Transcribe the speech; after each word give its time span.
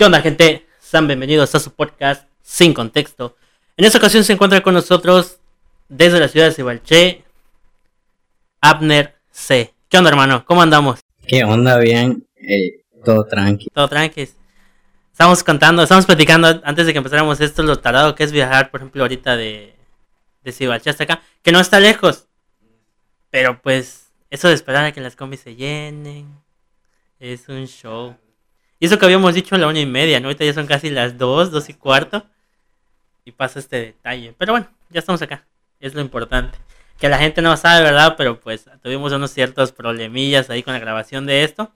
¿Qué 0.00 0.06
onda, 0.06 0.22
gente? 0.22 0.66
Sean 0.78 1.06
bienvenidos 1.06 1.54
a 1.54 1.60
su 1.60 1.74
podcast 1.74 2.26
Sin 2.40 2.72
Contexto. 2.72 3.36
En 3.76 3.84
esta 3.84 3.98
ocasión 3.98 4.24
se 4.24 4.32
encuentra 4.32 4.62
con 4.62 4.72
nosotros 4.72 5.40
desde 5.90 6.18
la 6.18 6.28
ciudad 6.28 6.46
de 6.46 6.54
Cibalché, 6.54 7.24
Abner 8.62 9.16
C. 9.30 9.74
¿Qué 9.90 9.98
onda, 9.98 10.08
hermano? 10.08 10.42
¿Cómo 10.46 10.62
andamos? 10.62 11.00
¿Qué 11.26 11.44
onda? 11.44 11.76
Bien, 11.76 12.26
eh, 12.36 12.80
todo 13.04 13.26
tranqui. 13.26 13.68
Todo 13.74 13.88
tranqui. 13.90 14.26
Estamos 15.12 15.44
contando, 15.44 15.82
estamos 15.82 16.06
platicando 16.06 16.62
antes 16.64 16.86
de 16.86 16.92
que 16.92 16.98
empezáramos 16.98 17.38
esto, 17.42 17.62
lo 17.62 17.78
tardado 17.78 18.14
que 18.14 18.24
es 18.24 18.32
viajar, 18.32 18.70
por 18.70 18.80
ejemplo, 18.80 19.02
ahorita 19.02 19.36
de, 19.36 19.76
de 20.42 20.52
Cibalché 20.52 20.88
hasta 20.88 21.04
acá, 21.04 21.20
que 21.42 21.52
no 21.52 21.60
está 21.60 21.78
lejos. 21.78 22.26
Pero 23.28 23.60
pues, 23.60 24.10
eso 24.30 24.48
de 24.48 24.54
esperar 24.54 24.86
a 24.86 24.92
que 24.92 25.02
las 25.02 25.14
combis 25.14 25.40
se 25.40 25.56
llenen, 25.56 26.26
es 27.18 27.50
un 27.50 27.66
show. 27.66 28.16
Y 28.80 28.86
eso 28.86 28.98
que 28.98 29.04
habíamos 29.04 29.34
dicho 29.34 29.54
a 29.54 29.58
la 29.58 29.68
una 29.68 29.78
y 29.78 29.86
media, 29.86 30.18
¿no? 30.20 30.28
Ahorita 30.28 30.44
ya 30.44 30.54
son 30.54 30.66
casi 30.66 30.88
las 30.88 31.18
dos, 31.18 31.50
dos 31.50 31.68
y 31.68 31.74
cuarto. 31.74 32.24
Y 33.26 33.32
pasa 33.32 33.58
este 33.58 33.76
detalle. 33.76 34.34
Pero 34.38 34.54
bueno, 34.54 34.68
ya 34.88 35.00
estamos 35.00 35.20
acá. 35.20 35.44
Es 35.80 35.94
lo 35.94 36.00
importante. 36.00 36.58
Que 36.98 37.10
la 37.10 37.18
gente 37.18 37.42
no 37.42 37.54
sabe, 37.58 37.84
¿verdad? 37.84 38.14
Pero 38.16 38.40
pues 38.40 38.64
tuvimos 38.82 39.12
unos 39.12 39.30
ciertos 39.32 39.72
problemillas 39.72 40.48
ahí 40.48 40.62
con 40.62 40.72
la 40.72 40.80
grabación 40.80 41.26
de 41.26 41.44
esto. 41.44 41.70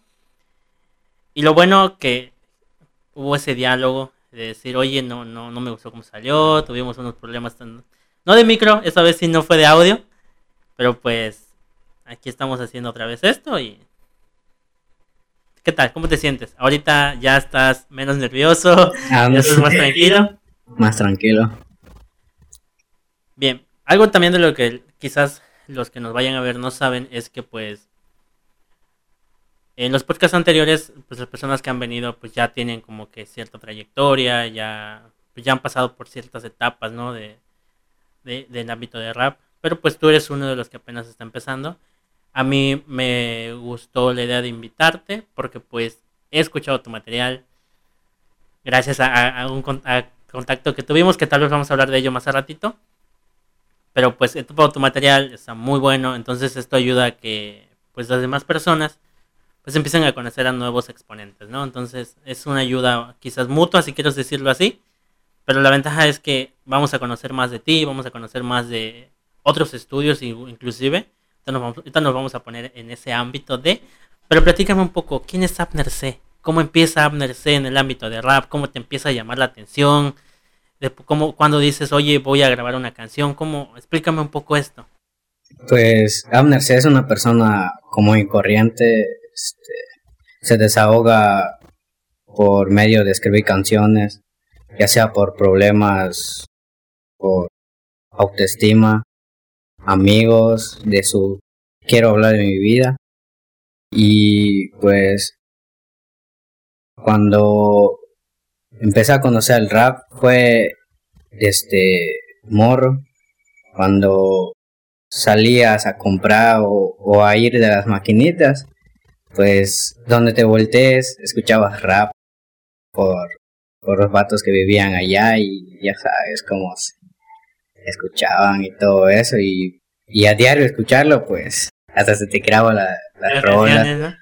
Y 1.35 1.43
lo 1.43 1.53
bueno 1.53 1.99
que 1.99 2.33
hubo 3.13 3.37
ese 3.37 3.55
diálogo 3.55 4.13
de 4.33 4.47
decir, 4.49 4.77
oye, 4.79 5.03
no, 5.03 5.27
no, 5.27 5.51
no 5.51 5.61
me 5.61 5.71
gustó 5.71 5.91
cómo 5.91 6.03
salió. 6.03 6.65
Tuvimos 6.65 6.97
unos 6.97 7.15
problemas. 7.15 7.55
No 8.25 8.35
de 8.35 8.45
micro, 8.45 8.81
esta 8.83 9.03
vez 9.03 9.19
sí 9.19 9.29
no 9.29 9.43
fue 9.43 9.59
de 9.59 9.67
audio. 9.67 10.03
Pero 10.77 10.99
pues 10.99 11.49
aquí 12.07 12.31
estamos 12.31 12.61
haciendo 12.61 12.89
otra 12.89 13.05
vez 13.05 13.23
esto 13.25 13.59
y 13.59 13.79
¿Qué 15.65 15.73
tal? 15.73 15.95
¿Cómo 15.95 16.09
te 16.09 16.19
sientes? 16.19 16.55
Ahorita 16.59 17.15
ya 17.15 17.39
estás 17.39 17.87
menos 17.89 18.19
nervioso, 18.19 18.93
ah, 19.11 19.31
ya 19.33 19.39
estás 19.39 19.57
más 19.57 19.73
tranquilo. 19.73 20.39
Más 20.67 20.97
tranquilo. 20.99 21.51
Bien, 23.35 23.65
algo 23.87 24.11
también 24.11 24.35
de 24.35 24.41
lo 24.41 24.53
que 24.53 24.83
quizás 24.99 25.41
los 25.67 25.89
que 25.89 26.01
nos 26.01 26.13
vayan 26.13 26.35
a 26.35 26.43
ver 26.43 26.59
no 26.59 26.71
saben 26.71 27.09
es 27.11 27.31
que 27.31 27.43
pues 27.43 27.89
en 29.77 29.91
los 29.91 30.05
podcasts 30.05 30.35
anteriores, 30.35 30.93
pues 31.09 31.19
las 31.19 31.29
personas 31.31 31.63
que 31.63 31.71
han 31.71 31.81
venido 31.81 32.19
pues 32.19 32.33
ya 32.35 32.53
tienen 32.53 32.83
como 32.83 33.11
que 33.11 33.25
cierta 33.25 33.59
trayectoria, 33.59 34.47
ya, 34.47 35.09
pues, 35.33 35.47
ya 35.47 35.53
han 35.53 35.63
pasado 35.63 35.97
por 35.97 36.09
ciertas 36.09 36.45
etapas, 36.45 36.93
¿no? 36.93 37.15
De, 37.15 37.39
de, 38.23 38.47
del 38.51 38.69
ámbito 38.69 38.99
de 38.99 39.15
rap. 39.15 39.39
Pero 39.63 39.81
pues 39.81 39.97
tú 39.97 40.11
eres 40.11 40.29
uno 40.29 40.47
de 40.47 40.57
los 40.57 40.69
que 40.69 40.77
apenas 40.77 41.09
está 41.09 41.25
empezando. 41.25 41.79
A 42.35 42.45
mí 42.45 42.83
me 42.87 43.55
gustó 43.55 44.13
la 44.13 44.25
idea 44.25 44.43
de 44.43 44.49
invitarte 44.49 45.27
porque 45.35 45.61
pues 45.61 46.03
he 46.31 46.41
escuchado 46.41 46.81
tu 46.81 46.91
material 46.91 47.45
gracias 48.65 48.99
a, 49.01 49.47
un 49.49 49.63
contacto 49.63 50.75
que 50.75 50.83
tuvimos, 50.83 51.17
que 51.17 51.29
tal 51.29 51.43
vez 51.43 51.51
vamos 51.51 51.71
a 51.71 51.75
hablar 51.75 51.91
de 51.91 51.99
ello 51.99 52.11
más 52.11 52.27
a 52.27 52.33
ratito. 52.33 52.77
Pero 53.93 54.17
pues 54.17 54.37
todo 54.47 54.73
tu 54.73 54.81
material 54.81 55.33
está 55.33 55.55
muy 55.55 55.79
bueno, 55.79 56.17
entonces 56.17 56.57
esto 56.57 56.75
ayuda 56.75 57.05
a 57.05 57.11
que 57.13 57.69
pues 57.93 58.09
las 58.09 58.21
demás 58.21 58.43
personas 58.43 58.99
pues 59.63 59.77
empiecen 59.77 60.03
a 60.03 60.13
conocer 60.13 60.49
a 60.49 60.53
nuevos 60.53 60.89
exponentes, 60.89 61.49
¿no? 61.49 61.63
Entonces 61.63 62.17
es 62.25 62.47
una 62.47 62.59
ayuda 62.59 63.15
quizás 63.21 63.49
mutua, 63.49 63.83
si 63.83 63.93
quieres 63.93 64.17
decirlo 64.17 64.51
así, 64.51 64.83
pero 65.45 65.63
la 65.63 65.71
ventaja 65.71 66.09
es 66.09 66.19
que 66.19 66.53
vamos 66.65 66.93
a 66.95 66.99
conocer 66.99 67.33
más 67.33 67.53
de 67.53 67.61
ti, 67.61 67.85
vamos 67.85 68.05
a 68.07 68.11
conocer 68.11 68.43
más 68.43 68.69
de 68.69 69.11
otros 69.45 69.73
estudios 69.73 70.21
inclusive, 70.23 71.09
Ahorita 71.47 72.01
nos, 72.01 72.15
vamos, 72.15 72.35
a 72.35 72.43
poner 72.43 72.73
en 72.75 72.91
ese 72.91 73.13
ámbito 73.13 73.59
de... 73.59 73.81
Pero 74.29 74.43
platícame 74.43 74.81
un 74.81 74.89
poco, 74.89 75.23
¿quién 75.23 75.43
es 75.43 75.61
Abner 75.61 75.91
C? 75.91 76.19
¿Cómo 76.41 76.61
empieza 76.61 77.05
Abner 77.05 77.35
C 77.35 77.55
en 77.55 77.67
el 77.67 77.77
ámbito 77.77 78.09
de 78.09 78.23
rap? 78.23 78.49
¿Cómo 78.49 78.71
te 78.71 78.79
empieza 78.79 79.11
a 79.11 79.13
llamar 79.13 79.39
la 79.39 79.47
atención? 79.47 80.15
Cómo, 81.05 81.37
cuando 81.37 81.59
dices, 81.59 81.93
oye, 81.93 82.19
voy 82.19 82.43
a 82.43 82.49
grabar 82.49 82.75
una 82.75 82.95
canción, 82.95 83.35
¿cómo? 83.35 83.73
Explícame 83.77 84.21
un 84.21 84.29
poco 84.29 84.57
esto. 84.57 84.87
Pues 85.69 86.27
Abner 86.33 86.61
C 86.61 86.77
es 86.77 86.85
una 86.85 87.07
persona 87.07 87.73
común 87.91 88.19
y 88.19 88.27
corriente, 88.27 89.03
este, 89.33 89.73
se 90.43 90.57
desahoga 90.57 91.59
por 92.25 92.71
medio 92.71 93.05
de 93.05 93.13
escribir 93.13 93.45
canciones, 93.45 94.21
ya 94.79 94.89
sea 94.89 95.13
por 95.13 95.37
problemas, 95.37 96.47
por 97.17 97.49
autoestima, 98.11 99.03
amigos, 99.87 100.81
de 100.85 101.03
su 101.03 101.41
quiero 101.87 102.11
hablar 102.11 102.33
de 102.33 102.45
mi 102.45 102.59
vida. 102.59 102.97
Y 103.91 104.71
pues 104.81 105.37
cuando 106.97 107.99
empecé 108.81 109.13
a 109.13 109.21
conocer 109.21 109.61
el 109.61 109.71
rap 109.71 109.99
fue 110.11 110.73
este 111.31 112.09
morro, 112.45 112.99
cuando 113.75 114.53
salías 115.11 115.87
a 115.87 115.97
comprar 115.97 116.61
o, 116.63 117.25
a 117.25 117.37
ir 117.37 117.53
de 117.53 117.69
las 117.69 117.87
maquinitas, 117.87 118.67
pues 119.35 119.97
donde 120.07 120.33
te 120.33 120.45
voltees 120.45 121.17
escuchabas 121.21 121.83
rap 121.83 122.11
por, 122.93 123.29
por 123.81 123.99
los 124.01 124.11
vatos 124.11 124.43
que 124.43 124.51
vivían 124.51 124.95
allá 124.95 125.39
y 125.39 125.79
ya 125.83 125.95
sabes 125.95 126.43
cómo 126.49 126.73
escuchaban 127.87 128.65
y 128.65 128.77
todo 128.77 129.09
eso 129.09 129.37
y, 129.39 129.81
y 130.07 130.27
a 130.27 130.35
diario 130.35 130.65
escucharlo 130.65 131.25
pues 131.27 131.71
hasta 131.95 132.15
se 132.15 132.27
te 132.27 132.39
graba 132.41 132.75
la, 132.75 132.89
la 133.21 133.41
rola. 133.41 134.19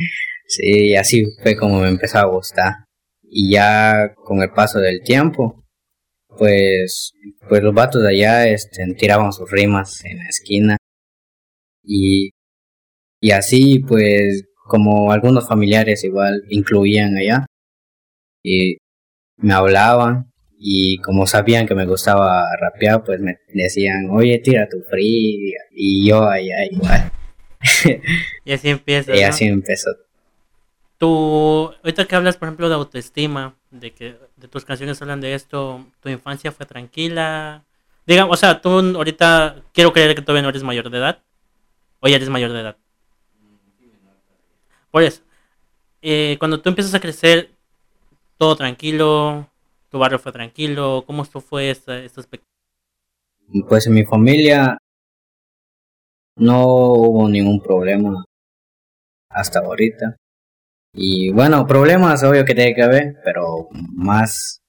sí, 0.46 0.96
así 0.96 1.24
fue 1.42 1.56
como 1.56 1.80
me 1.80 1.88
empezó 1.88 2.18
a 2.18 2.24
gustar. 2.24 2.74
Y 3.22 3.52
ya 3.52 4.12
con 4.14 4.42
el 4.42 4.50
paso 4.50 4.80
del 4.80 5.02
tiempo, 5.02 5.64
pues, 6.36 7.12
pues 7.48 7.62
los 7.62 7.74
vatos 7.74 8.02
de 8.02 8.08
allá 8.08 8.48
este, 8.48 8.82
tiraban 8.94 9.32
sus 9.32 9.50
rimas 9.50 10.04
en 10.04 10.18
la 10.18 10.28
esquina. 10.28 10.76
Y, 11.84 12.30
y 13.20 13.30
así 13.32 13.80
pues 13.80 14.44
como 14.66 15.12
algunos 15.12 15.46
familiares 15.46 16.04
igual 16.04 16.42
incluían 16.48 17.16
allá. 17.16 17.46
Y 18.42 18.78
me 19.36 19.52
hablaban 19.52 20.29
y 20.62 20.98
como 20.98 21.26
sabían 21.26 21.66
que 21.66 21.74
me 21.74 21.86
gustaba 21.86 22.44
rapear, 22.54 23.02
pues 23.02 23.18
me 23.18 23.38
decían, 23.48 24.10
oye, 24.10 24.38
tira 24.40 24.68
tu 24.68 24.82
free. 24.82 25.54
Y 25.70 26.06
yo 26.06 26.28
allá 26.28 26.66
igual. 26.70 27.10
y 28.44 28.52
así 28.52 28.68
empieza. 28.68 29.16
y 29.16 29.22
así 29.22 29.46
empezó. 29.46 29.90
Tú, 30.98 31.72
ahorita 31.82 32.04
que 32.04 32.14
hablas, 32.14 32.36
por 32.36 32.48
ejemplo, 32.48 32.68
de 32.68 32.74
autoestima, 32.74 33.54
de 33.70 33.92
que 33.92 34.16
de 34.36 34.48
tus 34.48 34.66
canciones 34.66 35.00
hablan 35.00 35.22
de 35.22 35.32
esto, 35.32 35.86
¿tu 36.00 36.10
infancia 36.10 36.52
fue 36.52 36.66
tranquila? 36.66 37.64
Digamos, 38.06 38.34
o 38.34 38.36
sea, 38.36 38.60
tú 38.60 38.68
ahorita 38.68 39.62
quiero 39.72 39.94
creer 39.94 40.14
que 40.14 40.20
todavía 40.20 40.42
no 40.42 40.50
eres 40.50 40.62
mayor 40.62 40.90
de 40.90 40.98
edad. 40.98 41.22
O 42.00 42.08
ya 42.08 42.16
eres 42.16 42.28
mayor 42.28 42.52
de 42.52 42.60
edad. 42.60 42.76
Por 44.90 45.04
eso, 45.04 45.22
eh, 46.02 46.36
cuando 46.38 46.60
tú 46.60 46.68
empiezas 46.68 46.92
a 46.92 47.00
crecer, 47.00 47.50
todo 48.36 48.56
tranquilo, 48.56 49.49
tu 49.90 49.98
barrio 49.98 50.18
fue 50.18 50.32
tranquilo? 50.32 51.04
¿Cómo 51.06 51.22
esto 51.22 51.40
fue 51.40 51.70
este, 51.70 52.04
este 52.04 52.22
Pues 53.68 53.86
en 53.86 53.94
mi 53.94 54.04
familia 54.04 54.78
no 56.36 56.64
hubo 56.64 57.28
ningún 57.28 57.62
problema 57.62 58.24
hasta 59.28 59.60
ahorita. 59.60 60.16
Y 60.92 61.30
bueno, 61.30 61.66
problemas 61.66 62.22
obvio 62.24 62.44
que 62.44 62.54
tiene 62.54 62.74
que 62.74 62.82
haber, 62.82 63.16
pero 63.24 63.68
más, 63.72 64.60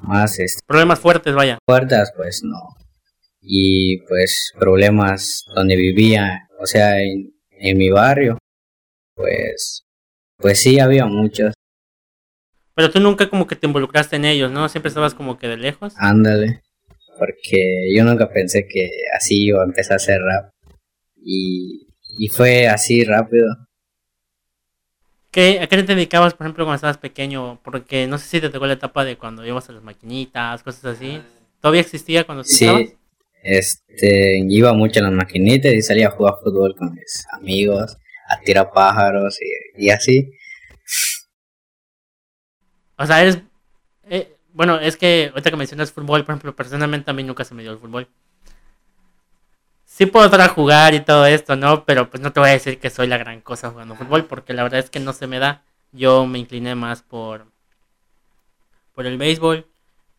más 0.00 0.38
este, 0.38 0.60
problemas 0.66 1.00
fuertes, 1.00 1.34
vaya. 1.34 1.58
Fuertes, 1.66 2.12
pues 2.16 2.42
no. 2.42 2.76
Y 3.40 3.98
pues 4.06 4.52
problemas 4.58 5.44
donde 5.54 5.76
vivía, 5.76 6.48
o 6.58 6.66
sea, 6.66 7.00
en, 7.02 7.34
en 7.50 7.76
mi 7.76 7.90
barrio, 7.90 8.38
pues, 9.14 9.84
pues 10.38 10.60
sí 10.60 10.78
había 10.78 11.06
muchos. 11.06 11.52
Pero 12.74 12.90
tú 12.90 13.00
nunca 13.00 13.28
como 13.28 13.46
que 13.46 13.56
te 13.56 13.66
involucraste 13.66 14.16
en 14.16 14.24
ellos, 14.24 14.50
¿no? 14.50 14.68
Siempre 14.68 14.88
estabas 14.88 15.14
como 15.14 15.38
que 15.38 15.48
de 15.48 15.56
lejos. 15.56 15.94
Ándale. 15.96 16.62
Porque 17.18 17.92
yo 17.94 18.04
nunca 18.04 18.30
pensé 18.30 18.66
que 18.66 18.90
así 19.16 19.44
iba 19.44 19.62
a 19.62 19.66
empezar 19.66 19.94
a 19.94 19.96
hacer 19.96 20.20
rap. 20.20 20.52
Y, 21.16 21.86
y 22.18 22.28
fue 22.28 22.66
así 22.68 23.04
rápido. 23.04 23.46
¿Qué, 25.30 25.60
¿A 25.60 25.66
qué 25.66 25.82
te 25.82 25.94
dedicabas, 25.94 26.34
por 26.34 26.46
ejemplo, 26.46 26.64
cuando 26.64 26.76
estabas 26.76 26.98
pequeño? 26.98 27.58
Porque 27.62 28.06
no 28.06 28.18
sé 28.18 28.26
si 28.26 28.40
te 28.40 28.50
tocó 28.50 28.66
la 28.66 28.74
etapa 28.74 29.04
de 29.04 29.16
cuando 29.16 29.46
ibas 29.46 29.68
a 29.68 29.72
las 29.72 29.82
maquinitas, 29.82 30.62
cosas 30.62 30.96
así. 30.96 31.20
¿Todavía 31.60 31.80
existía 31.80 32.24
cuando 32.24 32.44
Sí, 32.44 32.94
este, 33.42 34.38
iba 34.48 34.72
mucho 34.74 35.00
a 35.00 35.04
las 35.04 35.12
maquinitas 35.12 35.72
y 35.72 35.82
salía 35.82 36.08
a 36.08 36.10
jugar 36.10 36.34
fútbol 36.42 36.74
con 36.76 36.92
mis 36.92 37.24
amigos, 37.32 37.96
a 38.28 38.40
tirar 38.40 38.70
pájaros 38.72 39.38
y, 39.40 39.86
y 39.86 39.90
así. 39.90 40.30
O 43.02 43.06
sea, 43.06 43.20
eres. 43.20 43.40
Eh, 44.04 44.36
bueno, 44.52 44.78
es 44.78 44.96
que 44.96 45.30
ahorita 45.30 45.50
que 45.50 45.56
mencionas 45.56 45.92
fútbol, 45.92 46.24
por 46.24 46.34
ejemplo, 46.34 46.54
personalmente 46.54 47.10
a 47.10 47.14
mí 47.14 47.24
nunca 47.24 47.44
se 47.44 47.54
me 47.54 47.62
dio 47.62 47.72
el 47.72 47.78
fútbol. 47.78 48.08
Sí 49.84 50.06
puedo 50.06 50.30
a 50.40 50.48
jugar 50.48 50.94
y 50.94 51.00
todo 51.00 51.26
esto, 51.26 51.56
¿no? 51.56 51.84
Pero 51.84 52.08
pues 52.10 52.22
no 52.22 52.32
te 52.32 52.40
voy 52.40 52.50
a 52.50 52.52
decir 52.52 52.78
que 52.78 52.90
soy 52.90 53.08
la 53.08 53.18
gran 53.18 53.40
cosa 53.40 53.70
jugando 53.70 53.96
fútbol, 53.96 54.26
porque 54.26 54.54
la 54.54 54.62
verdad 54.62 54.80
es 54.80 54.88
que 54.90 55.00
no 55.00 55.12
se 55.12 55.26
me 55.26 55.38
da. 55.38 55.62
Yo 55.92 56.26
me 56.26 56.38
incliné 56.38 56.74
más 56.74 57.02
por 57.02 57.46
por 58.94 59.06
el 59.06 59.18
béisbol. 59.18 59.66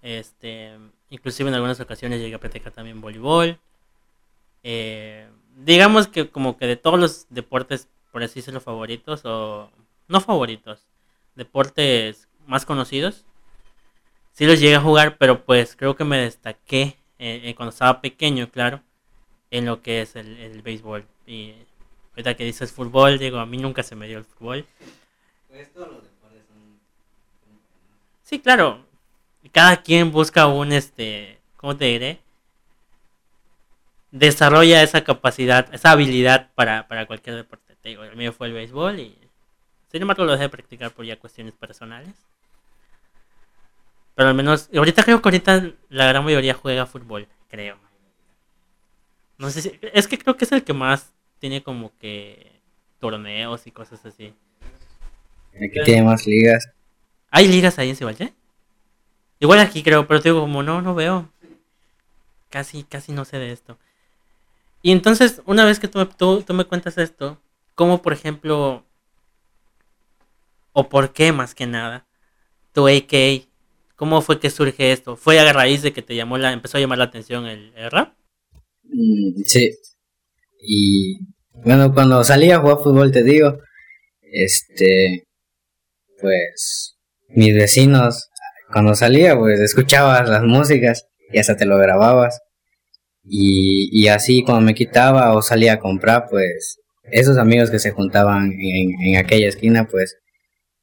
Este, 0.02 0.78
inclusive 1.10 1.50
en 1.50 1.56
algunas 1.56 1.80
ocasiones 1.80 2.20
llegué 2.20 2.36
a 2.36 2.40
practicar 2.40 2.74
también 2.74 3.02
voleibol. 3.02 3.60
Eh, 4.64 5.28
digamos 5.56 6.08
que 6.08 6.30
como 6.30 6.58
que 6.58 6.68
de 6.68 6.76
todos 6.76 7.00
los 7.00 7.28
deportes, 7.30 7.88
por 8.12 8.24
así 8.24 8.42
decirlo, 8.42 8.60
favoritos, 8.62 9.22
o 9.26 9.72
no 10.08 10.22
favoritos, 10.22 10.86
deportes 11.36 12.28
más 12.46 12.66
conocidos, 12.66 13.26
sí 14.32 14.46
los 14.46 14.60
llegué 14.60 14.76
a 14.76 14.82
jugar, 14.82 15.18
pero 15.18 15.44
pues 15.46 15.76
creo 15.76 15.96
que 15.96 16.04
me 16.04 16.18
destaqué 16.18 16.98
eh, 17.20 17.42
eh, 17.44 17.56
cuando 17.56 17.72
estaba 17.72 18.02
pequeño, 18.02 18.50
claro, 18.50 18.82
en 19.52 19.66
lo 19.66 19.82
que 19.82 20.02
es 20.02 20.16
el, 20.16 20.38
el 20.38 20.62
béisbol. 20.62 21.06
Y 21.26 21.54
ahorita 22.12 22.36
que 22.36 22.44
dices 22.44 22.72
fútbol, 22.72 23.18
digo, 23.20 23.40
a 23.40 23.46
mí 23.46 23.58
nunca 23.58 23.84
se 23.84 23.96
me 23.96 24.08
dio 24.08 24.18
el 24.18 24.26
fútbol. 24.26 24.66
Pues 25.48 25.72
todos 25.72 25.88
los 25.88 26.04
deportes 26.04 26.44
son... 26.48 26.80
Sí, 28.24 28.40
claro. 28.40 28.86
Cada 29.52 29.82
quien 29.84 30.12
busca 30.12 30.48
un, 30.48 30.72
este, 30.72 31.40
¿cómo 31.58 31.76
te 31.78 31.86
diré? 31.86 32.20
Desarrolla 34.12 34.84
esa 34.84 35.04
capacidad, 35.04 35.74
esa 35.74 35.92
habilidad 35.92 36.52
para, 36.56 36.88
para 36.88 37.06
cualquier 37.06 37.36
deporte. 37.36 37.76
Te 37.82 37.90
digo, 37.90 38.04
el 38.04 38.16
mío 38.16 38.32
fue 38.32 38.48
el 38.48 38.54
béisbol 38.54 39.00
y 39.00 39.18
sin 39.94 40.02
embargo 40.02 40.26
lo 40.26 40.32
dejé 40.32 40.46
de 40.46 40.50
practicar 40.50 40.92
por 40.92 41.06
ya 41.06 41.20
cuestiones 41.20 41.54
personales. 41.54 42.16
Pero 44.16 44.30
al 44.30 44.34
menos, 44.34 44.68
ahorita 44.76 45.04
creo 45.04 45.22
que 45.22 45.30
ahorita 45.30 45.72
la 45.90 46.08
gran 46.08 46.26
mayoría 46.26 46.56
juega 46.56 46.88
fútbol, 46.88 47.28
creo. 47.48 47.78
No 49.38 49.52
sé 49.52 49.62
si, 49.62 49.80
es 49.94 50.08
que 50.08 50.18
creo 50.18 50.36
que 50.36 50.46
es 50.46 50.52
el 50.52 50.64
que 50.64 50.74
más 50.74 51.14
tiene 51.38 51.62
como 51.62 51.96
que 52.00 52.60
torneos 53.00 53.68
y 53.68 53.72
cosas 53.72 54.04
así. 54.04 54.34
El 55.54 55.72
que 55.72 55.82
tiene 55.82 56.02
más 56.02 56.26
ligas. 56.26 56.72
¿Hay 57.30 57.48
ligas 57.48 57.78
ahí 57.78 57.92
en 57.92 57.96
Cibalche? 57.96 58.34
Igual 59.40 59.60
aquí 59.60 59.84
creo, 59.84 60.08
pero 60.08 60.22
digo, 60.22 60.42
como 60.42 60.64
no, 60.64 60.82
no 60.82 60.96
veo. 60.96 61.30
Casi, 62.50 62.84
casi 62.84 63.12
no 63.12 63.26
sé 63.26 63.38
de 63.38 63.52
esto. 63.52 63.78
Y 64.82 64.92
entonces, 64.92 65.44
una 65.46 65.66
vez 65.66 65.80
que 65.80 65.88
tú, 65.88 66.04
tú, 66.08 66.42
tú 66.42 66.54
me 66.56 66.66
cuentas 66.66 66.98
esto, 66.98 67.40
¿cómo 67.76 68.02
por 68.02 68.14
ejemplo, 68.14 68.84
o 70.74 70.90
por 70.90 71.14
qué 71.14 71.32
más 71.32 71.56
que 71.56 71.66
nada, 71.66 72.08
tu 72.74 72.88
AK 72.88 73.48
¿Cómo 74.04 74.22
fue 74.22 74.40
que 74.40 74.50
surge 74.50 74.92
esto? 74.92 75.16
¿Fue 75.16 75.40
a 75.40 75.54
raíz 75.54 75.82
de 75.82 75.94
que 75.94 76.02
te 76.02 76.14
llamó 76.14 76.38
la, 76.38 76.52
empezó 76.52 76.78
a 76.78 76.82
llamar 76.82 76.98
la 76.98 77.06
atención 77.06 77.46
el, 77.46 77.72
rap? 77.92 78.14
Mm, 78.84 79.44
sí. 79.46 79.72
Y 80.60 81.20
bueno, 81.54 81.94
cuando 81.94 82.24
salía 82.24 82.58
a 82.58 82.60
jugar 82.60 82.80
fútbol, 82.84 83.12
te 83.12 83.24
digo, 83.24 83.60
este, 84.22 85.28
pues, 86.20 86.98
mis 87.30 87.54
vecinos, 87.54 88.30
cuando 88.72 88.96
salía, 88.96 89.38
pues, 89.38 89.60
escuchabas 89.60 90.28
las 90.28 90.44
músicas 90.44 91.08
y 91.32 91.38
hasta 91.38 91.56
te 91.56 91.66
lo 91.66 91.78
grababas. 91.78 92.42
Y, 93.24 93.90
y 93.92 94.08
así 94.08 94.44
cuando 94.44 94.66
me 94.66 94.76
quitaba 94.76 95.34
o 95.34 95.42
salía 95.42 95.74
a 95.74 95.80
comprar, 95.80 96.26
pues, 96.30 96.80
esos 97.04 97.38
amigos 97.38 97.72
que 97.72 97.80
se 97.80 97.92
juntaban 97.92 98.52
en, 98.52 98.92
en 99.02 99.16
aquella 99.18 99.48
esquina, 99.48 99.88
pues, 99.88 100.18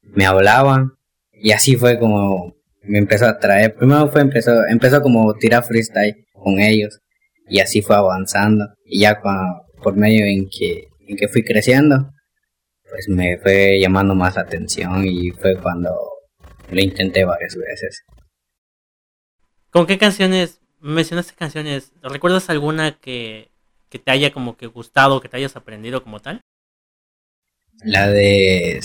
me 0.01 0.25
hablaban. 0.25 0.93
Y 1.33 1.51
así 1.51 1.75
fue 1.75 1.97
como 1.99 2.55
me 2.83 2.97
empezó 2.97 3.25
a 3.25 3.39
traer. 3.39 3.75
Primero 3.75 4.09
fue 4.09 4.21
empezó, 4.21 4.65
empezó 4.67 5.01
como 5.01 5.33
tirar 5.35 5.63
freestyle 5.63 6.25
con 6.33 6.59
ellos 6.59 6.99
y 7.47 7.59
así 7.59 7.81
fue 7.81 7.95
avanzando. 7.95 8.65
Y 8.85 9.01
ya 9.01 9.21
por 9.21 9.95
medio 9.95 10.25
en 10.25 10.49
que, 10.49 10.87
en 11.07 11.17
que 11.17 11.27
fui 11.27 11.43
creciendo, 11.43 12.11
pues 12.89 13.07
me 13.07 13.37
fue 13.37 13.79
llamando 13.79 14.15
más 14.15 14.35
la 14.35 14.41
atención 14.41 15.05
y 15.05 15.31
fue 15.31 15.57
cuando 15.57 15.95
lo 16.69 16.81
intenté 16.81 17.25
varias 17.25 17.55
veces. 17.55 18.03
¿Con 19.69 19.87
qué 19.87 19.97
canciones, 19.97 20.59
mencionaste 20.79 21.33
canciones, 21.33 21.93
recuerdas 22.01 22.49
alguna 22.49 22.97
que, 22.99 23.49
que 23.89 23.99
te 23.99 24.11
haya 24.11 24.33
como 24.33 24.57
que 24.57 24.67
gustado, 24.67 25.21
que 25.21 25.29
te 25.29 25.37
hayas 25.37 25.55
aprendido 25.55 26.03
como 26.03 26.19
tal? 26.19 26.41
La 27.83 28.07
de 28.07 28.79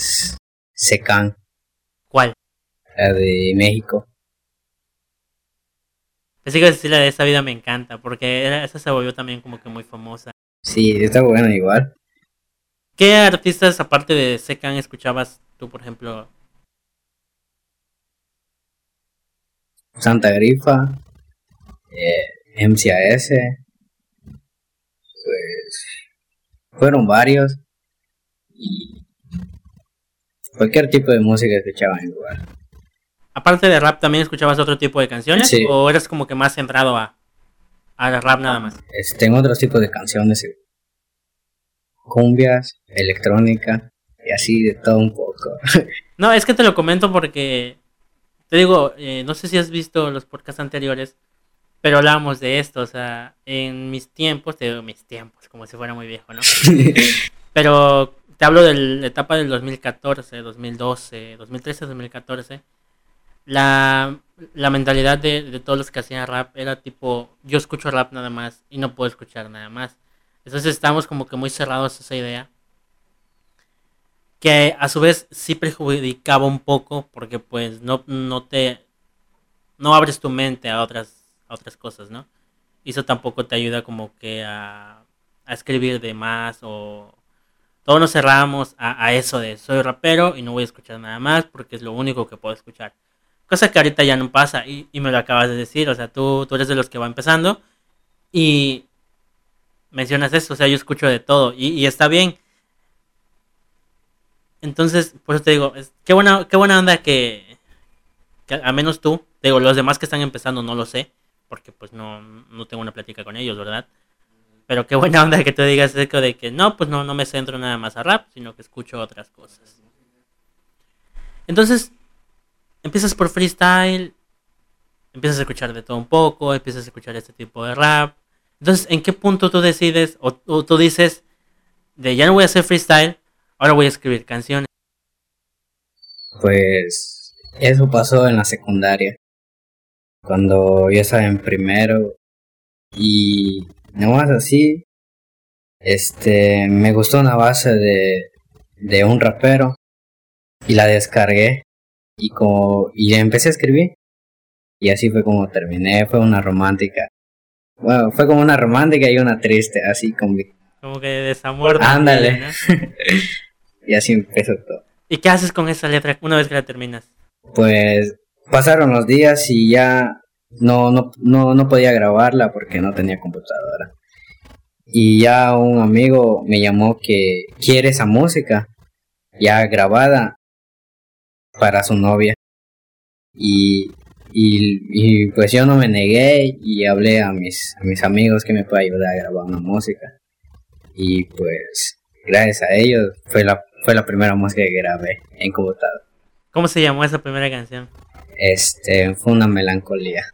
Secan. 0.76 1.34
¿Cuál? 2.06 2.34
la 2.96 3.12
de 3.12 3.52
México. 3.55 4.06
Así 6.44 6.61
que 6.61 6.67
decir 6.67 6.90
la 6.90 6.99
de 6.99 7.08
esa 7.08 7.25
vida 7.25 7.43
me 7.43 7.50
encanta, 7.50 8.00
porque 8.00 8.64
esa 8.64 8.78
se 8.78 8.90
volvió 8.90 9.14
también 9.14 9.40
como 9.40 9.61
que 9.61 9.69
muy 9.69 9.82
famosa. 9.82 10.31
Sí, 10.62 10.93
está 10.93 11.23
buena 11.23 11.55
igual. 11.55 11.94
¿Qué 12.96 13.14
artistas 13.14 13.81
aparte 13.81 14.14
de 14.14 14.38
Secan 14.38 14.76
escuchabas 14.76 15.40
tú, 15.58 15.69
por 15.69 15.81
ejemplo? 15.81 16.28
Santa 19.99 20.31
Grifa, 20.31 20.99
eh, 21.90 22.67
MCAS, 22.69 23.31
pues 25.25 25.87
fueron 26.73 27.06
varios 27.06 27.58
y 28.50 29.05
cualquier 30.56 30.90
tipo 30.90 31.12
de 31.12 31.20
música 31.20 31.54
escuchaban 31.56 32.04
igual 32.04 32.46
aparte 33.36 33.68
de 33.68 33.78
rap, 33.78 34.00
¿también 34.00 34.22
escuchabas 34.22 34.58
otro 34.58 34.78
tipo 34.78 34.98
de 34.98 35.08
canciones? 35.08 35.54
¿O 35.68 35.90
eras 35.90 36.08
como 36.08 36.26
que 36.26 36.34
más 36.34 36.54
centrado 36.54 36.96
a, 36.96 37.14
a 37.98 38.20
rap 38.20 38.40
nada 38.40 38.58
más? 38.58 38.74
tengo 39.18 39.36
otros 39.36 39.58
tipos 39.58 39.78
de 39.78 39.90
canciones. 39.90 40.42
Cumbias, 42.02 42.80
electrónica 42.88 43.92
y 44.24 44.32
así 44.32 44.62
de 44.62 44.74
todo 44.74 44.96
un 44.98 45.12
poco. 45.12 45.50
no, 46.16 46.32
es 46.32 46.46
que 46.46 46.54
te 46.54 46.62
lo 46.62 46.74
comento 46.74 47.12
porque, 47.12 47.76
te 48.48 48.56
digo, 48.56 48.94
eh, 48.96 49.22
no 49.26 49.34
sé 49.34 49.48
si 49.48 49.58
has 49.58 49.68
visto 49.68 50.10
los 50.10 50.24
podcasts 50.24 50.60
anteriores, 50.60 51.16
pero 51.82 51.98
hablábamos 51.98 52.40
de 52.40 52.58
esto, 52.58 52.80
o 52.80 52.86
sea, 52.86 53.34
en 53.44 53.90
mis 53.90 54.08
tiempos, 54.08 54.56
te 54.56 54.64
digo 54.64 54.82
mis 54.82 55.04
tiempos, 55.04 55.46
como 55.50 55.66
si 55.66 55.76
fuera 55.76 55.92
muy 55.92 56.06
viejo, 56.06 56.32
¿no? 56.32 56.40
pero 57.52 58.14
te 58.36 58.44
hablo 58.44 58.62
de 58.62 58.74
la 58.74 59.06
etapa 59.06 59.36
del 59.36 59.48
2014, 59.48 60.42
2012, 60.42 61.36
2013, 61.38 61.86
2014 61.86 62.62
la, 63.46 64.18
la 64.54 64.70
mentalidad 64.70 65.18
de, 65.18 65.60
todos 65.64 65.78
los 65.78 65.90
que 65.90 66.00
hacían 66.00 66.26
rap 66.26 66.54
era 66.56 66.82
tipo, 66.82 67.30
yo 67.44 67.56
escucho 67.56 67.90
rap 67.90 68.12
nada 68.12 68.28
más 68.28 68.64
y 68.68 68.78
no 68.78 68.94
puedo 68.94 69.08
escuchar 69.08 69.48
nada 69.48 69.70
más. 69.70 69.96
Entonces 70.44 70.72
estamos 70.74 71.06
como 71.06 71.26
que 71.26 71.36
muy 71.36 71.48
cerrados 71.48 71.98
a 71.98 72.02
esa 72.02 72.16
idea. 72.16 72.50
Que 74.40 74.76
a 74.78 74.88
su 74.88 75.00
vez 75.00 75.26
sí 75.30 75.54
perjudicaba 75.54 76.44
un 76.46 76.58
poco 76.58 77.08
porque 77.12 77.38
pues 77.38 77.80
no, 77.80 78.04
no 78.06 78.44
te... 78.44 78.84
No 79.78 79.94
abres 79.94 80.20
tu 80.20 80.28
mente 80.30 80.70
a 80.70 80.82
otras, 80.82 81.25
a 81.49 81.54
otras 81.54 81.76
cosas, 81.76 82.11
¿no? 82.11 82.26
Y 82.84 82.90
eso 82.90 83.04
tampoco 83.04 83.46
te 83.46 83.56
ayuda 83.56 83.82
como 83.82 84.14
que 84.16 84.44
a, 84.44 85.04
a 85.44 85.54
escribir 85.54 86.00
de 86.00 86.14
más 86.14 86.58
o... 86.62 87.14
Todos 87.87 88.00
nos 88.00 88.11
cerramos 88.11 88.75
a, 88.78 89.12
eso 89.12 89.38
de 89.38 89.57
soy 89.57 89.81
rapero 89.81 90.37
y 90.37 90.43
no 90.43 90.50
voy 90.50 90.62
a 90.62 90.64
escuchar 90.64 90.99
nada 90.99 91.21
más 91.21 91.45
porque 91.45 91.76
es 91.76 91.83
lo 91.83 91.93
único 91.93 92.26
que 92.26 92.37
puedo 92.37 92.52
escuchar. 92.52 92.95
Cosa 93.49 93.71
que 93.71 93.78
ahorita 93.78 94.02
ya 94.02 94.16
no 94.16 94.33
pasa 94.33 94.66
y, 94.66 94.88
me 94.93 95.12
lo 95.12 95.19
acabas 95.19 95.49
de 95.49 95.55
decir. 95.55 95.88
O 95.88 95.95
sea, 95.95 96.09
tú, 96.09 96.47
tú 96.47 96.57
eres 96.57 96.66
de 96.66 96.75
los 96.75 96.90
que 96.90 96.99
va 96.99 97.07
empezando 97.07 97.62
y 98.33 98.87
mencionas 99.93 100.33
eso. 100.33 100.55
O 100.55 100.57
sea, 100.57 100.66
yo 100.66 100.75
escucho 100.75 101.07
de 101.07 101.21
todo 101.21 101.55
y, 101.57 101.87
está 101.87 102.09
bien. 102.09 102.37
Entonces, 104.62 105.14
por 105.25 105.37
eso 105.37 105.45
te 105.45 105.52
digo, 105.52 105.73
es, 105.76 105.93
qué, 106.05 106.12
buena, 106.12 106.49
qué 106.49 106.57
buena 106.57 106.81
onda 106.81 106.97
que, 106.97 107.57
que 108.47 108.55
al 108.55 108.75
menos 108.75 109.00
tú, 109.00 109.25
digo, 109.40 109.61
los 109.61 109.76
demás 109.76 110.00
que 110.00 110.07
están 110.07 110.23
empezando 110.23 110.61
no 110.61 110.75
lo 110.75 110.87
sé, 110.87 111.12
porque 111.49 111.71
pues 111.71 111.93
no, 111.93 112.21
no 112.21 112.66
tengo 112.66 112.81
una 112.81 112.93
plática 112.93 113.23
con 113.23 113.37
ellos, 113.37 113.57
¿verdad? 113.57 113.87
Pero 114.66 114.87
qué 114.87 114.96
buena 114.96 115.23
onda 115.23 115.44
que 115.44 115.52
tú 115.52 115.62
digas 115.62 115.94
eso 115.94 116.20
de 116.20 116.37
que 116.37 116.50
no, 116.50 116.76
pues 116.76 116.90
no, 116.90 117.04
no 117.04 117.14
me 117.14 117.25
centro 117.25 117.58
nada 117.58 117.78
más 117.78 117.96
a 117.96 118.02
rap, 118.02 118.26
sino 118.35 118.54
que 118.54 118.62
escucho 118.62 119.00
otras 119.00 119.30
cosas. 119.30 119.80
Entonces, 121.46 121.92
empiezas 122.82 123.14
por 123.14 123.28
freestyle, 123.28 124.12
empiezas 125.12 125.38
a 125.38 125.42
escuchar 125.42 125.73
de 125.73 125.82
todo 125.82 125.96
un 125.96 126.06
poco, 126.06 126.52
empiezas 126.52 126.82
a 126.82 126.87
escuchar 126.87 127.14
este 127.16 127.32
tipo 127.32 127.64
de 127.64 127.75
rap. 127.75 128.16
Entonces, 128.61 128.87
¿en 128.90 129.02
qué 129.02 129.12
punto 129.12 129.50
tú 129.50 129.61
decides 129.61 130.18
o, 130.20 130.32
tú 130.32 130.76
dices 130.76 131.23
de 131.94 132.16
ya 132.16 132.26
no 132.26 132.32
voy 132.32 132.42
a 132.42 132.46
hacer 132.46 132.64
freestyle, 132.64 133.18
ahora 133.58 133.75
voy 133.75 133.87
a 133.87 133.90
escribir 133.90 134.25
canciones? 134.25 134.66
Pues 136.40 137.35
eso 137.58 137.88
pasó 137.88 138.26
en 138.28 138.37
la 138.37 138.44
secundaria, 138.44 139.16
cuando 140.23 140.90
yo 140.90 141.00
estaba 141.00 141.25
en 141.25 141.38
primero 141.38 142.16
y 142.94 143.66
más 143.96 144.30
así, 144.30 144.84
este, 145.80 146.68
me 146.68 146.92
gustó 146.92 147.20
una 147.20 147.36
base 147.36 147.74
de, 147.74 148.30
de 148.76 149.04
un 149.04 149.20
rapero 149.20 149.76
y 150.66 150.74
la 150.74 150.86
descargué 150.86 151.62
y 152.18 152.30
como 152.30 152.90
y 152.94 153.14
empecé 153.14 153.48
a 153.48 153.50
escribir 153.50 153.94
y 154.80 154.90
así 154.90 155.10
fue 155.10 155.22
como 155.22 155.48
terminé 155.48 156.06
fue 156.06 156.20
una 156.20 156.40
romántica. 156.40 157.08
Bueno 157.78 158.10
fue 158.10 158.26
como 158.26 158.40
una 158.40 158.56
romántica 158.56 159.10
y 159.10 159.18
una 159.18 159.38
triste 159.38 159.80
así 159.88 160.12
como 160.12 160.36
como 160.80 161.00
que 161.00 161.08
desamor 161.08 161.78
ándale. 161.82 162.42
y 163.86 163.94
así 163.94 164.12
empezó 164.12 164.52
todo. 164.66 164.84
Y 165.08 165.18
qué 165.18 165.28
haces 165.28 165.52
con 165.52 165.68
esa 165.68 165.88
letra 165.88 166.18
una 166.20 166.36
vez 166.36 166.48
que 166.48 166.54
la 166.54 166.64
terminas 166.64 167.10
pues 167.54 168.16
pasaron 168.50 168.92
los 168.92 169.06
días 169.06 169.50
y 169.50 169.70
ya 169.70 170.20
no, 170.60 170.90
no, 170.90 171.10
no, 171.18 171.54
no 171.54 171.68
podía 171.68 171.92
grabarla 171.92 172.52
porque 172.52 172.80
no 172.80 172.92
tenía 172.94 173.20
computadora. 173.20 173.92
Y 174.86 175.20
ya 175.20 175.56
un 175.56 175.80
amigo 175.80 176.44
me 176.46 176.60
llamó 176.60 176.98
que 176.98 177.44
quiere 177.58 177.88
esa 177.88 178.06
música 178.06 178.68
ya 179.38 179.66
grabada 179.66 180.36
para 181.58 181.82
su 181.82 181.94
novia. 181.94 182.34
Y, 183.34 183.90
y, 184.32 185.30
pues 185.32 185.52
yo 185.52 185.66
no 185.66 185.76
me 185.76 185.88
negué 185.88 186.56
y 186.60 186.86
hablé 186.86 187.22
a 187.22 187.32
mis, 187.32 187.75
a 187.80 187.84
mis 187.84 188.02
amigos 188.02 188.44
que 188.44 188.52
me 188.52 188.64
puede 188.64 188.84
ayudar 188.84 189.12
a 189.12 189.22
grabar 189.22 189.44
una 189.44 189.58
música. 189.58 190.06
Y 190.94 191.25
pues 191.25 191.98
gracias 192.26 192.62
a 192.62 192.75
ellos 192.75 193.10
fue 193.26 193.44
la, 193.44 193.60
fue 193.84 193.94
la 193.94 194.06
primera 194.06 194.34
música 194.34 194.62
que 194.62 194.72
grabé 194.72 195.18
en 195.32 195.52
computadora. 195.52 196.04
¿Cómo 196.50 196.68
se 196.68 196.80
llamó 196.80 197.04
esa 197.04 197.18
primera 197.18 197.50
canción? 197.50 197.88
Este, 198.38 199.14
fue 199.14 199.32
una 199.32 199.46
melancolía. 199.46 200.25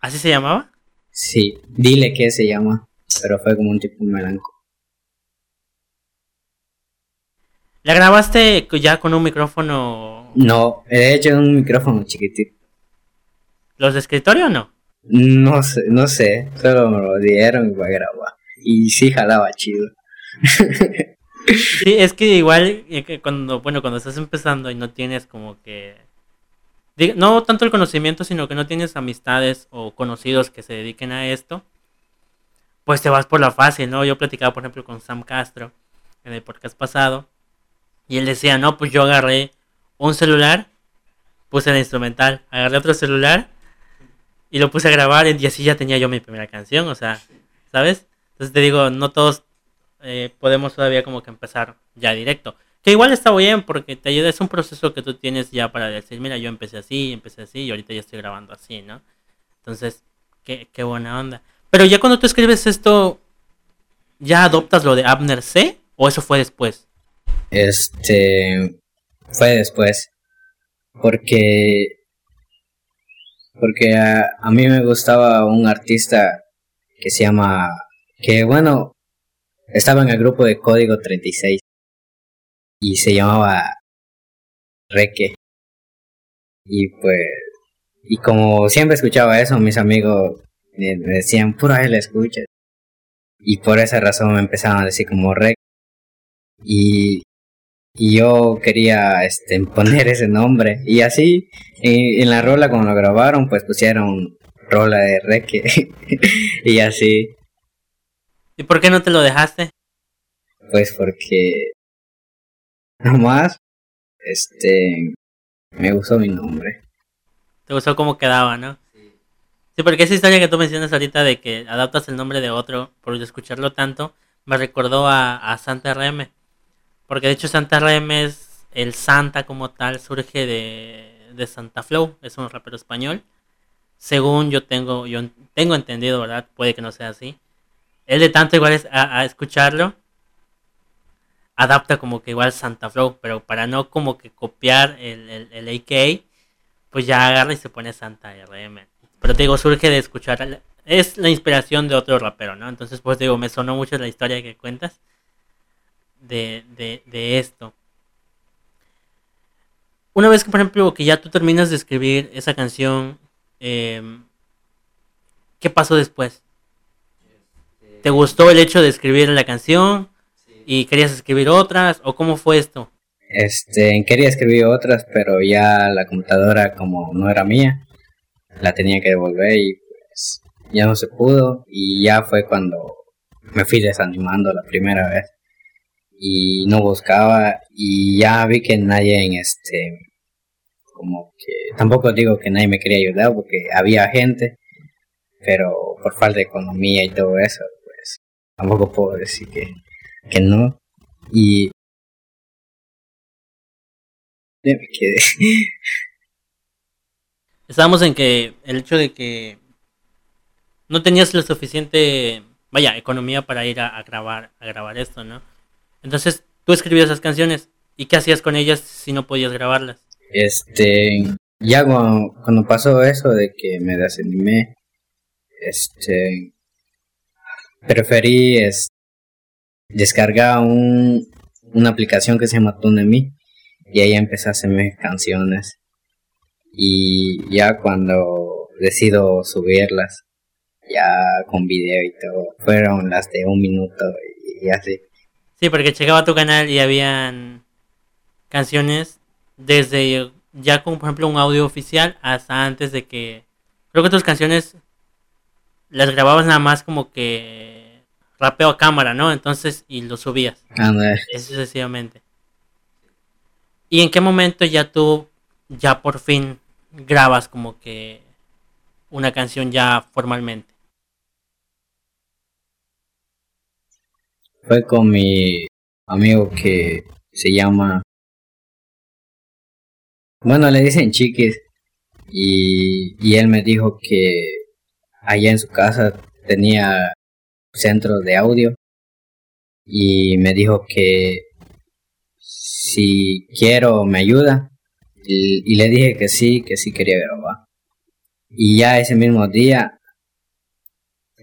¿Así 0.00 0.18
se 0.18 0.30
llamaba? 0.30 0.72
Sí, 1.10 1.58
dile 1.68 2.14
qué 2.14 2.30
se 2.30 2.46
llama, 2.46 2.88
pero 3.20 3.38
fue 3.38 3.54
como 3.54 3.70
un 3.70 3.78
tipo 3.78 4.02
melanco. 4.02 4.50
¿La 7.82 7.94
grabaste 7.94 8.66
ya 8.80 8.98
con 8.98 9.12
un 9.12 9.22
micrófono? 9.22 10.32
No, 10.34 10.84
he 10.88 11.14
hecho 11.14 11.36
un 11.36 11.56
micrófono 11.56 12.04
chiquitito. 12.04 12.56
¿Los 13.76 13.92
de 13.92 14.00
escritorio 14.00 14.46
o 14.46 14.50
no? 14.50 14.72
No 15.02 15.62
sé, 15.62 15.82
no 15.88 16.06
sé, 16.06 16.50
solo 16.56 16.90
me 16.90 16.98
lo 17.02 17.18
dieron 17.18 17.70
y 17.70 17.74
voy 17.74 17.86
a 17.86 17.90
grabar. 17.90 18.34
Y 18.62 18.90
sí 18.90 19.10
jalaba 19.10 19.50
chido. 19.52 19.86
sí, 21.82 21.96
es 21.98 22.12
que 22.14 22.26
igual 22.36 22.84
eh, 22.88 23.20
cuando, 23.22 23.60
bueno, 23.60 23.82
cuando 23.82 23.98
estás 23.98 24.16
empezando 24.16 24.70
y 24.70 24.74
no 24.74 24.90
tienes 24.90 25.26
como 25.26 25.60
que 25.62 25.96
no 27.16 27.42
tanto 27.42 27.64
el 27.64 27.70
conocimiento, 27.70 28.24
sino 28.24 28.48
que 28.48 28.54
no 28.54 28.66
tienes 28.66 28.96
amistades 28.96 29.68
o 29.70 29.94
conocidos 29.94 30.50
que 30.50 30.62
se 30.62 30.74
dediquen 30.74 31.12
a 31.12 31.28
esto, 31.28 31.62
pues 32.84 33.02
te 33.02 33.10
vas 33.10 33.26
por 33.26 33.40
la 33.40 33.50
fácil, 33.50 33.90
¿no? 33.90 34.04
Yo 34.04 34.18
platicaba, 34.18 34.52
por 34.52 34.62
ejemplo, 34.62 34.84
con 34.84 35.00
Sam 35.00 35.22
Castro 35.22 35.72
en 36.24 36.32
el 36.32 36.42
podcast 36.42 36.76
pasado, 36.76 37.28
y 38.08 38.18
él 38.18 38.26
decía, 38.26 38.58
no, 38.58 38.76
pues 38.76 38.90
yo 38.92 39.02
agarré 39.02 39.52
un 39.96 40.14
celular, 40.14 40.66
puse 41.48 41.70
el 41.70 41.78
instrumental, 41.78 42.42
agarré 42.50 42.76
otro 42.76 42.92
celular 42.92 43.48
y 44.50 44.58
lo 44.58 44.70
puse 44.70 44.88
a 44.88 44.90
grabar 44.90 45.26
y 45.28 45.46
así 45.46 45.62
ya 45.62 45.76
tenía 45.76 45.98
yo 45.98 46.08
mi 46.08 46.20
primera 46.20 46.46
canción, 46.48 46.88
o 46.88 46.94
sea, 46.94 47.20
¿sabes? 47.70 48.06
Entonces 48.32 48.52
te 48.52 48.60
digo, 48.60 48.90
no 48.90 49.12
todos 49.12 49.44
eh, 50.02 50.34
podemos 50.38 50.74
todavía 50.74 51.04
como 51.04 51.22
que 51.22 51.30
empezar 51.30 51.76
ya 51.94 52.12
directo. 52.12 52.56
Que 52.82 52.92
igual 52.92 53.12
está 53.12 53.34
bien 53.34 53.62
porque 53.62 53.96
te 53.96 54.08
ayuda, 54.08 54.30
es 54.30 54.40
un 54.40 54.48
proceso 54.48 54.94
que 54.94 55.02
tú 55.02 55.14
tienes 55.14 55.50
ya 55.50 55.70
para 55.70 55.90
decir, 55.90 56.20
mira, 56.20 56.38
yo 56.38 56.48
empecé 56.48 56.78
así, 56.78 57.12
empecé 57.12 57.42
así 57.42 57.60
y 57.60 57.70
ahorita 57.70 57.92
ya 57.92 58.00
estoy 58.00 58.18
grabando 58.18 58.54
así, 58.54 58.80
¿no? 58.80 59.02
Entonces, 59.58 60.02
qué, 60.44 60.68
qué 60.72 60.82
buena 60.82 61.20
onda. 61.20 61.42
Pero 61.68 61.84
ya 61.84 62.00
cuando 62.00 62.18
tú 62.18 62.26
escribes 62.26 62.66
esto, 62.66 63.20
¿ya 64.18 64.44
adoptas 64.44 64.84
lo 64.84 64.94
de 64.94 65.04
Abner 65.04 65.42
C 65.42 65.78
o 65.96 66.08
eso 66.08 66.22
fue 66.22 66.38
después? 66.38 66.86
Este, 67.50 68.80
fue 69.30 69.56
después. 69.56 70.10
Porque, 71.02 71.86
porque 73.58 73.94
a, 73.94 74.30
a 74.40 74.50
mí 74.50 74.66
me 74.66 74.84
gustaba 74.84 75.44
un 75.44 75.66
artista 75.66 76.44
que 76.98 77.10
se 77.10 77.24
llama, 77.24 77.68
que 78.18 78.44
bueno, 78.44 78.96
estaba 79.68 80.02
en 80.02 80.08
el 80.08 80.18
grupo 80.18 80.44
de 80.44 80.58
Código 80.58 80.98
36 80.98 81.59
y 82.80 82.96
se 82.96 83.14
llamaba 83.14 83.74
Reque. 84.88 85.34
Y 86.64 86.88
pues, 86.88 87.20
y 88.04 88.16
como 88.16 88.68
siempre 88.68 88.94
escuchaba 88.94 89.40
eso, 89.40 89.58
mis 89.58 89.76
amigos 89.76 90.40
me, 90.76 90.96
decían, 90.96 91.56
pura 91.56 91.84
él 91.84 91.94
escucha. 91.94 92.42
Y 93.38 93.58
por 93.58 93.78
esa 93.78 94.00
razón 94.00 94.34
me 94.34 94.40
empezaban 94.40 94.82
a 94.82 94.86
decir 94.86 95.06
como 95.06 95.34
Reque. 95.34 95.54
Y, 96.64 97.22
y 97.94 98.18
yo 98.18 98.58
quería 98.62 99.24
este, 99.24 99.60
poner 99.74 100.08
ese 100.08 100.28
nombre. 100.28 100.82
Y 100.86 101.02
así, 101.02 101.50
en, 101.82 102.30
la 102.30 102.42
rola 102.42 102.70
cuando 102.70 102.88
lo 102.88 102.94
grabaron, 102.94 103.48
pues 103.48 103.64
pusieron 103.64 104.38
rola 104.70 104.98
de 104.98 105.20
Reque. 105.20 105.62
y 106.64 106.80
así. 106.80 107.36
¿Y 108.56 108.64
por 108.64 108.80
qué 108.80 108.90
no 108.90 109.02
te 109.02 109.10
lo 109.10 109.20
dejaste? 109.20 109.70
Pues 110.70 110.92
porque 110.92 111.72
Nomás, 113.02 113.58
este, 114.18 115.14
me 115.70 115.92
gustó 115.92 116.18
mi 116.18 116.28
nombre. 116.28 116.82
¿Te 117.64 117.72
gustó 117.72 117.96
cómo 117.96 118.18
quedaba, 118.18 118.58
no? 118.58 118.76
Sí. 118.92 119.82
porque 119.82 120.02
esa 120.02 120.14
historia 120.14 120.38
que 120.38 120.48
tú 120.48 120.58
mencionas 120.58 120.92
ahorita 120.92 121.24
de 121.24 121.40
que 121.40 121.64
adaptas 121.66 122.08
el 122.08 122.16
nombre 122.16 122.42
de 122.42 122.50
otro 122.50 122.90
por 123.00 123.14
escucharlo 123.14 123.72
tanto, 123.72 124.12
me 124.44 124.58
recordó 124.58 125.08
a, 125.08 125.56
Santa 125.58 125.94
RM. 125.94 126.28
Porque 127.06 127.28
de 127.28 127.32
hecho 127.32 127.48
Santa 127.48 127.80
RM 127.80 128.10
es 128.10 128.66
el 128.72 128.92
Santa 128.92 129.46
como 129.46 129.70
tal, 129.70 129.98
surge 129.98 130.44
de, 130.44 131.32
de 131.32 131.46
Santa 131.46 131.82
Flow, 131.82 132.18
es 132.20 132.36
un 132.36 132.50
rapero 132.50 132.76
español. 132.76 133.22
Según 133.96 134.50
yo 134.50 134.64
tengo, 134.64 135.06
yo 135.06 135.22
tengo 135.54 135.74
entendido, 135.74 136.20
¿verdad? 136.20 136.46
Puede 136.54 136.74
que 136.74 136.82
no 136.82 136.92
sea 136.92 137.08
así. 137.08 137.38
Él 138.06 138.20
de 138.20 138.28
tanto 138.28 138.56
igual 138.56 138.74
es 138.74 138.86
a 138.90 139.24
escucharlo, 139.24 139.94
adapta 141.56 141.98
como 141.98 142.22
que 142.22 142.30
igual 142.30 142.52
Santa 142.52 142.90
Flow, 142.90 143.18
pero 143.20 143.40
para 143.40 143.66
no 143.66 143.90
como 143.90 144.18
que 144.18 144.30
copiar 144.30 144.96
el, 145.00 145.48
el, 145.52 145.68
AK, 145.68 146.22
pues 146.90 147.06
ya 147.06 147.28
agarra 147.28 147.52
y 147.52 147.56
se 147.56 147.68
pone 147.68 147.92
Santa 147.92 148.32
RM. 148.32 148.86
Pero 149.20 149.34
te 149.34 149.42
digo, 149.42 149.58
surge 149.58 149.90
de 149.90 149.98
escuchar, 149.98 150.62
es 150.84 151.18
la 151.18 151.28
inspiración 151.28 151.88
de 151.88 151.94
otro 151.94 152.18
rapero, 152.18 152.56
¿no? 152.56 152.68
Entonces, 152.68 153.00
pues 153.00 153.18
digo, 153.18 153.36
me 153.36 153.48
sonó 153.48 153.76
mucho 153.76 153.98
la 153.98 154.08
historia 154.08 154.42
que 154.42 154.56
cuentas 154.56 155.00
de, 156.20 156.64
de, 157.06 157.38
esto. 157.38 157.72
Una 160.12 160.28
vez 160.28 160.44
que, 160.44 160.50
por 160.50 160.60
ejemplo, 160.60 160.92
que 160.94 161.04
ya 161.04 161.20
tú 161.20 161.30
terminas 161.30 161.70
de 161.70 161.76
escribir 161.76 162.30
esa 162.34 162.54
canción, 162.54 163.18
em, 163.60 164.24
¿qué 165.58 165.70
pasó 165.70 165.94
después? 165.94 166.42
¿Te 168.02 168.10
gustó 168.10 168.50
el 168.50 168.58
hecho 168.58 168.80
de 168.80 168.88
escribir 168.88 169.28
la 169.28 169.44
canción? 169.44 170.08
¿Y 170.72 170.84
querías 170.84 171.10
escribir 171.10 171.48
otras 171.48 172.00
o 172.04 172.14
cómo 172.14 172.36
fue 172.36 172.56
esto? 172.56 172.92
Este, 173.28 174.04
quería 174.06 174.28
escribir 174.28 174.66
otras, 174.66 175.04
pero 175.12 175.42
ya 175.42 175.88
la 175.88 176.06
computadora 176.06 176.76
como 176.76 177.12
no 177.12 177.28
era 177.28 177.42
mía, 177.42 177.88
la 178.60 178.72
tenía 178.72 179.00
que 179.00 179.08
devolver 179.08 179.58
y 179.58 179.74
pues 179.74 180.40
ya 180.72 180.86
no 180.86 180.94
se 180.94 181.08
pudo 181.08 181.64
y 181.66 182.04
ya 182.04 182.22
fue 182.22 182.46
cuando 182.46 182.76
me 183.52 183.64
fui 183.64 183.80
desanimando 183.80 184.52
la 184.52 184.62
primera 184.62 185.10
vez 185.10 185.32
y 186.16 186.66
no 186.66 186.80
buscaba 186.82 187.58
y 187.74 188.20
ya 188.20 188.46
vi 188.46 188.62
que 188.62 188.78
nadie 188.78 189.26
en 189.26 189.34
este 189.34 189.98
como 190.94 191.32
que 191.36 191.76
tampoco 191.76 192.12
digo 192.12 192.38
que 192.38 192.50
nadie 192.50 192.68
me 192.68 192.78
quería 192.78 193.08
ayudar 193.08 193.34
porque 193.34 193.64
había 193.74 194.08
gente 194.10 194.58
pero 195.40 195.72
por 196.00 196.14
falta 196.14 196.36
de 196.36 196.42
economía 196.42 197.02
y 197.02 197.10
todo 197.10 197.36
eso 197.40 197.64
pues 197.84 198.20
tampoco 198.56 198.92
puedo 198.92 199.16
decir 199.16 199.48
que 199.48 199.66
que 200.28 200.40
no. 200.40 200.78
Y 201.32 201.70
me 204.62 204.78
quedé. 204.78 205.16
Estábamos 207.68 208.02
en 208.02 208.14
que 208.14 208.54
el 208.64 208.78
hecho 208.78 208.96
de 208.96 209.12
que 209.12 209.58
no 210.88 211.02
tenías 211.02 211.32
lo 211.34 211.42
suficiente, 211.42 212.42
vaya, 212.70 212.96
economía 212.96 213.42
para 213.42 213.64
ir 213.64 213.80
a, 213.80 214.02
grabar, 214.02 214.50
a 214.58 214.66
grabar 214.66 214.98
esto, 214.98 215.22
¿no? 215.22 215.40
Entonces 216.02 216.42
tú 216.64 216.72
escribías 216.72 217.06
esas 217.06 217.20
canciones 217.20 217.68
y 217.96 218.06
qué 218.06 218.16
hacías 218.16 218.42
con 218.42 218.56
ellas 218.56 218.80
si 218.80 219.12
no 219.12 219.26
podías 219.26 219.52
grabarlas. 219.52 220.02
Este, 220.32 221.24
ya 221.60 221.84
cuando, 221.84 222.34
cuando 222.42 222.66
pasó 222.66 223.02
eso 223.02 223.30
de 223.30 223.52
que 223.56 223.78
me 223.80 223.96
desanimé, 223.96 224.74
este, 225.60 226.52
preferí, 227.86 228.58
este, 228.58 228.94
descarga 229.92 230.60
un, 230.60 231.26
una 231.72 231.90
aplicación 231.90 232.38
que 232.38 232.46
se 232.46 232.56
llama 232.56 232.78
TuneMe 232.80 233.32
y 233.92 234.00
ahí 234.00 234.12
empecé 234.14 234.48
a 234.48 234.52
hacerme 234.52 234.96
canciones. 235.00 235.78
Y 236.72 237.54
ya 237.54 237.78
cuando 237.78 238.68
decido 238.78 239.42
subirlas, 239.44 240.24
ya 240.88 241.12
con 241.46 241.66
video 241.66 242.02
y 242.02 242.12
todo, 242.20 242.46
fueron 242.58 243.10
las 243.10 243.30
de 243.30 243.44
un 243.46 243.60
minuto 243.60 244.04
y, 244.62 244.70
así. 244.70 245.00
Sí, 245.60 245.70
porque 245.70 245.92
llegaba 245.92 246.20
a 246.20 246.24
tu 246.24 246.34
canal 246.34 246.68
y 246.68 246.78
habían 246.78 247.64
canciones 248.48 249.20
desde 249.56 250.30
ya 250.52 250.82
con 250.82 250.98
por 250.98 251.08
ejemplo 251.08 251.28
un 251.28 251.36
audio 251.36 251.64
oficial 251.64 252.18
hasta 252.22 252.64
antes 252.64 252.92
de 252.92 253.04
que 253.04 253.44
creo 253.92 254.02
que 254.02 254.10
tus 254.10 254.24
canciones 254.24 254.74
las 255.90 256.10
grababas 256.10 256.46
nada 256.46 256.58
más 256.58 256.82
como 256.82 257.12
que 257.12 257.69
rapeo 258.40 258.70
a 258.70 258.78
cámara, 258.78 259.12
¿no? 259.12 259.30
Entonces, 259.30 259.84
y 259.86 260.00
lo 260.00 260.16
subías. 260.16 260.64
sucesivamente. 261.34 262.22
¿Y 263.90 264.00
en 264.00 264.10
qué 264.10 264.20
momento 264.20 264.64
ya 264.64 264.90
tú, 264.90 265.28
ya 265.68 266.00
por 266.00 266.18
fin 266.18 266.58
grabas 266.90 267.48
como 267.48 267.78
que 267.78 268.22
una 269.10 269.30
canción 269.32 269.70
ya 269.70 270.06
formalmente? 270.12 270.72
Fue 274.62 274.82
con 274.84 275.10
mi 275.10 275.66
amigo 276.06 276.50
que 276.50 277.04
se 277.32 277.52
llama... 277.52 278.02
Bueno, 280.42 280.70
le 280.70 280.80
dicen 280.80 281.10
chiquis. 281.10 281.60
Y, 282.32 283.16
y 283.20 283.36
él 283.36 283.48
me 283.48 283.62
dijo 283.62 283.98
que 284.00 284.44
allá 285.20 285.50
en 285.50 285.58
su 285.58 285.68
casa 285.68 286.14
tenía 286.46 287.12
centros 287.72 288.24
de 288.24 288.36
audio. 288.36 288.74
Y 289.84 290.38
me 290.38 290.54
dijo 290.54 290.84
que 290.88 291.42
si 292.38 293.46
quiero 293.58 294.04
me 294.04 294.20
ayuda. 294.20 294.70
Y, 295.24 295.62
y 295.72 295.76
le 295.76 295.88
dije 295.88 296.16
que 296.16 296.28
sí, 296.28 296.62
que 296.62 296.76
sí 296.76 296.92
quería 296.92 297.18
grabar. 297.18 297.66
Y 298.50 298.78
ya 298.78 298.98
ese 298.98 299.14
mismo 299.14 299.46
día 299.48 300.00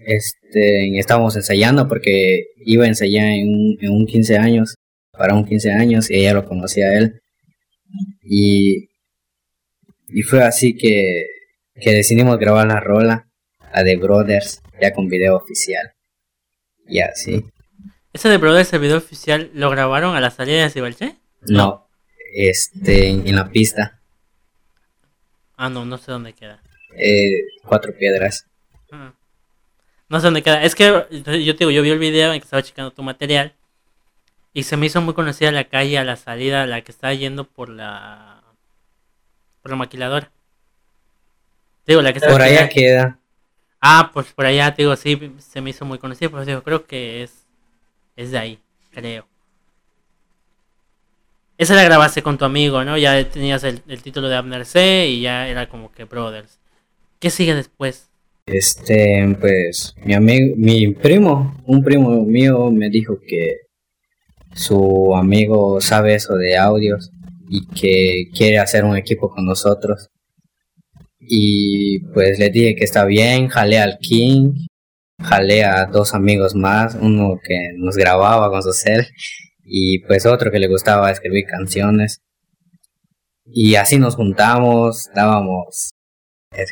este, 0.08 0.98
estábamos 0.98 1.36
ensayando 1.36 1.86
porque 1.86 2.46
iba 2.64 2.84
a 2.84 2.88
ensayar 2.88 3.26
en 3.26 3.48
un, 3.48 3.78
en 3.80 3.90
un 3.90 4.06
15 4.06 4.38
años, 4.38 4.74
para 5.12 5.34
un 5.34 5.44
15 5.44 5.70
años, 5.72 6.10
y 6.10 6.16
ella 6.16 6.34
lo 6.34 6.46
conocía 6.46 6.86
a 6.86 6.98
él. 6.98 7.20
Y, 8.22 8.88
y 10.08 10.22
fue 10.22 10.42
así 10.42 10.76
que, 10.76 11.26
que 11.74 11.92
decidimos 11.92 12.38
grabar 12.38 12.66
la 12.66 12.80
rola, 12.80 13.28
la 13.74 13.82
de 13.82 13.96
Brothers, 13.96 14.62
ya 14.80 14.92
con 14.92 15.08
video 15.08 15.36
oficial. 15.36 15.92
Y 16.88 17.00
así. 17.00 17.44
¿Ese 18.12 18.28
de 18.28 18.38
Brothers, 18.38 18.72
el 18.72 18.80
video 18.80 18.96
oficial, 18.96 19.50
lo 19.54 19.70
grabaron 19.70 20.16
a 20.16 20.20
la 20.20 20.30
salida 20.30 20.62
de 20.62 20.70
Cibalché? 20.70 21.16
No, 21.42 21.86
este, 22.32 23.10
en 23.10 23.36
la 23.36 23.50
pista. 23.50 24.00
Ah, 25.56 25.68
no, 25.68 25.84
no 25.84 25.98
sé 25.98 26.10
dónde 26.10 26.32
queda. 26.32 26.62
Eh, 26.96 27.44
cuatro 27.64 27.92
piedras. 27.96 28.46
Ah. 28.90 29.12
No 30.08 30.20
sé 30.20 30.26
dónde 30.26 30.42
queda. 30.42 30.62
Es 30.62 30.74
que 30.74 30.84
yo 30.84 31.22
te 31.22 31.58
digo, 31.58 31.70
yo 31.70 31.82
vi 31.82 31.90
el 31.90 31.98
video 31.98 32.32
en 32.32 32.40
que 32.40 32.44
estaba 32.44 32.62
checando 32.62 32.92
tu 32.92 33.02
material 33.02 33.54
y 34.54 34.62
se 34.62 34.76
me 34.76 34.86
hizo 34.86 35.00
muy 35.02 35.14
conocida 35.14 35.52
la 35.52 35.64
calle 35.64 35.98
a 35.98 36.04
la 36.04 36.16
salida, 36.16 36.66
la 36.66 36.82
que 36.82 36.92
estaba 36.92 37.12
yendo 37.12 37.44
por 37.44 37.68
la 37.68 38.42
por 39.62 39.70
la 39.70 39.76
maquiladora. 39.76 40.30
Te 41.84 41.92
digo, 41.92 42.02
la 42.02 42.12
que 42.12 42.18
está 42.18 42.30
Por 42.30 42.42
allá 42.42 42.68
queda. 42.68 43.18
Ah, 43.80 44.10
pues 44.12 44.32
por 44.32 44.46
allá, 44.46 44.74
te 44.74 44.82
digo, 44.82 44.96
sí, 44.96 45.32
se 45.38 45.60
me 45.60 45.70
hizo 45.70 45.84
muy 45.84 45.98
conocida, 45.98 46.30
pero 46.30 46.44
digo, 46.44 46.62
creo 46.62 46.86
que 46.86 47.22
es 47.22 47.48
es 48.18 48.32
de 48.32 48.38
ahí, 48.38 48.58
creo. 48.90 49.26
Esa 51.56 51.76
la 51.76 51.84
grabaste 51.84 52.20
con 52.20 52.36
tu 52.36 52.44
amigo, 52.44 52.84
¿no? 52.84 52.98
Ya 52.98 53.28
tenías 53.30 53.62
el, 53.62 53.80
el 53.86 54.02
título 54.02 54.28
de 54.28 54.34
Abner 54.34 54.66
C 54.66 55.06
y 55.08 55.20
ya 55.20 55.48
era 55.48 55.68
como 55.68 55.92
que 55.92 56.04
Brothers. 56.04 56.58
¿Qué 57.20 57.30
sigue 57.30 57.54
después? 57.54 58.08
Este, 58.46 59.36
pues, 59.40 59.94
mi 60.04 60.14
amigo, 60.14 60.56
mi 60.56 60.94
primo, 60.94 61.56
un 61.66 61.84
primo 61.84 62.24
mío 62.24 62.72
me 62.72 62.90
dijo 62.90 63.20
que 63.24 63.58
su 64.52 65.14
amigo 65.14 65.80
sabe 65.80 66.14
eso 66.14 66.34
de 66.34 66.56
audios 66.56 67.12
y 67.48 67.66
que 67.66 68.30
quiere 68.36 68.58
hacer 68.58 68.84
un 68.84 68.96
equipo 68.96 69.30
con 69.30 69.44
nosotros. 69.44 70.10
Y 71.30 72.00
pues 72.14 72.38
le 72.38 72.50
dije 72.50 72.74
que 72.74 72.84
está 72.84 73.04
bien, 73.04 73.48
jalé 73.48 73.78
al 73.78 73.98
King, 73.98 74.54
jalé 75.20 75.64
a 75.64 75.86
dos 75.86 76.14
amigos 76.14 76.54
más, 76.54 76.96
uno 77.00 77.38
que 77.42 77.72
nos 77.76 77.96
grababa 77.96 78.50
con 78.50 78.62
su 78.62 78.72
cel 78.72 79.06
y 79.62 79.98
pues 80.00 80.24
otro 80.24 80.50
que 80.50 80.58
le 80.58 80.68
gustaba 80.68 81.10
escribir 81.10 81.44
canciones. 81.46 82.20
Y 83.44 83.74
así 83.74 83.98
nos 83.98 84.16
juntamos, 84.16 85.08
dábamos 85.14 85.90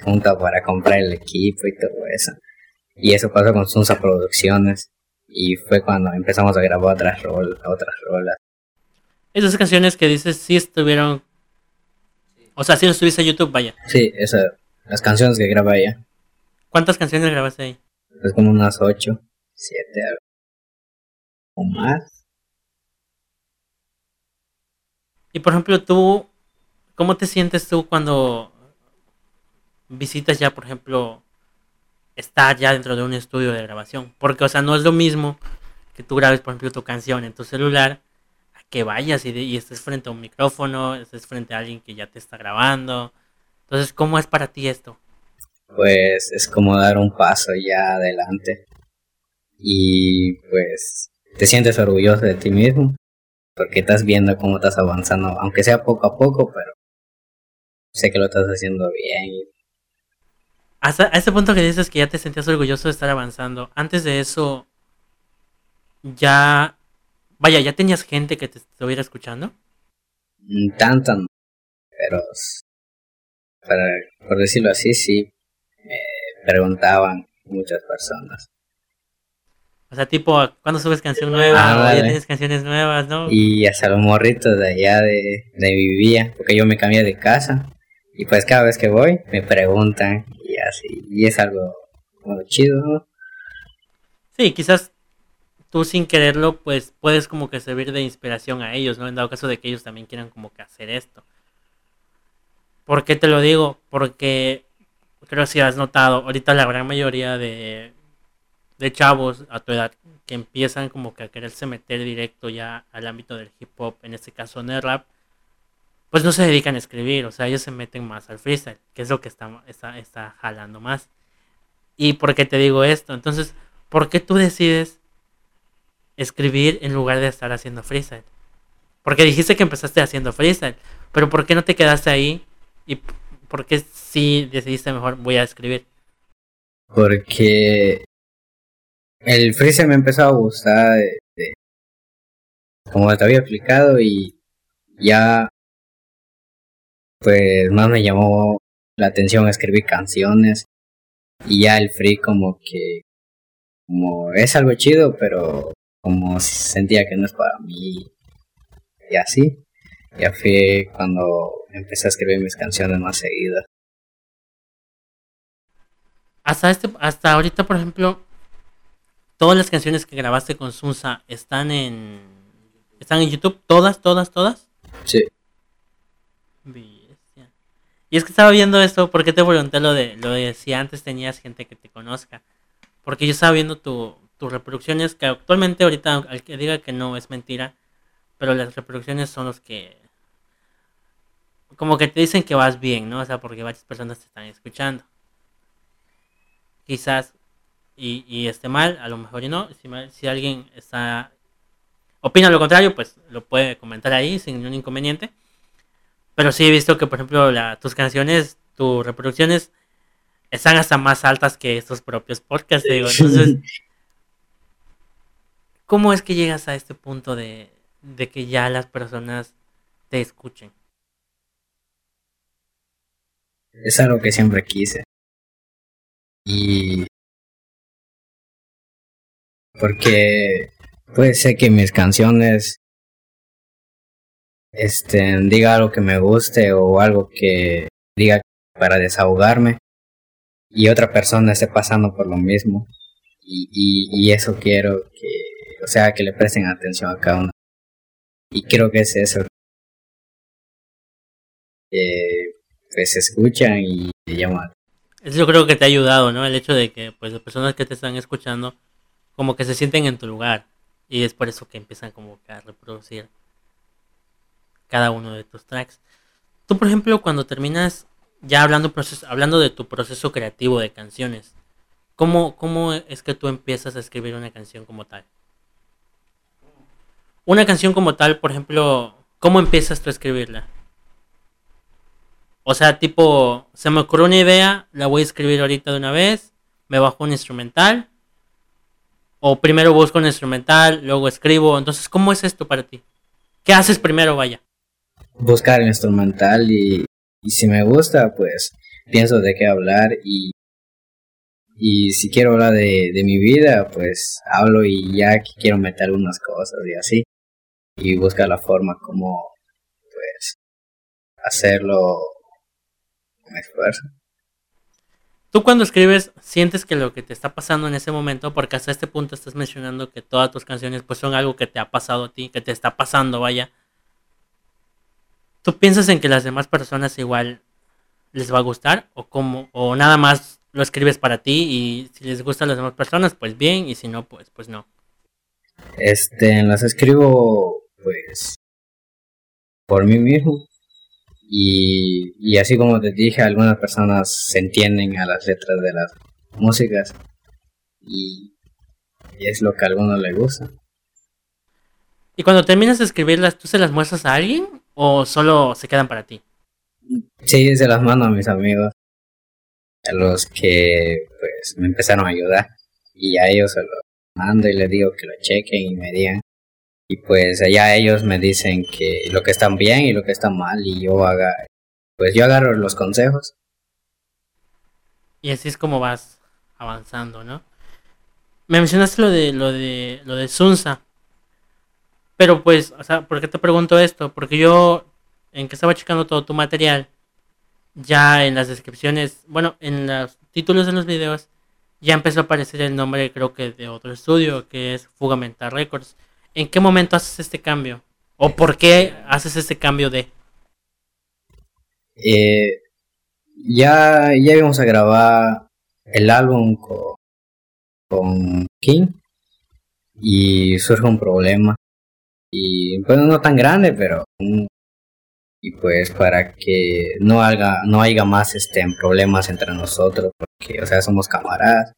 junta 0.03 0.39
para 0.39 0.63
comprar 0.63 0.99
el 0.99 1.13
equipo 1.13 1.67
y 1.67 1.77
todo 1.77 2.07
eso. 2.15 2.33
Y 2.95 3.13
eso 3.13 3.31
pasó 3.31 3.53
con 3.53 3.69
Sunsa 3.69 4.01
Producciones. 4.01 4.91
Y 5.29 5.57
fue 5.57 5.83
cuando 5.83 6.13
empezamos 6.13 6.57
a 6.57 6.63
grabar 6.63 6.95
otras 6.95 7.23
rolas. 7.23 7.59
Otras 7.65 7.95
rolas. 8.09 8.37
Esas 9.35 9.57
canciones 9.57 9.97
que 9.97 10.09
dices 10.09 10.37
sí 10.37 10.57
estuvieron... 10.57 11.23
O 12.59 12.65
sea, 12.65 12.77
sí 12.77 12.87
lo 12.87 12.95
subiste 12.95 13.23
a 13.23 13.25
YouTube, 13.25 13.53
vaya. 13.53 13.75
Sí, 13.87 14.13
esa, 14.17 14.39
las 14.87 15.03
canciones 15.03 15.39
que 15.39 15.47
grabé 15.47 15.85
allá. 15.85 16.05
¿Cuántas 16.71 16.99
canciones 16.99 17.31
grabaste 17.31 17.63
ahí? 17.63 17.79
Es 18.25 18.33
como 18.33 18.51
unas 18.51 18.81
8, 18.81 19.21
7 19.55 19.85
o 21.55 21.65
más. 21.65 22.25
Y 25.33 25.41
por 25.41 25.53
ejemplo, 25.53 25.85
tú, 25.85 26.27
¿cómo 26.95 27.17
te 27.17 27.27
sientes 27.27 27.69
tú 27.69 27.87
cuando 27.87 28.53
visitas 29.89 30.39
ya, 30.39 30.55
por 30.55 30.65
ejemplo, 30.65 31.23
estar 32.17 32.57
ya 32.57 32.73
dentro 32.73 32.97
de 32.97 33.03
un 33.03 33.13
estudio 33.13 33.53
de 33.53 33.63
grabación. 33.63 34.15
Porque, 34.19 34.45
o 34.45 34.49
sea, 34.49 34.63
no 34.63 34.75
es 34.75 34.83
lo 34.83 34.93
mismo 34.93 35.39
que 35.95 36.03
tú 36.03 36.17
grabes, 36.17 36.41
por 36.41 36.53
ejemplo, 36.53 36.71
tu 36.71 36.83
canción 36.83 37.25
en 37.25 37.33
tu 37.33 37.45
celular, 37.45 38.01
que 38.71 38.83
vayas 38.83 39.25
y, 39.25 39.33
de, 39.33 39.43
y 39.43 39.57
estés 39.57 39.81
frente 39.81 40.09
a 40.09 40.13
un 40.13 40.21
micrófono, 40.21 40.95
estés 40.95 41.27
frente 41.27 41.55
a 41.55 41.59
alguien 41.59 41.81
que 41.81 41.95
ya 41.95 42.07
te 42.07 42.19
está 42.19 42.37
grabando. 42.37 43.13
Entonces, 43.65 43.93
¿cómo 43.93 44.19
es 44.19 44.27
para 44.27 44.49
ti 44.49 44.69
esto? 44.69 44.99
Pues 45.75 46.31
es 46.33 46.49
como 46.49 46.77
dar 46.79 46.99
un 46.99 47.15
paso 47.15 47.53
ya 47.55 47.95
adelante. 47.95 48.67
Y 49.59 50.35
pues 50.51 51.11
te 51.39 51.47
sientes 51.47 51.79
orgulloso 51.79 52.25
de 52.25 52.35
ti 52.35 52.51
mismo, 52.51 52.95
porque 53.55 53.81
estás 53.81 54.05
viendo 54.05 54.37
cómo 54.37 54.57
estás 54.57 54.79
avanzando, 54.79 55.29
aunque 55.41 55.65
sea 55.65 55.83
poco 55.83 56.07
a 56.07 56.17
poco, 56.17 56.53
pero 56.53 56.73
sé 57.93 58.11
que 58.11 58.19
lo 58.19 58.27
estás 58.27 58.47
haciendo 58.47 58.91
bien 58.93 59.47
hasta 60.87 61.07
a 61.07 61.19
ese 61.19 61.33
punto 61.33 61.53
que 61.53 61.63
dices 61.63 61.91
que 61.91 61.99
ya 61.99 62.07
te 62.07 62.17
sentías 62.17 62.47
orgulloso 62.47 62.87
de 62.87 62.93
estar 62.93 63.09
avanzando, 63.09 63.71
antes 63.75 64.05
de 64.05 64.21
eso, 64.21 64.69
ya, 66.03 66.79
vaya, 67.39 67.61
ya 67.61 67.73
tenías 67.73 68.03
gente 68.03 68.37
que 68.37 68.49
te 68.49 68.59
estuviera 68.59 69.01
escuchando. 69.01 69.53
Tanto, 70.79 71.27
pero 71.91 72.23
para, 73.61 73.85
por 74.29 74.39
decirlo 74.39 74.71
así, 74.71 74.95
sí, 74.95 75.33
me 75.85 75.97
preguntaban 76.47 77.27
muchas 77.45 77.83
personas. 77.89 78.47
O 79.91 79.95
sea, 79.95 80.07
tipo, 80.07 80.37
¿cuándo 80.63 80.81
subes 80.81 81.01
canción 81.01 81.31
nueva? 81.31 81.89
Ah, 81.89 81.95
ya 81.95 82.03
tienes 82.03 82.27
canciones 82.27 82.65
nuevas, 82.65 83.09
¿no? 83.09 83.29
Y 83.31 83.67
hasta 83.67 83.89
los 83.89 84.01
morritos 84.01 84.59
de 84.59 84.69
allá 84.69 85.01
de, 85.01 85.45
de 85.55 85.75
vivía, 85.75 86.35
porque 86.37 86.57
yo 86.57 86.67
me 86.67 86.77
cambié 86.77 87.05
de 87.05 87.19
casa. 87.19 87.71
Y 88.15 88.25
pues 88.27 88.45
cada 88.45 88.65
vez 88.65 88.79
que 88.79 88.89
voy, 88.89 89.21
me 89.31 89.43
preguntan 89.43 90.25
y 91.09 91.27
es 91.27 91.39
algo 91.39 91.75
chido, 92.47 92.81
¿no? 92.81 93.09
Sí, 94.37 94.53
quizás 94.53 94.93
tú 95.77 95.85
sin 95.85 96.07
quererlo, 96.07 96.57
pues 96.57 96.95
puedes 97.03 97.29
como 97.29 97.51
que 97.51 97.61
servir 97.61 97.93
de 97.93 98.01
inspiración 98.01 98.63
a 98.63 98.73
ellos, 98.73 98.97
¿no? 98.97 99.09
En 99.09 99.15
dado 99.15 99.29
caso 99.29 99.47
de 99.47 99.59
que 99.59 99.69
ellos 99.69 99.83
también 99.83 100.07
quieran 100.07 100.31
como 100.31 100.51
que 100.51 100.63
hacer 100.63 100.89
esto. 100.89 101.23
¿Por 102.87 103.05
qué 103.05 103.15
te 103.15 103.29
lo 103.29 103.43
digo? 103.43 103.79
Porque 103.91 104.65
creo 105.29 105.43
que 105.45 105.49
si 105.49 105.61
has 105.61 105.77
notado, 105.77 106.23
ahorita 106.25 106.55
la 106.55 106.65
gran 106.65 106.87
mayoría 106.87 107.37
de, 107.37 107.93
de 108.79 108.91
chavos 108.91 109.45
a 109.51 109.61
tu 109.61 109.73
edad 109.73 109.93
que 110.25 110.35
empiezan 110.35 110.89
como 110.89 111.13
que 111.13 111.25
a 111.25 111.29
quererse 111.29 111.67
meter 111.67 112.03
directo 112.03 112.49
ya 112.49 112.87
al 112.91 113.07
ámbito 113.07 113.37
del 113.37 113.51
hip 113.61 113.69
hop, 113.77 113.97
en 114.03 114.15
este 114.15 114.33
caso 114.33 114.61
en 114.61 114.71
el 114.71 114.81
rap, 114.81 115.05
pues 116.09 116.25
no 116.25 116.33
se 116.33 116.47
dedican 116.47 116.75
a 116.77 116.79
escribir, 116.79 117.27
o 117.27 117.33
sea, 117.33 117.49
ellos 117.49 117.61
se 117.61 117.71
meten 117.71 118.09
más 118.09 118.31
al 118.31 118.39
freestyle, 118.39 118.79
que 118.95 119.03
es 119.03 119.11
lo 119.11 119.21
que 119.21 119.29
está, 119.29 119.63
está, 119.67 119.99
está 119.99 120.37
jalando 120.41 120.81
más. 120.81 121.11
¿Y 121.99 122.15
por 122.15 122.35
qué 122.35 122.47
te 122.47 122.57
digo 122.57 122.83
esto? 122.83 123.13
Entonces, 123.13 123.55
¿por 123.91 124.09
qué 124.09 124.21
tú 124.21 124.37
decides 124.37 125.01
escribir 126.17 126.79
en 126.83 126.95
lugar 126.95 127.21
de 127.21 127.29
estar 127.29 127.53
haciendo 127.53 127.83
freestyle? 127.83 128.25
Porque 129.03 129.25
dijiste 129.25 129.57
que 129.57 129.63
empezaste 129.63 130.01
haciendo 130.01 130.33
freestyle, 130.33 130.77
pero 131.13 131.29
¿por 131.29 131.47
qué 131.47 131.55
no 131.55 131.65
te 131.65 131.77
quedaste 131.77 132.11
ahí? 132.11 132.45
¿Y 132.87 132.97
por 133.49 133.67
qué 133.67 133.79
sí 133.79 134.49
decidiste 134.51 134.93
mejor 134.93 135.17
voy 135.17 135.37
a 135.37 135.43
escribir? 135.43 135.87
Porque 136.95 138.05
el 139.21 139.55
freestyle 139.55 139.89
me 139.89 139.95
empezó 139.95 140.23
a 140.25 140.31
gustar, 140.31 140.99
como 142.93 143.17
te 143.17 143.25
había 143.25 143.39
explicado, 143.39 144.01
y 144.01 144.37
ya 144.99 145.49
pues 147.19 147.71
más 147.71 147.89
me 147.89 148.03
llamó 148.03 148.59
la 148.97 149.09
atención 149.09 149.49
escribir 149.49 149.85
canciones 149.85 150.65
y 151.47 151.63
ya 151.63 151.79
el 151.79 151.91
free 151.91 152.17
como 152.17 152.59
que 152.59 153.03
como 153.87 154.33
es 154.33 154.57
algo 154.57 154.75
chido 154.75 155.17
pero 155.17 155.73
como 156.07 156.39
sentía 156.39 157.05
que 157.09 157.17
no 157.17 157.27
es 157.27 157.33
para 157.33 157.59
mí 157.59 158.07
y 159.11 159.17
así. 159.17 159.59
Ya 160.17 160.33
fue 160.33 160.89
cuando 160.93 161.67
empecé 161.73 162.07
a 162.07 162.11
escribir 162.11 162.39
mis 162.39 162.55
canciones 162.55 163.01
más 163.01 163.19
seguidas. 163.19 163.65
Hasta 166.45 166.71
este 166.71 166.89
hasta 167.01 167.33
ahorita 167.33 167.67
por 167.67 167.75
ejemplo 167.75 168.25
todas 169.37 169.59
las 169.59 169.69
canciones 169.69 170.07
que 170.07 170.15
grabaste 170.15 170.57
con 170.57 170.71
Sunsa 170.71 171.25
están 171.27 171.73
en 171.73 172.21
están 173.01 173.21
en 173.21 173.31
YouTube 173.31 173.61
todas 173.67 174.01
todas 174.01 174.31
todas. 174.31 174.69
Sí. 175.03 175.25
Y 176.67 177.09
Y 178.11 178.17
es 178.17 178.23
que 178.23 178.31
estaba 178.31 178.53
viendo 178.53 178.81
esto, 178.81 179.11
¿por 179.11 179.25
qué 179.25 179.33
te 179.33 179.45
pregunté 179.45 179.81
lo 179.81 179.93
de, 179.93 180.15
lo 180.19 180.31
de 180.31 180.55
si 180.55 180.73
antes 180.73 181.03
tenías 181.03 181.41
gente 181.41 181.65
que 181.65 181.75
te 181.75 181.89
conozca? 181.89 182.43
Porque 183.03 183.27
yo 183.27 183.33
estaba 183.33 183.51
viendo 183.51 183.77
tu, 183.77 184.17
tus 184.39 184.53
reproducciones, 184.53 185.15
que 185.15 185.27
actualmente 185.27 185.85
ahorita, 185.85 186.17
al 186.29 186.43
que 186.43 186.57
diga 186.57 186.79
que 186.79 186.93
no 186.93 187.17
es 187.17 187.31
mentira, 187.31 187.75
pero 188.39 188.55
las 188.55 188.75
reproducciones 188.75 189.31
son 189.31 189.47
los 189.47 189.61
que 189.61 189.97
como 191.77 191.99
que 191.99 192.09
te 192.09 192.21
dicen 192.21 192.43
que 192.43 192.55
vas 192.55 192.81
bien, 192.81 193.11
¿no? 193.11 193.21
O 193.21 193.25
sea, 193.25 193.41
porque 193.41 193.63
varias 193.63 193.85
personas 193.85 194.19
te 194.19 194.27
están 194.27 194.45
escuchando. 194.45 195.05
Quizás 196.87 197.35
y, 197.97 198.25
y 198.29 198.49
esté 198.49 198.69
mal, 198.69 198.99
a 199.01 199.09
lo 199.09 199.17
mejor 199.17 199.43
y 199.45 199.49
no. 199.49 199.69
Si, 199.75 199.89
si 200.13 200.27
alguien 200.27 200.71
está 200.75 201.33
opina 202.21 202.51
lo 202.51 202.59
contrario, 202.59 202.95
pues 202.95 203.17
lo 203.31 203.45
puede 203.45 203.77
comentar 203.79 204.13
ahí 204.13 204.39
sin 204.39 204.57
ningún 204.57 204.75
inconveniente. 204.75 205.31
Pero 206.35 206.53
sí 206.53 206.67
he 206.67 206.71
visto 206.71 206.99
que, 206.99 207.07
por 207.07 207.19
ejemplo, 207.19 207.51
la, 207.51 207.77
tus 207.77 207.95
canciones, 207.95 208.59
tus 208.75 209.05
reproducciones 209.05 209.73
están 210.51 210.77
hasta 210.77 210.99
más 210.99 211.25
altas 211.25 211.57
que 211.57 211.79
estos 211.79 212.03
propios 212.03 212.41
podcasts. 212.41 212.89
Digo. 212.89 213.09
Entonces, 213.11 213.59
¿cómo 215.87 216.13
es 216.13 216.23
que 216.23 216.35
llegas 216.35 216.69
a 216.69 216.75
este 216.75 216.95
punto 216.95 217.37
de, 217.37 217.71
que 218.33 218.47
ya 218.47 218.69
las 218.69 218.87
personas 218.87 219.55
te 220.09 220.21
escuchen? 220.21 220.73
Es 223.73 224.01
algo 224.01 224.21
que 224.21 224.33
siempre 224.33 224.65
quise. 224.65 225.05
Y 226.45 227.07
porque 229.79 230.71
puede 231.15 231.35
ser 231.35 231.57
que 231.57 231.71
mis 231.71 231.93
canciones 231.93 232.77
este 234.73 235.39
diga 235.43 235.75
algo 235.75 235.91
que 235.91 236.01
me 236.01 236.19
guste 236.19 236.73
o 236.73 237.01
algo 237.01 237.29
que 237.29 237.89
diga 238.17 238.41
para 238.79 238.99
desahogarme 238.99 239.79
y 240.71 240.89
otra 240.89 241.13
persona 241.13 241.53
esté 241.53 241.67
pasando 241.67 242.15
por 242.15 242.27
lo 242.27 242.37
mismo 242.37 242.87
y, 243.41 243.69
y, 243.73 244.29
y 244.29 244.33
eso 244.33 244.59
quiero 244.59 245.11
que 245.13 245.56
o 245.83 245.87
sea 245.87 246.13
que 246.13 246.23
le 246.23 246.33
presten 246.33 246.67
atención 246.67 247.11
a 247.11 247.19
cada 247.19 247.41
uno 247.41 247.51
y 248.51 248.63
creo 248.65 248.91
que 248.91 249.01
es 249.01 249.17
eso 249.17 249.41
que 251.91 252.53
pues 252.95 253.17
escuchan 253.17 253.79
y 253.79 254.11
te 254.25 254.37
llaman 254.37 254.73
eso 255.23 255.39
yo 255.39 255.47
creo 255.47 255.67
que 255.67 255.77
te 255.77 255.85
ha 255.85 255.89
ayudado 255.89 256.33
no 256.33 256.45
el 256.45 256.55
hecho 256.55 256.75
de 256.75 256.93
que 256.93 257.13
pues 257.13 257.33
las 257.33 257.43
personas 257.43 257.75
que 257.75 257.87
te 257.87 257.95
están 257.95 258.17
escuchando 258.17 258.75
como 259.37 259.55
que 259.55 259.65
se 259.65 259.75
sienten 259.75 260.07
en 260.07 260.19
tu 260.19 260.27
lugar. 260.27 260.67
Y 261.09 261.23
es 261.23 261.35
por 261.35 261.49
eso 261.49 261.69
que 261.69 261.77
empiezan 261.77 262.11
como 262.11 262.41
que 262.45 262.53
a 262.53 262.61
reproducir 262.63 263.29
cada 264.89 265.11
uno 265.11 265.35
de 265.35 265.45
tus 265.45 265.65
tracks. 265.65 266.01
Tú, 266.67 266.79
por 266.79 266.89
ejemplo, 266.89 267.23
cuando 267.23 267.47
terminas 267.47 268.07
ya 268.41 268.63
hablando, 268.63 268.93
proceso, 268.93 269.27
hablando 269.29 269.61
de 269.61 269.71
tu 269.71 269.87
proceso 269.87 270.33
creativo 270.33 270.81
de 270.81 270.91
canciones, 270.91 271.55
¿cómo, 272.17 272.57
¿cómo 272.57 272.93
es 272.93 273.23
que 273.23 273.35
tú 273.35 273.47
empiezas 273.47 273.95
a 273.95 274.01
escribir 274.01 274.35
una 274.35 274.51
canción 274.51 274.85
como 274.85 275.05
tal? 275.05 275.25
Una 277.47 277.65
canción 277.65 277.93
como 277.93 278.17
tal, 278.17 278.41
por 278.41 278.51
ejemplo, 278.51 279.25
¿cómo 279.39 279.61
empiezas 279.61 280.01
tú 280.01 280.11
a 280.11 280.13
escribirla? 280.13 280.67
O 282.65 282.75
sea, 282.75 282.99
tipo, 282.99 283.71
se 283.73 283.89
me 283.89 284.01
ocurrió 284.01 284.27
una 284.27 284.37
idea, 284.37 284.89
la 284.93 285.07
voy 285.07 285.23
a 285.23 285.25
escribir 285.25 285.61
ahorita 285.61 285.93
de 285.93 285.99
una 285.99 286.11
vez, 286.11 286.53
me 286.89 286.99
bajo 286.99 287.23
un 287.23 287.31
instrumental 287.31 288.11
o 289.39 289.61
primero 289.61 289.95
busco 289.95 290.19
un 290.19 290.27
instrumental, 290.27 291.07
luego 291.07 291.29
escribo. 291.29 291.79
Entonces, 291.79 292.09
¿cómo 292.09 292.33
es 292.33 292.43
esto 292.43 292.67
para 292.67 292.83
ti? 292.83 293.01
¿Qué 293.63 293.73
haces 293.73 294.01
primero, 294.01 294.35
vaya? 294.35 294.61
Buscar 295.39 295.81
el 295.81 295.87
instrumental 295.87 296.69
y, 296.69 297.05
si 297.47 297.69
me 297.69 297.85
gusta, 297.85 298.35
pues 298.35 298.73
pienso 299.09 299.39
de 299.39 299.55
qué 299.55 299.69
hablar 299.69 300.19
y, 300.25 300.51
y 301.77 302.11
si 302.11 302.29
quiero 302.29 302.55
hablar 302.55 302.73
de, 302.73 303.13
de 303.15 303.23
mi 303.23 303.39
vida, 303.39 303.89
pues 303.89 304.41
hablo 304.51 304.85
y 304.85 305.17
ya 305.17 305.41
quiero 305.61 305.79
meter 305.79 306.07
algunas 306.07 306.41
cosas 306.41 306.81
y 306.85 306.99
así. 306.99 307.23
Y 307.97 308.17
buscar 308.17 308.49
la 308.49 308.59
forma 308.59 308.99
como, 309.01 309.53
pues, 310.03 310.59
hacerlo 311.39 312.19
con 313.43 313.57
esfuerzo. 313.57 314.03
Tú 315.51 315.63
cuando 315.63 315.85
escribes, 315.85 316.33
sientes 316.43 316.85
que 316.85 316.97
lo 316.97 317.15
que 317.15 317.23
te 317.23 317.33
está 317.33 317.55
pasando 317.55 317.89
en 317.89 317.95
ese 317.95 318.13
momento, 318.13 318.53
porque 318.53 318.77
hasta 318.77 318.91
este 318.91 319.07
punto 319.07 319.35
estás 319.35 319.55
mencionando 319.55 320.11
que 320.11 320.21
todas 320.21 320.51
tus 320.51 320.67
canciones 320.67 321.03
pues 321.03 321.19
son 321.19 321.33
algo 321.33 321.57
que 321.57 321.67
te 321.67 321.79
ha 321.79 321.91
pasado 321.91 322.25
a 322.25 322.29
ti, 322.33 322.51
que 322.51 322.61
te 322.61 322.73
está 322.73 322.97
pasando, 322.97 323.41
vaya. 323.41 323.71
¿Tú 325.63 325.79
piensas 325.79 326.11
en 326.11 326.21
que 326.21 326.29
las 326.29 326.45
demás 326.45 326.69
personas 326.69 327.19
igual 327.19 327.63
les 328.33 328.53
va 328.53 328.59
a 328.59 328.63
gustar 328.63 329.09
o 329.15 329.29
como 329.29 329.71
o 329.73 329.97
nada 329.97 330.19
más 330.19 330.61
lo 330.73 330.83
escribes 330.83 331.17
para 331.17 331.39
ti 331.39 331.63
y 331.71 332.11
si 332.13 332.25
les 332.25 332.43
gustan 332.43 332.69
las 332.69 332.77
demás 332.77 332.93
personas, 332.93 333.35
pues 333.35 333.57
bien 333.57 333.89
y 333.89 333.95
si 333.95 334.09
no, 334.09 334.29
pues 334.29 334.51
pues 334.51 334.69
no? 334.69 334.87
Este, 335.97 336.63
las 336.65 336.83
escribo 336.83 337.86
pues 338.07 338.55
por 339.85 340.05
mí 340.05 340.17
mismo 340.21 340.65
y, 341.43 342.35
y 342.39 342.59
así 342.59 342.77
como 342.77 343.01
te 343.01 343.11
dije, 343.11 343.43
algunas 343.43 343.79
personas 343.79 344.33
se 344.33 344.61
entienden 344.61 345.19
a 345.19 345.27
las 345.27 345.45
letras 345.45 345.81
de 345.81 345.93
las 345.93 346.13
músicas 346.53 347.15
y, 348.01 348.55
y 349.41 349.49
es 349.49 349.61
lo 349.61 349.73
que 349.75 349.85
a 349.85 349.89
algunos 349.89 350.21
les 350.21 350.37
gusta. 350.37 350.71
¿Y 352.37 352.45
cuando 352.45 352.65
terminas 352.65 352.99
de 352.99 353.07
escribirlas, 353.07 353.59
tú 353.59 353.67
se 353.67 353.79
las 353.79 353.91
muestras 353.91 354.25
a 354.25 354.35
alguien 354.35 354.69
o 354.95 355.27
solo 355.27 355.75
se 355.75 355.89
quedan 355.89 356.07
para 356.07 356.25
ti? 356.27 356.43
Sí, 357.43 357.75
se 357.77 357.89
las 357.89 358.03
mando 358.03 358.27
a 358.27 358.31
mis 358.31 358.47
amigos, 358.47 358.93
a 360.05 360.13
los 360.13 360.47
que 360.47 361.27
pues 361.41 361.75
me 361.77 361.89
empezaron 361.89 362.25
a 362.25 362.31
ayudar 362.31 362.69
y 363.15 363.37
a 363.39 363.49
ellos 363.49 363.73
se 363.73 363.81
los 363.81 364.01
mando 364.37 364.69
y 364.69 364.75
les 364.75 364.91
digo 364.91 365.11
que 365.19 365.27
lo 365.27 365.33
chequen 365.41 365.93
y 365.93 365.97
me 365.97 366.13
digan 366.13 366.41
y 367.09 367.19
pues 367.19 367.63
allá 367.63 367.95
ellos 367.95 368.23
me 368.25 368.39
dicen 368.39 368.85
que 368.85 369.29
lo 369.31 369.43
que 369.43 369.53
está 369.53 369.69
bien 369.69 370.01
y 370.01 370.13
lo 370.13 370.25
que 370.25 370.33
está 370.33 370.51
mal 370.51 370.81
y 370.85 371.01
yo 371.03 371.27
haga 371.27 371.55
pues 372.17 372.35
yo 372.35 372.45
agarro 372.45 372.73
los 372.75 372.95
consejos. 372.95 373.55
Y 375.43 375.51
así 375.51 375.69
es 375.69 375.77
como 375.77 376.01
vas 376.01 376.41
avanzando 376.79 377.45
no 377.45 377.63
me 378.69 378.79
mencionaste 378.79 379.23
lo 379.23 379.31
de 379.31 379.53
lo 379.53 379.73
de 379.73 380.21
lo 380.25 380.37
de 380.37 380.49
Sunsa. 380.49 381.03
Pero 382.37 382.63
pues 382.63 382.93
o 382.99 383.05
sea 383.05 383.27
por 383.27 383.41
qué 383.41 383.49
te 383.49 383.59
pregunto 383.59 383.99
esto 383.99 384.33
porque 384.33 384.59
yo 384.59 385.05
en 385.53 385.69
que 385.69 385.77
estaba 385.77 385.95
checando 385.95 386.27
todo 386.27 386.45
tu 386.45 386.55
material 386.55 387.09
ya 387.95 388.45
en 388.47 388.55
las 388.55 388.69
descripciones 388.69 389.45
bueno 389.47 389.77
en 389.81 390.07
los 390.07 390.39
títulos 390.53 390.87
de 390.87 390.93
los 390.93 391.07
videos 391.07 391.49
ya 392.01 392.15
empezó 392.15 392.41
a 392.41 392.43
aparecer 392.45 392.83
el 392.83 392.97
nombre 392.97 393.33
creo 393.33 393.55
que 393.55 393.73
de 393.73 393.89
otro 393.89 394.13
estudio 394.13 394.69
que 394.69 394.95
es 394.95 395.09
Fugamental 395.19 395.71
Records 395.71 396.17
¿En 396.57 396.69
qué 396.69 396.81
momento 396.81 397.17
haces 397.17 397.39
este 397.39 397.61
cambio? 397.61 398.03
¿O 398.39 398.57
por 398.57 398.79
qué 398.79 399.13
haces 399.29 399.57
este 399.57 399.77
cambio 399.77 400.09
de? 400.09 400.33
Eh, 402.15 402.81
ya, 403.69 404.31
ya 404.35 404.57
íbamos 404.57 404.81
a 404.81 404.87
grabar 404.87 405.69
el 406.07 406.31
álbum 406.31 406.77
con, 406.77 407.17
con 408.09 408.67
King 408.81 409.09
y 410.19 410.79
surge 410.79 411.07
un 411.07 411.19
problema. 411.19 411.77
Y 412.51 413.01
pues 413.01 413.19
no 413.19 413.39
tan 413.43 413.55
grande, 413.55 413.93
pero 413.93 414.25
y 415.61 415.73
pues 415.73 416.11
para 416.13 416.55
que 416.55 417.17
no 417.21 417.43
haga 417.43 417.83
no 417.85 418.01
haya 418.01 418.25
más 418.25 418.55
este 418.55 418.83
problemas 418.99 419.51
entre 419.51 419.75
nosotros 419.75 420.33
porque 420.39 420.81
o 420.83 420.87
sea 420.87 421.03
somos 421.03 421.29
camaradas 421.29 421.93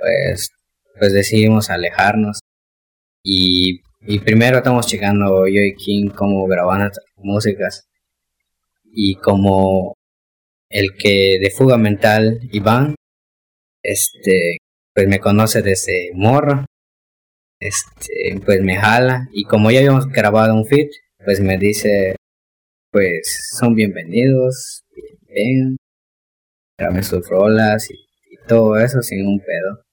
pues 0.00 0.50
pues 0.98 1.12
decidimos 1.12 1.70
alejarnos 1.70 2.40
y, 3.22 3.80
primero 4.24 4.58
estamos 4.58 4.86
checando 4.86 5.46
yo 5.46 5.60
y 5.60 5.74
King 5.74 6.10
cómo 6.10 6.46
graban 6.46 6.90
músicas. 7.16 7.88
Y 8.92 9.14
como 9.16 9.94
el 10.68 10.96
que 10.98 11.38
de 11.40 11.50
fuga 11.50 11.76
mental, 11.78 12.40
Iván, 12.52 12.94
este, 13.82 14.58
pues 14.94 15.08
me 15.08 15.20
conoce 15.20 15.62
desde 15.62 16.10
morro. 16.14 16.66
Este, 17.60 18.40
pues 18.44 18.62
me 18.62 18.76
jala. 18.76 19.28
Y 19.32 19.44
como 19.44 19.70
ya 19.70 19.80
habíamos 19.80 20.06
grabado 20.08 20.54
un 20.54 20.66
feed, 20.66 20.88
pues 21.24 21.40
me 21.40 21.58
dice, 21.58 22.16
pues 22.90 23.50
son 23.58 23.74
bienvenidos, 23.74 24.82
ven, 25.28 25.76
graben 26.78 27.04
sus 27.04 27.28
rolas 27.28 27.90
y 27.90 27.96
todo 28.48 28.78
eso 28.78 29.02
sin 29.02 29.26
un 29.26 29.40
pedo. 29.40 29.84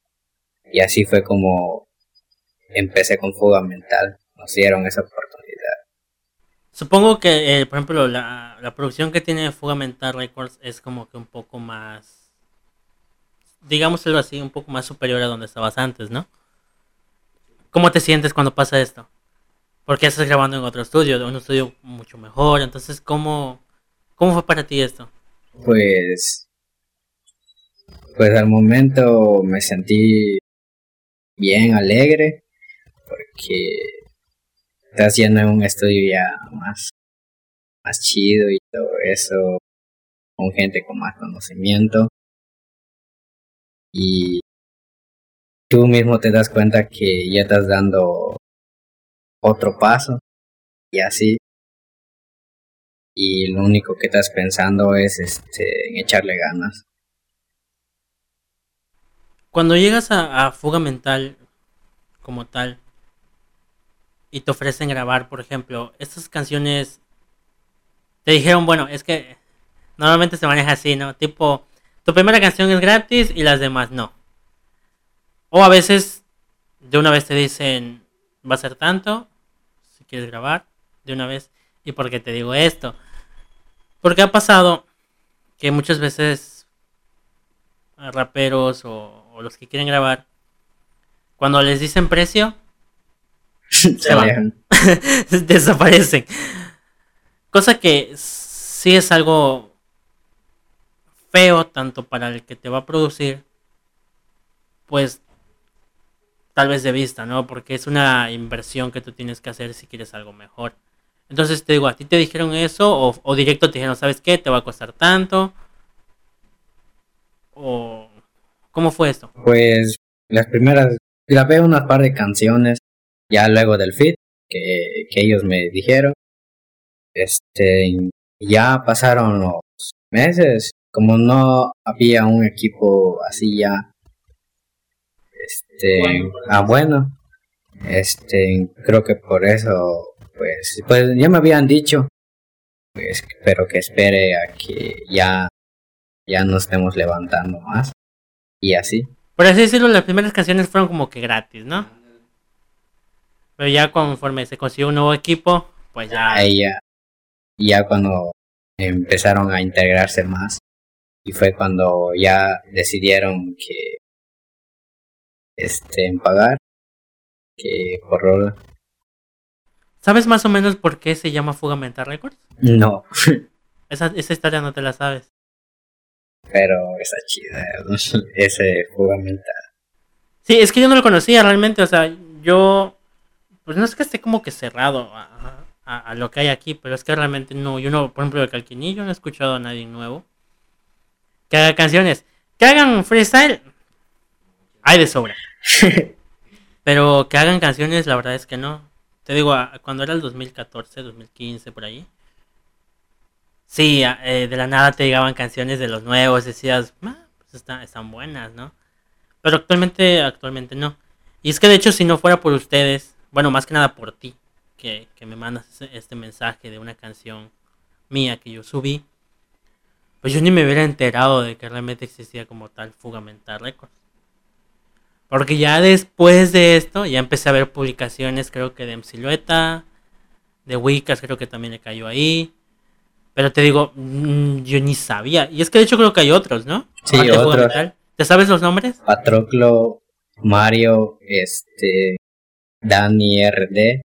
Y 0.71 0.79
así 0.81 1.05
fue 1.05 1.23
como 1.23 1.86
empecé 2.69 3.17
con 3.17 3.33
fuga 3.33 3.61
mental, 3.61 4.17
nos 4.35 4.53
dieron 4.53 4.85
esa 4.85 5.01
oportunidad. 5.01 5.27
Supongo 6.71 7.19
que, 7.19 7.61
eh, 7.61 7.65
por 7.65 7.79
ejemplo, 7.79 8.07
la, 8.07 8.57
la, 8.61 8.75
producción 8.75 9.11
que 9.11 9.19
tiene 9.19 9.51
Fuga 9.51 9.73
Mental 9.73 10.13
Records 10.13 10.59
es 10.61 10.79
como 10.79 11.09
que 11.09 11.17
un 11.17 11.25
poco 11.25 11.57
más, 11.57 12.29
digámoslo 13.67 14.17
así, 14.19 14.39
un 14.39 14.51
poco 14.51 14.71
más 14.71 14.85
superior 14.85 15.19
a 15.23 15.25
donde 15.25 15.47
estabas 15.47 15.79
antes, 15.79 16.11
¿no? 16.11 16.27
¿Cómo 17.71 17.91
te 17.91 17.99
sientes 17.99 18.31
cuando 18.31 18.53
pasa 18.53 18.79
esto? 18.79 19.09
Porque 19.85 20.05
estás 20.05 20.27
grabando 20.27 20.57
en 20.57 20.63
otro 20.63 20.83
estudio, 20.83 21.25
un 21.27 21.35
estudio 21.35 21.73
mucho 21.81 22.19
mejor, 22.19 22.61
entonces, 22.61 23.01
¿cómo, 23.01 23.59
cómo 24.13 24.33
fue 24.33 24.45
para 24.45 24.67
ti 24.67 24.79
esto? 24.79 25.09
Pues, 25.65 26.47
pues 28.15 28.37
al 28.37 28.45
momento 28.45 29.41
me 29.43 29.61
sentí 29.61 30.37
bien 31.37 31.73
alegre 31.73 32.43
porque 33.37 33.53
está 34.91 35.05
haciendo 35.05 35.41
un 35.41 35.63
estudio 35.63 36.11
ya 36.11 36.49
más, 36.51 36.89
más 37.83 37.99
chido 38.01 38.49
y 38.49 38.57
todo 38.71 38.89
eso, 39.03 39.59
con 40.35 40.51
gente 40.51 40.83
con 40.85 40.97
más 40.97 41.15
conocimiento. 41.17 42.07
Y 43.93 44.39
tú 45.69 45.87
mismo 45.87 46.19
te 46.19 46.31
das 46.31 46.49
cuenta 46.49 46.87
que 46.87 47.29
ya 47.31 47.41
estás 47.41 47.67
dando 47.67 48.37
otro 49.41 49.77
paso 49.79 50.19
y 50.91 50.99
así. 50.99 51.37
Y 53.15 53.51
lo 53.51 53.63
único 53.63 53.95
que 53.95 54.07
estás 54.07 54.31
pensando 54.31 54.95
es 54.95 55.19
este, 55.19 55.89
en 55.89 55.97
echarle 55.97 56.35
ganas. 56.37 56.83
Cuando 59.49 59.75
llegas 59.75 60.11
a 60.11 60.51
Fuga 60.51 60.79
Mental 60.79 61.35
como 62.21 62.45
tal 62.45 62.79
y 64.31 64.41
te 64.41 64.51
ofrecen 64.51 64.89
grabar, 64.89 65.29
por 65.29 65.39
ejemplo, 65.39 65.93
estas 65.99 66.29
canciones 66.29 66.99
te 68.23 68.31
dijeron, 68.33 68.65
bueno, 68.65 68.87
es 68.87 69.03
que 69.03 69.37
normalmente 69.95 70.37
se 70.37 70.47
maneja 70.47 70.73
así, 70.73 70.95
¿no? 70.95 71.15
Tipo, 71.15 71.65
tu 72.03 72.13
primera 72.13 72.39
canción 72.39 72.69
es 72.69 72.79
gratis 72.79 73.31
y 73.33 73.43
las 73.43 73.59
demás 73.59 73.91
no. 73.91 74.11
O 75.49 75.63
a 75.63 75.69
veces 75.69 76.23
de 76.79 76.97
una 76.97 77.11
vez 77.11 77.25
te 77.25 77.35
dicen, 77.35 78.05
va 78.49 78.55
a 78.55 78.59
ser 78.59 78.75
tanto, 78.75 79.27
si 79.97 80.03
quieres 80.03 80.29
grabar, 80.29 80.65
de 81.03 81.13
una 81.13 81.25
vez. 81.25 81.49
¿Y 81.83 81.93
por 81.93 82.09
qué 82.09 82.19
te 82.19 82.31
digo 82.31 82.53
esto? 82.53 82.95
Porque 84.01 84.21
ha 84.21 84.31
pasado 84.31 84.85
que 85.57 85.71
muchas 85.71 85.99
veces 85.99 86.67
raperos 87.97 88.85
o, 88.85 89.25
o 89.33 89.41
los 89.41 89.57
que 89.57 89.67
quieren 89.67 89.87
grabar, 89.87 90.25
cuando 91.37 91.61
les 91.61 91.79
dicen 91.79 92.09
precio, 92.09 92.55
se 93.99 94.15
van. 94.15 94.53
Desaparecen. 95.29 96.25
Cosa 97.49 97.79
que 97.79 98.11
sí 98.15 98.95
es 98.95 99.11
algo 99.11 99.73
feo 101.31 101.67
tanto 101.67 102.03
para 102.03 102.29
el 102.29 102.43
que 102.43 102.55
te 102.55 102.69
va 102.69 102.79
a 102.79 102.85
producir, 102.85 103.43
pues 104.85 105.21
tal 106.53 106.69
vez 106.69 106.83
de 106.83 106.91
vista, 106.91 107.25
¿no? 107.25 107.45
Porque 107.47 107.75
es 107.75 107.87
una 107.87 108.31
inversión 108.31 108.91
que 108.91 109.01
tú 109.01 109.11
tienes 109.11 109.41
que 109.41 109.49
hacer 109.49 109.73
si 109.73 109.87
quieres 109.87 110.13
algo 110.13 110.33
mejor. 110.33 110.73
Entonces 111.29 111.63
te 111.63 111.73
digo, 111.73 111.87
¿a 111.87 111.95
ti 111.95 112.05
te 112.05 112.15
dijeron 112.15 112.53
eso? 112.53 112.97
¿O, 112.97 113.15
o 113.21 113.35
directo 113.35 113.69
te 113.69 113.79
dijeron, 113.79 113.95
¿sabes 113.95 114.21
qué? 114.21 114.37
¿Te 114.37 114.49
va 114.49 114.57
a 114.57 114.63
costar 114.63 114.93
tanto? 114.93 115.53
¿O 117.53 118.09
cómo 118.71 118.91
fue 118.91 119.09
esto? 119.09 119.31
Pues 119.43 119.97
las 120.29 120.47
primeras, 120.47 120.97
grabé 121.27 121.59
unas 121.59 121.83
par 121.83 122.01
de 122.01 122.13
canciones 122.13 122.79
ya 123.29 123.47
luego 123.47 123.77
del 123.77 123.93
fit 123.93 124.15
que, 124.49 125.05
que 125.09 125.21
ellos 125.21 125.43
me 125.43 125.69
dijeron. 125.69 126.13
Este, 127.13 128.09
ya 128.39 128.83
pasaron 128.85 129.39
los 129.39 129.61
meses, 130.11 130.71
como 130.91 131.17
no 131.17 131.71
había 131.83 132.25
un 132.25 132.45
equipo 132.45 133.19
así 133.27 133.57
ya, 133.57 133.91
este, 135.31 136.01
ah 136.49 136.61
bueno, 136.61 137.17
este, 137.85 138.69
creo 138.85 139.03
que 139.03 139.15
por 139.15 139.45
eso, 139.45 140.15
pues, 140.35 140.81
pues 140.87 141.09
ya 141.15 141.29
me 141.29 141.37
habían 141.37 141.67
dicho, 141.67 142.07
pues, 142.93 143.23
pero 143.43 143.67
que 143.67 143.79
espere 143.79 144.35
a 144.35 144.53
que 144.53 145.03
ya, 145.09 145.47
ya 146.27 146.43
nos 146.43 146.63
estemos 146.63 146.95
levantando 146.95 147.59
más 147.61 147.91
y 148.61 148.73
así. 148.73 149.03
Por 149.35 149.45
así 149.45 149.61
decirlo, 149.61 149.87
las 149.87 150.03
primeras 150.03 150.33
canciones 150.33 150.67
fueron 150.67 150.87
como 150.87 151.09
que 151.09 151.21
gratis, 151.21 151.63
¿no? 151.63 151.96
Pero 153.57 153.69
ya 153.69 153.91
conforme 153.91 154.45
se 154.45 154.57
consiguió 154.57 154.87
un 154.89 154.95
nuevo 154.95 155.13
equipo, 155.13 155.69
pues 155.91 156.09
ya... 156.09 156.33
Ahí 156.33 156.61
ya, 156.61 156.79
ya 157.57 157.85
cuando 157.87 158.31
empezaron 158.79 159.51
a 159.51 159.61
integrarse 159.61 160.23
más 160.23 160.59
y 161.25 161.31
fue 161.33 161.53
cuando 161.53 162.11
ya 162.15 162.61
decidieron 162.71 163.55
que 163.57 163.97
este 165.57 166.05
en 166.05 166.19
pagar 166.19 166.57
que 167.57 167.99
por 168.07 168.21
rola. 168.21 168.55
¿Sabes 169.99 170.27
más 170.27 170.45
o 170.45 170.49
menos 170.49 170.75
por 170.75 170.99
qué 170.99 171.15
se 171.15 171.31
llama 171.31 171.53
Fuga 171.53 171.75
Mental 171.75 172.05
Records? 172.05 172.37
No, 172.59 173.03
Esa, 173.89 174.07
esa 174.15 174.33
historia 174.33 174.61
no 174.61 174.73
te 174.73 174.81
la 174.81 174.93
sabes. 174.93 175.31
pero 176.51 176.75
está 176.99 177.17
chida 177.25 177.63
ese 178.35 178.85
fuga 178.95 179.17
mental. 179.17 179.43
Sí, 180.43 180.59
es 180.59 180.71
que 180.71 180.81
yo 180.81 180.87
no 180.87 180.95
lo 180.95 181.03
conocía 181.03 181.43
realmente, 181.43 181.81
o 181.81 181.87
sea, 181.87 182.13
yo... 182.41 182.96
Pues 183.67 183.75
no 183.75 183.83
es 183.83 183.95
que 183.97 184.03
esté 184.03 184.21
como 184.21 184.41
que 184.41 184.51
cerrado 184.51 185.11
a, 185.13 185.65
a- 185.83 185.99
a 185.99 186.15
lo 186.15 186.31
que 186.31 186.39
hay 186.39 186.47
aquí, 186.47 186.73
pero 186.73 186.95
es 186.95 187.03
que 187.03 187.13
realmente 187.13 187.53
no, 187.53 187.79
yo 187.79 187.91
no, 187.91 188.13
por 188.13 188.23
ejemplo, 188.23 188.39
de 188.39 188.47
Calquinillo 188.47 189.03
no 189.03 189.09
he 189.09 189.11
escuchado 189.11 189.55
a 189.55 189.59
nadie 189.59 189.85
nuevo 189.85 190.23
que 191.49 191.57
haga 191.57 191.75
canciones. 191.75 192.23
Que 192.57 192.65
hagan 192.65 193.03
freestyle, 193.03 193.61
hay 194.83 194.97
de 194.99 195.07
sobra. 195.07 195.35
Pero 196.85 197.27
que 197.29 197.37
hagan 197.37 197.59
canciones, 197.59 198.07
la 198.07 198.15
verdad 198.15 198.35
es 198.35 198.45
que 198.47 198.55
no. 198.55 198.81
Te 199.25 199.33
digo, 199.33 199.53
cuando 199.81 200.03
era 200.03 200.13
el 200.13 200.21
2014, 200.21 201.01
2015, 201.03 201.73
por 201.73 201.83
ahí. 201.83 202.05
Sí, 203.65 204.01
eh, 204.23 204.47
de 204.49 204.55
la 204.57 204.67
nada 204.67 204.91
te 204.93 205.03
llegaban 205.05 205.33
canciones 205.33 205.79
de 205.79 205.89
los 205.89 206.03
nuevos, 206.03 206.45
decías, 206.45 206.93
"Ah, 207.03 207.17
pues 207.37 207.53
está- 207.55 207.83
están 207.83 208.11
buenas, 208.11 208.53
¿no? 208.53 208.71
Pero 209.41 209.57
actualmente, 209.57 210.21
actualmente 210.23 210.75
no. 210.75 210.95
Y 211.43 211.49
es 211.49 211.59
que 211.59 211.67
de 211.67 211.75
hecho, 211.75 211.91
si 211.91 212.05
no 212.05 212.17
fuera 212.17 212.39
por 212.39 212.53
ustedes, 212.53 213.16
bueno, 213.37 213.51
más 213.51 213.67
que 213.67 213.75
nada 213.75 213.93
por 213.93 214.13
ti, 214.13 214.33
que, 214.77 215.09
que 215.15 215.27
me 215.27 215.35
mandas 215.35 215.83
este 215.93 216.15
mensaje 216.15 216.71
de 216.71 216.79
una 216.79 216.95
canción 216.95 217.51
mía 218.09 218.37
que 218.37 218.49
yo 218.49 218.63
subí, 218.63 219.03
pues 220.21 220.33
yo 220.33 220.41
ni 220.41 220.49
me 220.49 220.63
hubiera 220.63 220.83
enterado 220.83 221.43
de 221.43 221.55
que 221.55 221.69
realmente 221.69 222.03
existía 222.03 222.47
como 222.47 222.69
tal 222.69 222.93
Fuga 222.93 223.21
Mental 223.21 223.59
Records. 223.59 223.93
Porque 225.29 225.59
ya 225.59 225.81
después 225.81 226.51
de 226.51 226.77
esto, 226.77 227.05
ya 227.05 227.19
empecé 227.19 227.49
a 227.49 227.51
ver 227.51 227.71
publicaciones, 227.71 228.49
creo 228.49 228.73
que 228.73 228.87
de 228.87 228.93
M 228.93 229.03
Silueta, 229.03 229.85
de 230.65 230.75
Wiccas, 230.75 231.21
creo 231.21 231.37
que 231.37 231.45
también 231.45 231.73
le 231.73 231.79
cayó 231.79 232.07
ahí. 232.07 232.55
Pero 233.35 233.53
te 233.53 233.61
digo, 233.61 233.91
mm, 233.93 234.63
yo 234.63 234.79
ni 234.79 234.95
sabía. 234.95 235.47
Y 235.51 235.61
es 235.61 235.69
que 235.69 235.77
de 235.77 235.83
hecho 235.83 235.97
creo 235.97 236.11
que 236.11 236.21
hay 236.21 236.31
otros, 236.31 236.65
¿no? 236.65 236.87
Sí, 237.03 237.19
otros. 237.29 237.71
¿Te 238.15 238.25
sabes 238.25 238.49
los 238.49 238.63
nombres? 238.63 238.99
Patroclo, 239.05 240.01
Mario, 240.41 241.19
este, 241.21 242.17
Dani 242.81 243.43
RD 243.49 244.01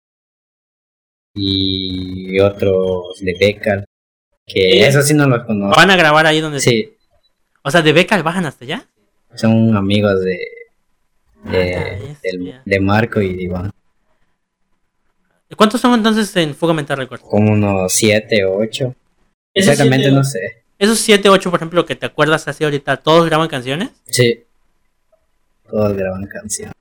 y 1.35 2.39
otros 2.41 3.19
de 3.21 3.37
Becal, 3.39 3.85
que 4.47 4.87
eso 4.87 5.03
sí 5.03 5.15
no 5.15 5.27
los 5.29 5.45
conozco. 5.45 5.77
Van 5.79 5.91
a 5.91 5.97
grabar 5.97 6.27
ahí 6.27 6.41
donde... 6.41 6.61
Sí, 6.61 6.93
O 7.63 7.71
sea, 7.71 7.83
de 7.83 7.93
Becal 7.93 8.23
bajan 8.23 8.47
hasta 8.47 8.65
allá. 8.65 8.87
son 9.35 9.77
amigos 9.77 10.21
de, 10.23 10.39
de, 11.45 11.75
Ah, 11.75 12.15
del- 12.23 12.61
de 12.65 12.81
Marco 12.81 13.21
y 13.21 13.35
de 13.37 13.43
Iván, 13.45 13.71
¿Cuántos 15.57 15.81
son 15.81 15.95
entonces 15.95 16.35
en 16.37 16.55
Fuga 16.55 16.73
Mental 16.73 17.09
como 17.09 17.51
unos 17.53 17.93
7, 17.93 18.45
8. 18.45 18.95
Esos 19.53 19.73
Exactamente 19.73 20.05
siete- 20.05 20.17
no 20.17 20.23
sé. 20.23 20.39
Esos 20.79 20.99
7, 21.01 21.29
8, 21.29 21.51
por 21.51 21.59
ejemplo, 21.59 21.85
que 21.85 21.97
te 21.97 22.07
acuerdas 22.07 22.47
así 22.47 22.63
ahorita, 22.65 22.99
¿todos 22.99 23.27
graban 23.27 23.49
canciones? 23.49 23.91
Sí. 24.07 24.45
Todos 25.69 25.93
graban 25.95 26.25
canciones. 26.27 26.73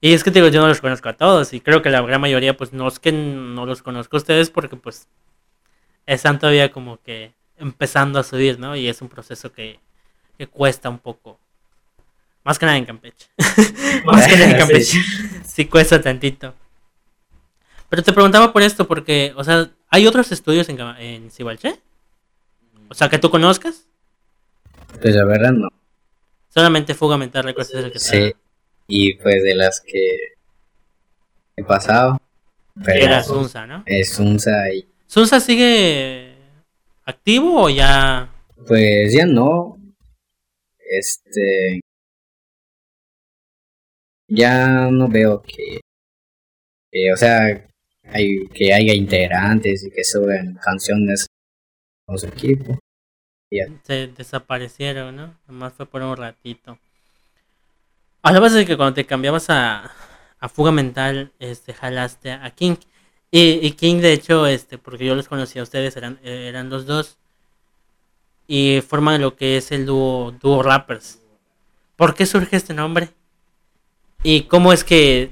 Y 0.00 0.14
es 0.14 0.24
que 0.24 0.30
te 0.30 0.38
digo, 0.38 0.50
yo 0.50 0.62
no 0.62 0.68
los 0.68 0.80
conozco 0.80 1.08
a 1.10 1.16
todos 1.16 1.52
y 1.52 1.60
creo 1.60 1.82
que 1.82 1.90
la 1.90 2.00
gran 2.00 2.20
mayoría 2.20 2.56
pues 2.56 2.72
no 2.72 2.88
es 2.88 2.98
que 2.98 3.12
no 3.12 3.66
los 3.66 3.82
conozco 3.82 4.16
a 4.16 4.18
ustedes 4.18 4.48
porque 4.48 4.76
pues 4.76 5.08
están 6.06 6.38
todavía 6.38 6.72
como 6.72 7.00
que 7.02 7.34
empezando 7.58 8.18
a 8.18 8.22
subir, 8.22 8.58
¿no? 8.58 8.74
Y 8.74 8.88
es 8.88 9.02
un 9.02 9.08
proceso 9.08 9.52
que, 9.52 9.78
que 10.38 10.46
cuesta 10.46 10.88
un 10.88 10.98
poco. 10.98 11.38
Más 12.44 12.58
que 12.58 12.64
nada 12.64 12.78
en 12.78 12.86
Campeche. 12.86 13.28
Más 14.04 14.26
que 14.26 14.36
nada 14.36 14.50
en 14.50 14.56
Campeche. 14.58 14.98
sí 15.44 15.66
cuesta 15.66 16.00
tantito. 16.00 16.54
Pero 17.90 18.02
te 18.02 18.12
preguntaba 18.12 18.52
por 18.52 18.62
esto 18.62 18.88
porque, 18.88 19.34
o 19.36 19.44
sea, 19.44 19.70
¿hay 19.90 20.06
otros 20.06 20.32
estudios 20.32 20.68
en, 20.70 20.80
en 20.80 21.30
Cibalché? 21.30 21.78
O 22.88 22.94
sea, 22.94 23.10
que 23.10 23.18
tú 23.18 23.30
conozcas. 23.30 23.86
Pues 25.00 25.14
la 25.14 25.24
verdad 25.24 25.52
no. 25.52 25.68
Solamente 26.48 26.94
Fuga 26.94 27.18
Mental 27.18 27.44
Records 27.44 27.70
es 27.70 27.84
el 27.84 27.92
que 27.92 27.98
está. 27.98 28.38
Y 28.90 29.14
pues 29.14 29.42
de 29.42 29.54
las 29.54 29.80
que 29.80 30.16
he 31.56 31.64
pasado. 31.64 32.18
Pero 32.84 33.06
Era 33.06 33.22
Sunsa, 33.22 33.66
¿no? 33.66 33.82
es 33.86 34.18
Unsa 34.18 34.72
y 34.72 34.86
¿Sunsa 35.06 35.40
sigue 35.40 36.34
activo 37.04 37.64
o 37.64 37.68
ya? 37.70 38.30
pues 38.66 39.12
ya 39.12 39.26
no. 39.26 39.76
Este. 40.78 41.80
Ya 44.28 44.88
no 44.90 45.08
veo 45.08 45.42
que. 45.42 45.80
que, 46.92 47.12
o 47.12 47.16
sea, 47.16 47.66
hay, 48.04 48.46
que 48.48 48.72
haya 48.72 48.94
integrantes 48.94 49.84
y 49.84 49.90
que 49.90 50.04
suben 50.04 50.54
canciones 50.62 51.26
con 52.06 52.18
su 52.18 52.26
equipo. 52.26 52.78
Se 53.82 54.06
desaparecieron, 54.06 55.16
¿no? 55.16 55.36
Nomás 55.48 55.72
fue 55.72 55.86
por 55.86 56.02
un 56.02 56.16
ratito. 56.16 56.78
Hablabas 58.22 58.52
de 58.52 58.66
que 58.66 58.76
cuando 58.76 58.94
te 58.94 59.06
cambiabas 59.06 59.48
a, 59.50 59.92
a 60.40 60.48
Fuga 60.48 60.72
Mental, 60.72 61.32
este, 61.38 61.72
jalaste 61.72 62.32
a 62.32 62.50
King. 62.50 62.76
Y, 63.30 63.70
King, 63.72 64.00
de 64.00 64.12
hecho, 64.12 64.46
este, 64.46 64.76
porque 64.76 65.06
yo 65.06 65.14
los 65.14 65.28
conocía 65.28 65.62
a 65.62 65.64
ustedes, 65.64 65.96
eran, 65.96 66.18
eran 66.24 66.68
los 66.68 66.86
dos. 66.86 67.18
Y 68.46 68.80
forman 68.80 69.20
lo 69.20 69.36
que 69.36 69.56
es 69.56 69.70
el 69.70 69.86
dúo, 69.86 70.32
dúo 70.32 70.62
Rappers. 70.62 71.20
¿Por 71.94 72.14
qué 72.14 72.26
surge 72.26 72.56
este 72.56 72.74
nombre? 72.74 73.10
¿Y 74.22 74.42
cómo 74.42 74.72
es 74.72 74.82
que 74.82 75.30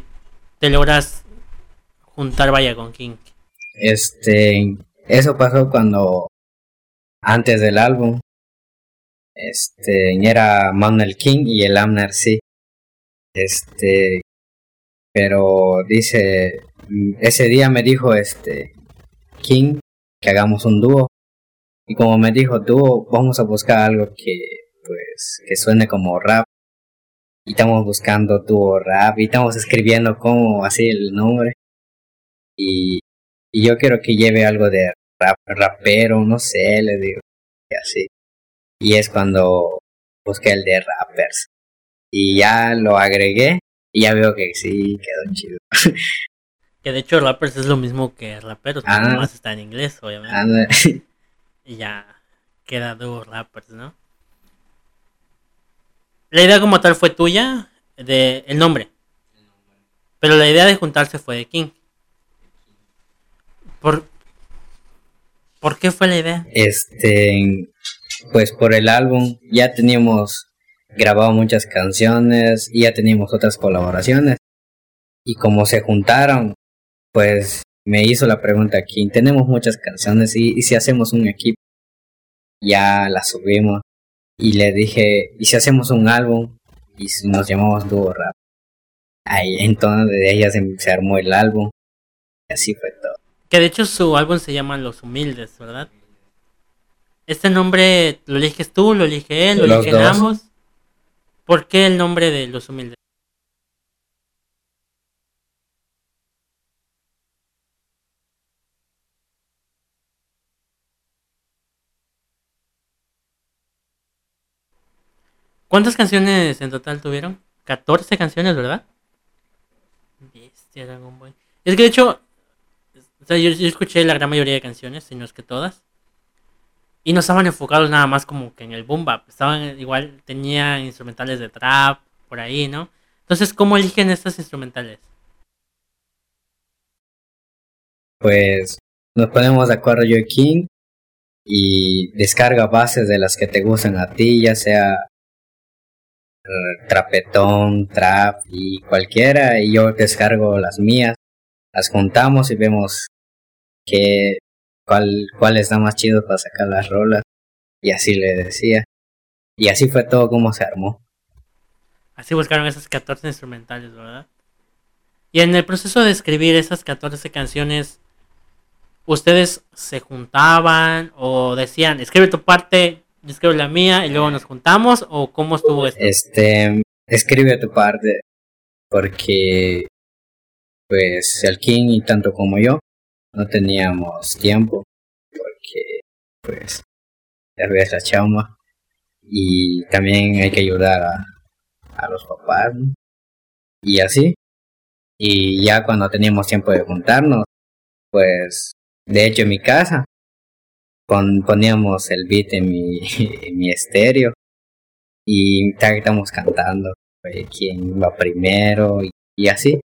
te 0.60 0.70
logras 0.70 1.24
juntar 2.02 2.52
vaya 2.52 2.76
con 2.76 2.92
King? 2.92 3.16
Este, 3.74 4.76
eso 5.08 5.36
pasó 5.36 5.68
cuando 5.68 6.28
antes 7.20 7.60
del 7.60 7.78
álbum, 7.78 8.20
este, 9.34 10.14
era 10.22 10.72
Manuel 10.72 11.16
King 11.16 11.44
y 11.46 11.64
el 11.64 11.76
Amner 11.76 12.12
sí. 12.12 12.38
Este, 13.38 14.20
pero 15.14 15.84
dice, 15.86 16.60
ese 17.20 17.44
día 17.44 17.70
me 17.70 17.82
dijo 17.82 18.14
este 18.14 18.72
King 19.40 19.78
que 20.20 20.30
hagamos 20.30 20.64
un 20.64 20.80
dúo. 20.80 21.06
Y 21.86 21.94
como 21.94 22.18
me 22.18 22.32
dijo 22.32 22.58
dúo, 22.58 23.06
vamos 23.10 23.38
a 23.38 23.44
buscar 23.44 23.90
algo 23.90 24.12
que 24.16 24.40
pues 24.84 25.42
que 25.46 25.56
suene 25.56 25.86
como 25.86 26.18
rap. 26.18 26.44
Y 27.46 27.52
estamos 27.52 27.84
buscando 27.84 28.40
dúo 28.40 28.78
rap 28.80 29.18
y 29.18 29.24
estamos 29.24 29.56
escribiendo 29.56 30.18
como 30.18 30.64
así 30.64 30.88
el 30.88 31.12
nombre. 31.12 31.52
Y, 32.56 32.98
y 33.52 33.66
yo 33.66 33.78
quiero 33.78 34.00
que 34.02 34.16
lleve 34.16 34.44
algo 34.44 34.68
de 34.68 34.92
rap, 35.20 35.36
rapero, 35.46 36.24
no 36.24 36.38
sé, 36.38 36.82
le 36.82 36.98
digo. 36.98 37.20
Así. 37.70 38.08
Y 38.80 38.94
es 38.94 39.08
cuando 39.08 39.78
busqué 40.26 40.52
el 40.52 40.64
de 40.64 40.80
rappers. 40.80 41.48
Y 42.10 42.38
ya 42.38 42.74
lo 42.74 42.98
agregué 42.98 43.60
y 43.92 44.02
ya 44.02 44.14
veo 44.14 44.34
que 44.34 44.52
sí, 44.54 44.98
quedó 44.98 45.34
chido. 45.34 45.58
que 46.82 46.92
de 46.92 46.98
hecho 47.00 47.20
rappers 47.20 47.56
es 47.56 47.66
lo 47.66 47.76
mismo 47.76 48.14
que 48.14 48.40
raperos, 48.40 48.84
pero 48.84 48.96
ah, 48.96 49.16
más 49.16 49.34
está 49.34 49.52
en 49.52 49.60
inglés, 49.60 49.98
obviamente. 50.02 51.02
y 51.64 51.76
ya 51.76 52.06
queda 52.64 52.94
dúo 52.94 53.24
rappers, 53.24 53.70
¿no? 53.70 53.94
La 56.30 56.42
idea 56.42 56.60
como 56.60 56.80
tal 56.80 56.94
fue 56.94 57.10
tuya, 57.10 57.70
de 57.96 58.44
el 58.46 58.58
nombre. 58.58 58.88
Pero 60.20 60.36
la 60.36 60.48
idea 60.48 60.66
de 60.66 60.76
juntarse 60.76 61.18
fue 61.18 61.36
de 61.36 61.46
King. 61.46 61.68
¿Por, 63.80 64.04
¿Por 65.60 65.78
qué 65.78 65.90
fue 65.90 66.08
la 66.08 66.18
idea? 66.18 66.46
Este, 66.52 67.68
pues 68.32 68.52
por 68.52 68.74
el 68.74 68.88
álbum 68.88 69.38
ya 69.50 69.72
teníamos 69.72 70.47
grabado 70.88 71.32
muchas 71.32 71.66
canciones 71.66 72.70
y 72.72 72.82
ya 72.82 72.94
teníamos 72.94 73.32
otras 73.32 73.56
colaboraciones. 73.58 74.38
Y 75.24 75.34
como 75.34 75.66
se 75.66 75.80
juntaron, 75.80 76.54
pues 77.12 77.62
me 77.86 78.02
hizo 78.02 78.26
la 78.26 78.40
pregunta 78.40 78.78
aquí, 78.78 79.08
tenemos 79.08 79.46
muchas 79.46 79.76
canciones 79.76 80.36
y, 80.36 80.60
si 80.62 80.74
hacemos 80.74 81.12
un 81.12 81.26
equipo, 81.28 81.60
ya 82.62 83.08
la 83.08 83.22
subimos. 83.22 83.82
Y 84.38 84.52
le 84.52 84.72
dije, 84.72 85.30
¿y 85.38 85.44
si 85.46 85.56
hacemos 85.56 85.90
un 85.90 86.08
álbum? 86.08 86.56
Y 86.96 87.06
nos 87.24 87.48
llamamos 87.48 87.88
Duo 87.88 88.12
Rap. 88.12 88.34
Ahí 89.24 89.56
entonces 89.60 90.10
de 90.10 90.32
ella 90.32 90.50
se, 90.50 90.62
se 90.78 90.90
armó 90.90 91.18
el 91.18 91.32
álbum. 91.32 91.70
Y 92.48 92.54
así 92.54 92.74
fue 92.74 92.90
todo. 93.02 93.14
Que 93.48 93.60
de 93.60 93.66
hecho 93.66 93.84
su 93.84 94.16
álbum 94.16 94.38
se 94.38 94.52
llama 94.52 94.76
Los 94.76 95.02
Humildes, 95.02 95.58
¿verdad? 95.58 95.88
Este 97.26 97.50
nombre 97.50 98.20
lo 98.26 98.38
eliges 98.38 98.72
tú, 98.72 98.94
lo 98.94 99.04
elige 99.04 99.50
él, 99.50 99.58
lo 99.58 99.64
eligen 99.64 99.96
ambos. 99.96 100.47
¿Por 101.48 101.66
qué 101.66 101.86
el 101.86 101.96
nombre 101.96 102.30
de 102.30 102.46
los 102.46 102.68
humildes? 102.68 102.96
¿Cuántas 115.68 115.96
canciones 115.96 116.60
en 116.60 116.70
total 116.70 117.00
tuvieron? 117.00 117.40
14 117.64 118.18
canciones, 118.18 118.54
¿verdad? 118.54 118.84
Bestia 120.34 120.84
Dragon 120.84 121.18
Ball. 121.18 121.34
Es 121.64 121.76
que 121.76 121.82
de 121.84 121.88
hecho, 121.88 122.20
yo, 123.26 123.36
yo, 123.36 123.66
escuché 123.66 124.04
la 124.04 124.12
gran 124.12 124.28
mayoría 124.28 124.52
de 124.52 124.60
canciones, 124.60 125.04
si 125.04 125.14
no 125.14 125.24
es 125.24 125.32
que 125.32 125.42
todas. 125.42 125.82
Y 127.08 127.14
no 127.14 127.20
estaban 127.20 127.46
enfocados 127.46 127.88
nada 127.88 128.06
más 128.06 128.26
como 128.26 128.54
que 128.54 128.64
en 128.64 128.72
el 128.72 128.84
boom 128.84 129.06
bap. 129.06 129.26
Estaban 129.30 129.80
igual, 129.80 130.20
tenían 130.26 130.82
instrumentales 130.82 131.38
de 131.40 131.48
trap, 131.48 132.02
por 132.28 132.38
ahí, 132.38 132.68
¿no? 132.68 132.90
Entonces, 133.20 133.54
¿cómo 133.54 133.78
eligen 133.78 134.10
estos 134.10 134.38
instrumentales? 134.38 134.98
Pues 138.18 138.76
nos 139.16 139.30
ponemos 139.30 139.68
de 139.68 139.74
acuerdo 139.74 140.04
yo 140.04 140.18
y 140.18 140.26
King 140.26 140.66
y 141.46 142.12
descarga 142.12 142.66
bases 142.66 143.08
de 143.08 143.18
las 143.18 143.38
que 143.38 143.46
te 143.46 143.62
gustan 143.62 143.96
a 143.96 144.10
ti, 144.10 144.42
ya 144.42 144.54
sea 144.54 144.98
trapetón, 146.90 147.88
trap 147.88 148.42
y 148.50 148.82
cualquiera, 148.82 149.58
y 149.62 149.72
yo 149.72 149.92
descargo 149.92 150.58
las 150.58 150.78
mías, 150.78 151.14
las 151.72 151.88
juntamos 151.88 152.50
y 152.50 152.56
vemos 152.56 153.06
que 153.86 154.40
cuál, 154.88 155.28
cuál 155.38 155.58
está 155.58 155.78
más 155.78 155.94
chido 155.94 156.24
para 156.24 156.38
sacar 156.38 156.66
las 156.66 156.88
rolas. 156.88 157.22
Y 157.82 157.92
así 157.92 158.14
le 158.14 158.34
decía. 158.34 158.84
Y 159.56 159.68
así 159.68 159.88
fue 159.88 160.04
todo 160.04 160.28
como 160.28 160.52
se 160.52 160.64
armó. 160.64 161.00
Así 162.14 162.34
buscaron 162.34 162.66
esas 162.66 162.88
14 162.88 163.28
instrumentales, 163.28 163.94
¿verdad? 163.94 164.26
Y 165.30 165.40
en 165.40 165.54
el 165.54 165.64
proceso 165.64 166.02
de 166.02 166.10
escribir 166.10 166.56
esas 166.56 166.82
14 166.82 167.30
canciones, 167.30 168.00
¿ustedes 169.04 169.62
se 169.74 170.00
juntaban 170.00 171.12
o 171.16 171.54
decían, 171.54 172.00
escribe 172.00 172.28
tu 172.28 172.42
parte, 172.42 173.04
yo 173.22 173.30
escribo 173.30 173.54
la 173.54 173.68
mía 173.68 174.06
y 174.06 174.10
luego 174.10 174.30
nos 174.30 174.44
juntamos? 174.44 175.06
¿O 175.10 175.32
cómo 175.32 175.56
estuvo 175.56 175.86
esto? 175.86 176.00
Este, 176.00 176.82
escribe 177.06 177.58
tu 177.58 177.70
parte, 177.70 178.20
porque 178.88 179.86
pues 180.88 181.44
el 181.44 181.58
King 181.58 181.88
y 181.90 182.00
tanto 182.00 182.32
como 182.32 182.58
yo 182.58 182.78
no 183.32 183.46
teníamos 183.46 184.36
tiempo 184.38 184.84
porque 185.30 186.00
pues 186.42 186.82
ya 187.56 187.66
ves 187.68 187.92
la 187.92 188.00
chamba. 188.00 188.56
Y 189.22 189.84
también 189.90 190.36
hay 190.42 190.50
que 190.50 190.60
ayudar 190.60 191.02
a, 191.02 191.24
a 191.96 192.08
los 192.10 192.24
papás 192.24 192.72
y 193.82 194.00
así. 194.00 194.34
Y 195.18 195.64
ya 195.64 195.84
cuando 195.84 196.08
teníamos 196.08 196.46
tiempo 196.46 196.70
de 196.72 196.80
juntarnos 196.80 197.44
pues 198.10 198.72
de 199.06 199.26
hecho 199.26 199.42
en 199.42 199.48
mi 199.48 199.58
casa 199.58 200.04
poníamos 201.06 202.10
el 202.10 202.26
beat 202.28 202.52
en 202.52 202.70
mi, 202.70 203.00
en 203.18 203.58
mi 203.58 203.70
estéreo. 203.70 204.32
Y 205.26 205.74
estamos 205.78 206.30
cantando 206.30 206.94
quién 207.50 208.00
va 208.00 208.16
primero 208.16 209.00
y 209.36 209.48
así 209.48 209.78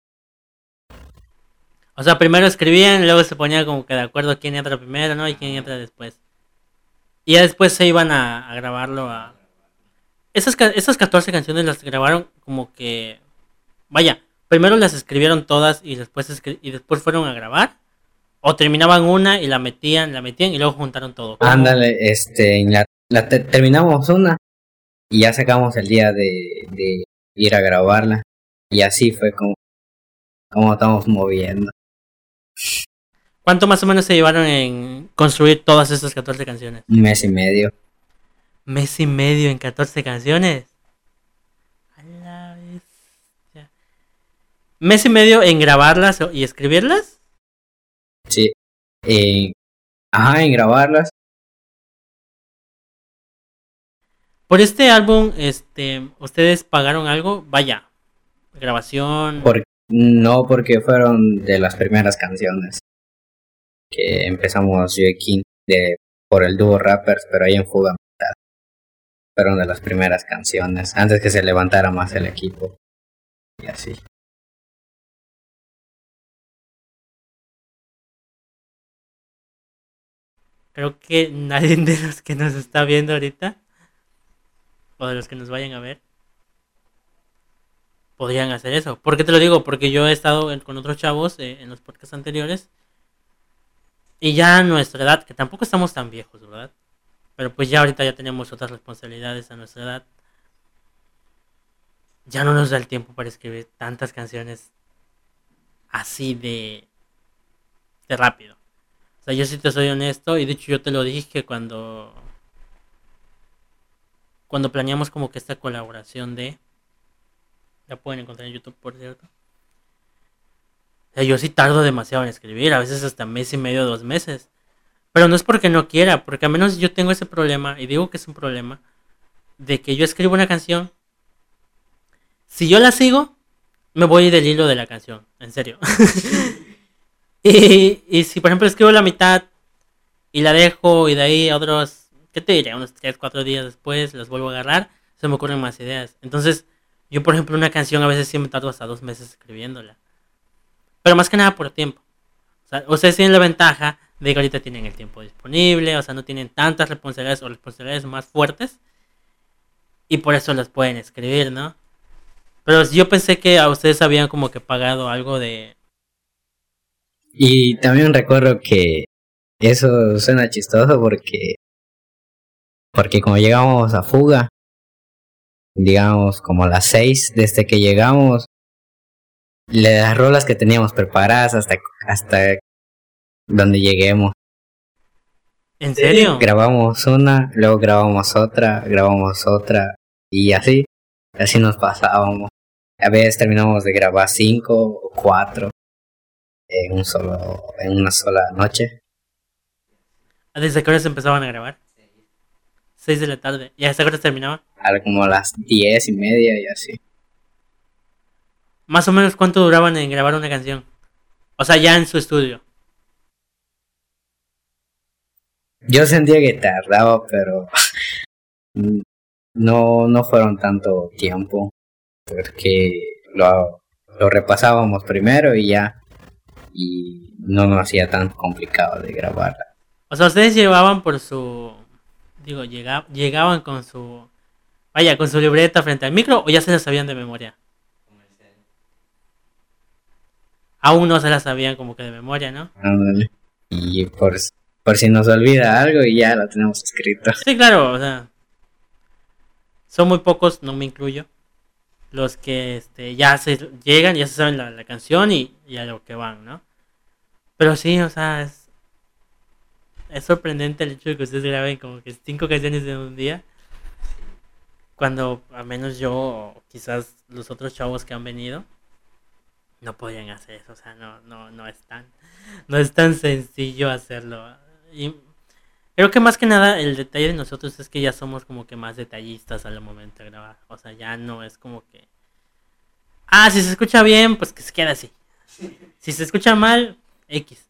o 2.00 2.02
sea, 2.02 2.16
primero 2.16 2.46
escribían, 2.46 3.04
luego 3.04 3.22
se 3.24 3.36
ponían 3.36 3.66
como 3.66 3.84
que 3.84 3.92
de 3.92 4.00
acuerdo 4.00 4.40
quién 4.40 4.54
entra 4.54 4.78
primero, 4.78 5.14
¿no? 5.14 5.28
Y 5.28 5.34
quién 5.34 5.54
entra 5.54 5.76
después. 5.76 6.18
Y 7.26 7.34
ya 7.34 7.42
después 7.42 7.74
se 7.74 7.86
iban 7.86 8.10
a, 8.10 8.54
grabarlo 8.54 9.10
a... 9.10 9.34
Esas, 10.32 10.56
esas 10.74 10.96
14 10.96 11.30
canciones 11.30 11.66
las 11.66 11.84
grabaron 11.84 12.26
como 12.40 12.72
que... 12.72 13.20
Vaya, 13.90 14.22
primero 14.48 14.78
las 14.78 14.94
escribieron 14.94 15.44
todas 15.44 15.82
y 15.84 15.96
después, 15.96 16.40
y 16.62 16.70
después 16.70 17.02
fueron 17.02 17.28
a 17.28 17.34
grabar. 17.34 17.76
O 18.40 18.56
terminaban 18.56 19.02
una 19.02 19.38
y 19.38 19.46
la 19.46 19.58
metían, 19.58 20.14
la 20.14 20.22
metían 20.22 20.54
y 20.54 20.56
luego 20.58 20.72
juntaron 20.72 21.12
todo. 21.14 21.36
Ándale, 21.40 21.98
este, 22.00 22.64
la, 23.10 23.28
terminamos 23.28 24.08
una 24.08 24.38
y 25.10 25.20
ya 25.20 25.34
sacamos 25.34 25.76
el 25.76 25.86
día 25.86 26.12
de, 26.12 26.66
de 26.70 27.04
ir 27.34 27.54
a 27.54 27.60
grabarla. 27.60 28.22
Y 28.70 28.80
así 28.80 29.10
fue 29.10 29.32
como, 29.32 29.52
como 30.50 30.72
estamos 30.72 31.06
moviendo. 31.06 31.70
¿Cuánto 33.42 33.66
más 33.66 33.82
o 33.82 33.86
menos 33.86 34.04
se 34.04 34.14
llevaron 34.14 34.46
en 34.46 35.08
construir 35.14 35.64
todas 35.64 35.90
estas 35.90 36.14
14 36.14 36.44
canciones? 36.44 36.84
Un 36.88 37.00
mes 37.00 37.24
y 37.24 37.28
medio. 37.28 37.72
¿Mes 38.64 39.00
y 39.00 39.06
medio 39.06 39.50
en 39.50 39.58
14 39.58 40.04
canciones? 40.04 40.66
¿Mes 44.82 45.04
y 45.04 45.10
medio 45.10 45.42
en 45.42 45.60
grabarlas 45.60 46.20
y 46.32 46.42
escribirlas? 46.42 47.20
Sí. 48.28 48.52
ajá, 50.10 50.42
en 50.42 50.52
grabarlas. 50.52 51.10
Por 54.46 54.62
este 54.62 54.90
álbum, 54.90 55.32
este, 55.36 56.08
¿ustedes 56.18 56.64
pagaron 56.64 57.06
algo? 57.06 57.44
Vaya, 57.46 57.90
grabación. 58.54 59.42
No, 59.90 60.46
porque 60.46 60.80
fueron 60.80 61.44
de 61.44 61.58
las 61.58 61.74
primeras 61.74 62.16
canciones 62.16 62.78
que 63.90 64.26
empezamos 64.26 64.96
yo 64.96 65.04
y 65.04 65.18
King 65.18 65.42
de 65.66 65.96
por 66.28 66.44
el 66.44 66.56
dúo 66.56 66.78
Rappers, 66.78 67.26
pero 67.30 67.44
ahí 67.44 67.54
en 67.54 67.66
Fuga. 67.66 67.96
Fueron 69.36 69.58
de 69.58 69.66
las 69.66 69.80
primeras 69.80 70.24
canciones, 70.24 70.96
antes 70.96 71.20
que 71.20 71.30
se 71.30 71.42
levantara 71.42 71.90
más 71.90 72.14
el 72.14 72.26
equipo. 72.26 72.76
Y 73.60 73.66
así. 73.66 73.94
Creo 80.72 80.98
que 81.00 81.30
nadie 81.30 81.76
de 81.76 81.98
los 81.98 82.22
que 82.22 82.36
nos 82.36 82.54
está 82.54 82.84
viendo 82.84 83.12
ahorita, 83.12 83.56
o 84.98 85.06
de 85.08 85.14
los 85.16 85.26
que 85.26 85.36
nos 85.36 85.50
vayan 85.50 85.72
a 85.72 85.80
ver, 85.80 86.00
podrían 88.20 88.50
hacer 88.50 88.74
eso. 88.74 88.96
¿Por 88.96 89.16
qué 89.16 89.24
te 89.24 89.32
lo 89.32 89.38
digo? 89.38 89.64
Porque 89.64 89.90
yo 89.90 90.06
he 90.06 90.12
estado 90.12 90.50
con 90.62 90.76
otros 90.76 90.98
chavos 90.98 91.38
eh, 91.38 91.56
en 91.62 91.70
los 91.70 91.80
podcasts 91.80 92.12
anteriores. 92.12 92.68
Y 94.20 94.34
ya 94.34 94.58
a 94.58 94.62
nuestra 94.62 95.02
edad, 95.04 95.24
que 95.24 95.32
tampoco 95.32 95.64
estamos 95.64 95.94
tan 95.94 96.10
viejos, 96.10 96.38
¿verdad? 96.42 96.70
Pero 97.34 97.54
pues 97.54 97.70
ya 97.70 97.80
ahorita 97.80 98.04
ya 98.04 98.14
tenemos 98.14 98.52
otras 98.52 98.70
responsabilidades 98.70 99.50
a 99.50 99.56
nuestra 99.56 99.84
edad. 99.84 100.04
Ya 102.26 102.44
no 102.44 102.52
nos 102.52 102.68
da 102.68 102.76
el 102.76 102.88
tiempo 102.88 103.14
para 103.14 103.30
escribir 103.30 103.70
tantas 103.78 104.12
canciones 104.12 104.70
así 105.88 106.34
de, 106.34 106.86
de 108.06 108.16
rápido. 108.18 108.54
O 109.22 109.24
sea, 109.24 109.32
yo 109.32 109.46
sí 109.46 109.56
te 109.56 109.72
soy 109.72 109.88
honesto 109.88 110.36
y 110.36 110.44
de 110.44 110.52
hecho 110.52 110.72
yo 110.72 110.82
te 110.82 110.90
lo 110.90 111.04
dije 111.04 111.46
cuando 111.46 112.12
cuando 114.46 114.70
planeamos 114.72 115.08
como 115.08 115.30
que 115.30 115.38
esta 115.38 115.56
colaboración 115.56 116.34
de 116.34 116.58
la 117.90 117.96
pueden 117.96 118.20
encontrar 118.20 118.46
en 118.46 118.54
YouTube, 118.54 118.76
por 118.80 118.94
cierto. 118.94 119.26
Yo 121.16 121.36
sí 121.38 121.48
tardo 121.48 121.82
demasiado 121.82 122.22
en 122.22 122.30
escribir, 122.30 122.72
a 122.72 122.78
veces 122.78 123.02
hasta 123.02 123.26
mes 123.26 123.52
y 123.52 123.56
medio, 123.56 123.84
dos 123.84 124.04
meses. 124.04 124.48
Pero 125.12 125.26
no 125.26 125.34
es 125.34 125.42
porque 125.42 125.68
no 125.68 125.88
quiera, 125.88 126.24
porque 126.24 126.46
al 126.46 126.52
menos 126.52 126.78
yo 126.78 126.92
tengo 126.92 127.10
ese 127.10 127.26
problema, 127.26 127.78
y 127.80 127.88
digo 127.88 128.08
que 128.08 128.16
es 128.16 128.28
un 128.28 128.34
problema, 128.34 128.80
de 129.58 129.80
que 129.80 129.96
yo 129.96 130.04
escribo 130.04 130.34
una 130.34 130.46
canción. 130.46 130.92
Si 132.46 132.68
yo 132.68 132.78
la 132.78 132.92
sigo, 132.92 133.34
me 133.92 134.06
voy 134.06 134.30
del 134.30 134.46
hilo 134.46 134.68
de 134.68 134.76
la 134.76 134.86
canción, 134.86 135.26
en 135.40 135.50
serio. 135.50 135.76
y, 137.42 138.04
y 138.08 138.22
si 138.22 138.40
por 138.40 138.50
ejemplo 138.50 138.68
escribo 138.68 138.92
la 138.92 139.02
mitad 139.02 139.42
y 140.30 140.42
la 140.42 140.52
dejo 140.52 141.08
y 141.08 141.16
de 141.16 141.22
ahí 141.22 141.50
otros, 141.50 142.04
¿qué 142.32 142.40
te 142.40 142.52
diré? 142.52 142.72
Unos 142.72 142.94
3, 142.94 143.18
4 143.18 143.42
días 143.42 143.64
después 143.64 144.14
las 144.14 144.28
vuelvo 144.28 144.50
a 144.50 144.52
agarrar, 144.52 144.90
se 145.16 145.26
me 145.26 145.34
ocurren 145.34 145.60
más 145.60 145.80
ideas. 145.80 146.16
Entonces, 146.22 146.66
yo, 147.10 147.22
por 147.22 147.34
ejemplo, 147.34 147.56
una 147.56 147.70
canción 147.70 148.02
a 148.02 148.06
veces 148.06 148.28
sí 148.28 148.38
me 148.38 148.48
tardo 148.48 148.68
hasta 148.68 148.86
dos 148.86 149.02
meses 149.02 149.30
escribiéndola. 149.30 149.96
Pero 151.02 151.16
más 151.16 151.28
que 151.28 151.36
nada 151.36 151.56
por 151.56 151.70
tiempo. 151.70 152.00
O 152.66 152.68
sea, 152.68 152.84
ustedes 152.86 153.16
tienen 153.16 153.32
la 153.32 153.40
ventaja 153.40 153.98
de 154.20 154.32
que 154.32 154.38
ahorita 154.38 154.60
tienen 154.60 154.86
el 154.86 154.94
tiempo 154.94 155.22
disponible, 155.22 155.96
o 155.96 156.02
sea, 156.02 156.14
no 156.14 156.24
tienen 156.24 156.48
tantas 156.48 156.88
responsabilidades 156.88 157.42
o 157.42 157.48
responsabilidades 157.48 158.04
más 158.04 158.26
fuertes. 158.26 158.78
Y 160.08 160.18
por 160.18 160.34
eso 160.34 160.54
las 160.54 160.68
pueden 160.68 160.96
escribir, 160.96 161.50
¿no? 161.50 161.74
Pero 162.64 162.84
yo 162.90 163.08
pensé 163.08 163.38
que 163.38 163.58
a 163.58 163.68
ustedes 163.68 164.02
habían 164.02 164.28
como 164.28 164.50
que 164.50 164.60
pagado 164.60 165.08
algo 165.08 165.38
de... 165.38 165.76
Y 167.32 167.76
también 167.78 168.12
recuerdo 168.12 168.60
que 168.60 169.04
eso 169.58 170.18
suena 170.18 170.50
chistoso 170.50 171.00
porque... 171.00 171.56
Porque 172.92 173.20
como 173.20 173.38
llegamos 173.38 173.94
a 173.94 174.02
fuga, 174.02 174.48
digamos, 175.74 176.40
como 176.40 176.64
a 176.64 176.68
las 176.68 176.86
seis 176.86 177.32
desde 177.34 177.66
que 177.66 177.80
llegamos, 177.80 178.46
las 179.66 180.16
rolas 180.16 180.44
que 180.44 180.54
teníamos 180.54 180.92
preparadas 180.92 181.54
hasta, 181.54 181.76
hasta 182.06 182.58
donde 183.46 183.80
lleguemos. 183.80 184.32
¿En 185.78 185.94
serio? 185.94 186.38
Grabamos 186.38 187.06
una, 187.06 187.50
luego 187.54 187.78
grabamos 187.78 188.36
otra, 188.36 188.80
grabamos 188.80 189.46
otra, 189.46 189.94
y 190.30 190.52
así, 190.52 190.84
así 191.32 191.58
nos 191.58 191.76
pasábamos. 191.76 192.50
A 192.98 193.08
veces 193.08 193.38
terminamos 193.38 193.84
de 193.84 193.92
grabar 193.92 194.28
cinco 194.28 194.74
o 194.76 195.10
cuatro 195.10 195.70
en 196.68 196.92
un 196.92 197.04
solo, 197.04 197.64
en 197.78 197.92
una 197.92 198.10
sola 198.10 198.42
noche. 198.54 199.00
¿Desde 200.54 200.82
qué 200.82 200.90
horas 200.90 201.06
empezaban 201.06 201.42
a 201.42 201.46
grabar? 201.46 201.78
6 203.00 203.18
de 203.18 203.26
la 203.26 203.40
tarde. 203.40 203.72
¿Y 203.78 203.86
hasta 203.86 204.02
qué 204.02 204.08
horas 204.08 204.20
terminaba? 204.20 204.62
A 204.78 205.00
como 205.00 205.24
a 205.24 205.28
las 205.28 205.54
diez 205.56 206.06
y 206.08 206.12
media 206.12 206.60
y 206.60 206.66
así. 206.66 207.00
Más 208.86 209.08
o 209.08 209.12
menos 209.12 209.36
cuánto 209.36 209.64
duraban 209.64 209.96
en 209.96 210.10
grabar 210.10 210.34
una 210.34 210.50
canción. 210.50 210.84
O 211.56 211.64
sea, 211.64 211.78
ya 211.78 211.96
en 211.96 212.06
su 212.06 212.18
estudio. 212.18 212.60
Yo 215.80 216.04
sentía 216.04 216.40
que 216.40 216.60
tardaba, 216.60 217.26
pero 217.26 217.68
no, 219.54 220.06
no 220.06 220.24
fueron 220.24 220.58
tanto 220.58 221.10
tiempo. 221.16 221.70
Porque 222.26 223.22
lo, 223.34 223.80
lo 224.18 224.28
repasábamos 224.28 225.04
primero 225.04 225.54
y 225.54 225.68
ya. 225.68 226.02
Y 226.74 227.34
no 227.38 227.66
nos 227.66 227.80
hacía 227.80 228.10
tan 228.10 228.28
complicado 228.28 229.00
de 229.00 229.10
grabarla. 229.12 229.64
O 230.08 230.16
sea, 230.16 230.26
ustedes 230.26 230.54
llevaban 230.54 231.02
por 231.02 231.18
su 231.18 231.79
digo, 232.44 232.64
llegaban 232.64 233.60
con 233.60 233.84
su, 233.84 234.28
vaya, 234.92 235.16
con 235.16 235.28
su 235.28 235.40
libreta 235.40 235.82
frente 235.82 236.06
al 236.06 236.12
micro 236.12 236.44
o 236.46 236.50
ya 236.50 236.60
se 236.60 236.70
la 236.70 236.78
sabían 236.78 237.06
de 237.06 237.14
memoria. 237.14 237.56
Aún 240.82 241.08
no 241.08 241.20
se 241.20 241.28
la 241.28 241.40
sabían 241.40 241.76
como 241.76 241.94
que 241.94 242.04
de 242.04 242.10
memoria, 242.10 242.50
¿no? 242.50 242.70
Y 243.68 244.06
por, 244.06 244.34
por 244.82 244.96
si 244.96 245.08
nos 245.10 245.28
olvida 245.28 245.80
algo 245.80 246.02
y 246.02 246.16
ya 246.16 246.34
la 246.34 246.48
tenemos 246.48 246.82
escrito. 246.82 247.32
Sí, 247.44 247.56
claro, 247.56 247.92
o 247.92 247.98
sea, 247.98 248.28
son 249.86 250.08
muy 250.08 250.18
pocos, 250.18 250.62
no 250.62 250.72
me 250.72 250.86
incluyo, 250.86 251.26
los 252.12 252.36
que 252.38 252.78
este, 252.78 253.14
ya 253.14 253.36
se 253.36 253.56
llegan, 253.84 254.16
ya 254.16 254.26
se 254.26 254.34
saben 254.34 254.56
la, 254.56 254.70
la 254.70 254.84
canción 254.84 255.30
y, 255.32 255.54
y 255.68 255.76
a 255.76 255.84
lo 255.84 256.02
que 256.02 256.14
van, 256.14 256.44
¿no? 256.44 256.62
Pero 257.58 257.76
sí, 257.76 258.00
o 258.00 258.08
sea, 258.08 258.40
es, 258.40 258.59
es 260.12 260.24
sorprendente 260.24 260.84
el 260.84 260.92
hecho 260.92 261.10
de 261.10 261.16
que 261.16 261.22
ustedes 261.22 261.44
graben 261.44 261.76
como 261.78 262.02
que 262.02 262.12
cinco 262.12 262.48
canciones 262.48 262.84
en 262.84 262.96
un 262.98 263.16
día. 263.16 263.42
Cuando 264.96 265.42
al 265.52 265.64
menos 265.64 265.98
yo, 265.98 266.12
o 266.12 266.62
quizás 266.68 267.14
los 267.28 267.50
otros 267.50 267.74
chavos 267.74 268.04
que 268.04 268.14
han 268.14 268.24
venido, 268.24 268.64
no 269.80 269.96
podían 269.96 270.28
hacer 270.30 270.56
eso. 270.56 270.72
O 270.72 270.76
sea, 270.76 270.94
no, 270.94 271.20
no, 271.22 271.50
no 271.50 271.66
es 271.66 271.78
tan, 271.82 272.06
no 272.68 272.76
es 272.76 272.92
tan 272.92 273.14
sencillo 273.14 273.90
hacerlo. 273.90 274.56
Y 274.92 275.14
creo 275.96 276.10
que 276.10 276.20
más 276.20 276.36
que 276.36 276.46
nada 276.46 276.78
el 276.80 276.96
detalle 276.96 277.28
de 277.28 277.34
nosotros 277.34 277.78
es 277.80 277.88
que 277.88 278.00
ya 278.00 278.12
somos 278.12 278.44
como 278.44 278.66
que 278.66 278.76
más 278.76 278.96
detallistas 278.96 279.64
al 279.66 279.80
momento 279.80 280.22
de 280.22 280.30
grabar. 280.30 280.58
O 280.68 280.76
sea, 280.76 280.92
ya 280.92 281.16
no 281.16 281.42
es 281.42 281.56
como 281.56 281.84
que. 281.90 282.08
Ah, 283.26 283.50
si 283.50 283.62
se 283.62 283.70
escucha 283.70 284.02
bien, 284.02 284.36
pues 284.36 284.52
que 284.52 284.62
se 284.62 284.72
quede 284.72 284.88
así. 284.88 285.10
Si 285.98 286.12
se 286.12 286.24
escucha 286.24 286.54
mal, 286.54 286.98
X. 287.28 287.64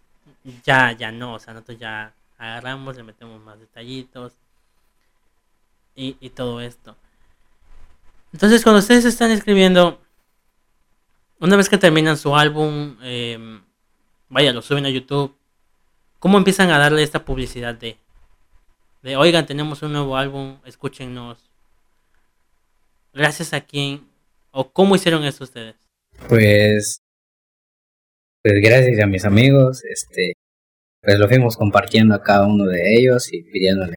Ya, 0.64 0.92
ya 0.92 1.12
no. 1.12 1.34
O 1.34 1.38
sea, 1.38 1.54
nosotros 1.54 1.78
ya 1.78 2.14
agarramos, 2.40 2.96
le 2.96 3.02
metemos 3.02 3.40
más 3.42 3.60
detallitos 3.60 4.32
y, 5.94 6.16
y 6.20 6.30
todo 6.30 6.60
esto. 6.60 6.96
Entonces, 8.32 8.62
cuando 8.62 8.78
ustedes 8.78 9.04
están 9.04 9.30
escribiendo, 9.30 10.00
una 11.38 11.56
vez 11.56 11.68
que 11.68 11.78
terminan 11.78 12.16
su 12.16 12.34
álbum, 12.34 12.96
eh, 13.02 13.60
vaya, 14.28 14.52
lo 14.52 14.62
suben 14.62 14.86
a 14.86 14.90
YouTube, 14.90 15.36
¿cómo 16.18 16.38
empiezan 16.38 16.70
a 16.70 16.78
darle 16.78 17.02
esta 17.02 17.24
publicidad 17.24 17.74
de, 17.74 17.98
de, 19.02 19.16
oigan, 19.16 19.46
tenemos 19.46 19.82
un 19.82 19.92
nuevo 19.92 20.16
álbum, 20.16 20.58
escúchenos? 20.64 21.50
Gracias 23.12 23.52
a 23.52 23.60
quién, 23.60 24.08
o 24.50 24.70
cómo 24.70 24.96
hicieron 24.96 25.24
eso 25.24 25.44
ustedes? 25.44 25.76
Pues, 26.28 27.02
pues 28.42 28.54
gracias 28.62 29.00
a 29.00 29.06
mis 29.06 29.24
amigos, 29.24 29.84
este, 29.84 30.34
pues 31.02 31.18
lo 31.18 31.28
fuimos 31.28 31.56
compartiendo 31.56 32.14
a 32.14 32.22
cada 32.22 32.46
uno 32.46 32.66
de 32.66 32.94
ellos 32.96 33.32
y 33.32 33.42
pidiéndole 33.42 33.94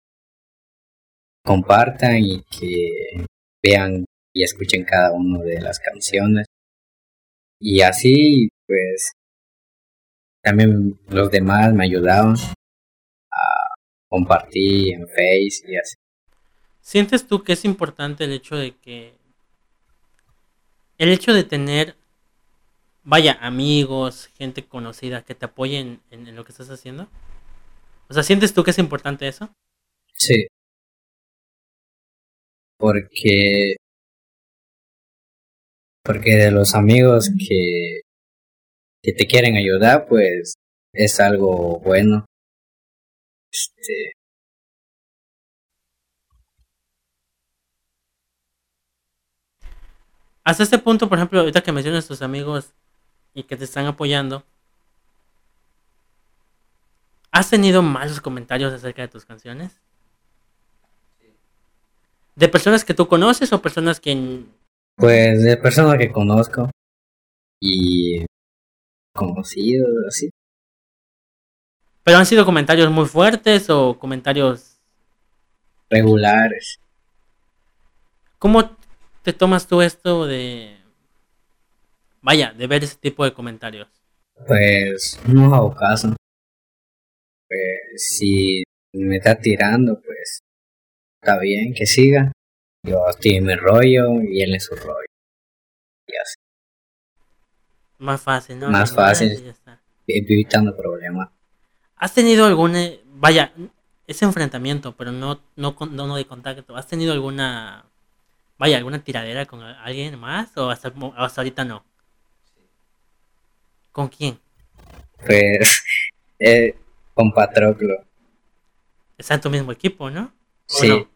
compartan 1.43 2.17
y 2.17 2.41
que 2.43 3.25
vean 3.61 4.05
y 4.33 4.43
escuchen 4.43 4.83
cada 4.83 5.11
una 5.11 5.39
de 5.43 5.61
las 5.61 5.79
canciones. 5.79 6.47
Y 7.59 7.81
así, 7.81 8.49
pues, 8.65 9.11
también 10.41 10.99
los 11.09 11.29
demás 11.29 11.73
me 11.73 11.85
ayudaron 11.85 12.35
a 13.31 13.73
compartir 14.09 14.93
en 14.93 15.07
Face 15.07 15.63
y 15.67 15.75
así. 15.75 15.95
¿Sientes 16.81 17.27
tú 17.27 17.43
que 17.43 17.53
es 17.53 17.63
importante 17.63 18.25
el 18.25 18.33
hecho 18.33 18.57
de 18.57 18.75
que 18.75 19.13
el 20.97 21.09
hecho 21.09 21.33
de 21.33 21.43
tener 21.43 21.95
vaya, 23.03 23.37
amigos, 23.41 24.29
gente 24.37 24.65
conocida 24.65 25.23
que 25.23 25.35
te 25.35 25.45
apoyen 25.45 26.01
en, 26.11 26.35
lo 26.35 26.45
que 26.45 26.51
estás 26.51 26.69
haciendo? 26.69 27.07
O 28.09 28.13
sea, 28.13 28.23
¿sientes 28.23 28.53
tú 28.53 28.63
que 28.63 28.71
es 28.71 28.79
importante 28.79 29.27
eso? 29.27 29.49
Sí. 30.15 30.47
Porque. 32.77 33.75
Porque 36.03 36.35
de 36.35 36.51
los 36.51 36.75
amigos 36.75 37.29
que, 37.39 38.01
que 39.01 39.13
te 39.13 39.25
quieren 39.25 39.55
ayudar, 39.55 40.05
pues 40.07 40.55
es 40.93 41.19
algo 41.19 41.79
bueno. 41.79 42.25
Este, 43.51 44.13
hasta 50.43 50.63
este 50.63 50.79
punto, 50.79 51.07
por 51.09 51.17
ejemplo, 51.17 51.39
ahorita 51.39 51.61
que 51.63 51.71
mencionas 51.71 52.07
tus 52.07 52.21
amigos, 52.21 52.73
y 53.33 53.43
que 53.43 53.57
te 53.57 53.63
están 53.63 53.85
apoyando, 53.85 54.43
¿has 57.31 57.49
tenido 57.49 57.81
malos 57.81 58.21
comentarios 58.21 58.73
acerca 58.73 59.01
de 59.01 59.07
tus 59.07 59.25
canciones? 59.25 59.79
¿De 62.35 62.47
personas 62.47 62.83
que 62.83 62.93
tú 62.93 63.07
conoces 63.07 63.51
o 63.53 63.61
personas 63.61 63.99
que... 63.99 64.43
Pues 64.95 65.43
de 65.43 65.57
personas 65.57 65.97
que 65.97 66.11
conozco 66.11 66.69
y 67.59 68.25
conocidos, 69.13 69.89
así. 70.07 70.29
¿Pero 72.03 72.17
han 72.17 72.25
sido 72.25 72.45
comentarios 72.45 72.91
muy 72.91 73.05
fuertes 73.05 73.69
o 73.69 73.97
comentarios 73.97 74.77
regulares? 75.89 76.79
¿Cómo 78.39 78.75
te 79.21 79.31
tomas 79.31 79.67
tú 79.67 79.81
esto 79.81 80.25
de... 80.25 80.82
Vaya, 82.23 82.53
de 82.53 82.67
ver 82.67 82.85
ese 82.85 82.95
tipo 82.95 83.25
de 83.25 83.33
comentarios? 83.33 83.89
Pues 84.47 85.19
no 85.27 85.53
hago 85.53 85.75
caso. 85.75 86.15
Pues 87.49 87.69
si 87.97 88.63
me 88.93 89.17
está 89.17 89.37
tirando, 89.37 90.01
pues 90.01 90.39
está 91.21 91.37
bien 91.39 91.73
que 91.73 91.85
siga. 91.85 92.31
Yo 92.85 93.05
estoy 93.09 93.35
en 93.35 93.45
mi 93.45 93.55
rollo 93.55 94.21
y 94.21 94.41
él 94.41 94.53
en 94.53 94.61
su 94.61 94.73
rollo. 94.73 95.05
Y 96.07 96.15
así. 96.15 96.35
Más 97.97 98.21
fácil, 98.21 98.57
¿no? 98.57 98.69
Más 98.69 98.93
fácil. 98.93 99.53
Evitando 100.07 100.75
problemas. 100.77 101.29
¿Has 101.97 102.13
tenido 102.13 102.45
algún, 102.45 102.73
vaya, 103.05 103.53
ese 104.07 104.23
enfrentamiento, 104.23 104.95
pero 104.95 105.11
no, 105.11 105.41
no, 105.57 105.75
no, 105.91 106.15
de 106.15 106.25
contacto, 106.25 106.75
¿has 106.75 106.87
tenido 106.87 107.11
alguna, 107.11 107.85
vaya, 108.57 108.77
alguna 108.77 109.03
tiradera 109.03 109.45
con 109.45 109.61
alguien 109.61 110.17
más 110.19 110.55
o 110.57 110.69
hasta, 110.69 110.93
hasta 111.17 111.41
ahorita 111.41 111.65
no? 111.65 111.85
¿Con 113.93 114.09
quién? 114.09 114.39
Pues, 115.25 115.83
eh, 116.39 116.75
con 117.13 117.31
Patroclo. 117.31 118.03
Está 119.17 119.35
en 119.35 119.41
tu 119.41 119.49
mismo 119.49 119.71
equipo, 119.71 120.09
¿no? 120.09 120.33
Sí, 120.65 121.07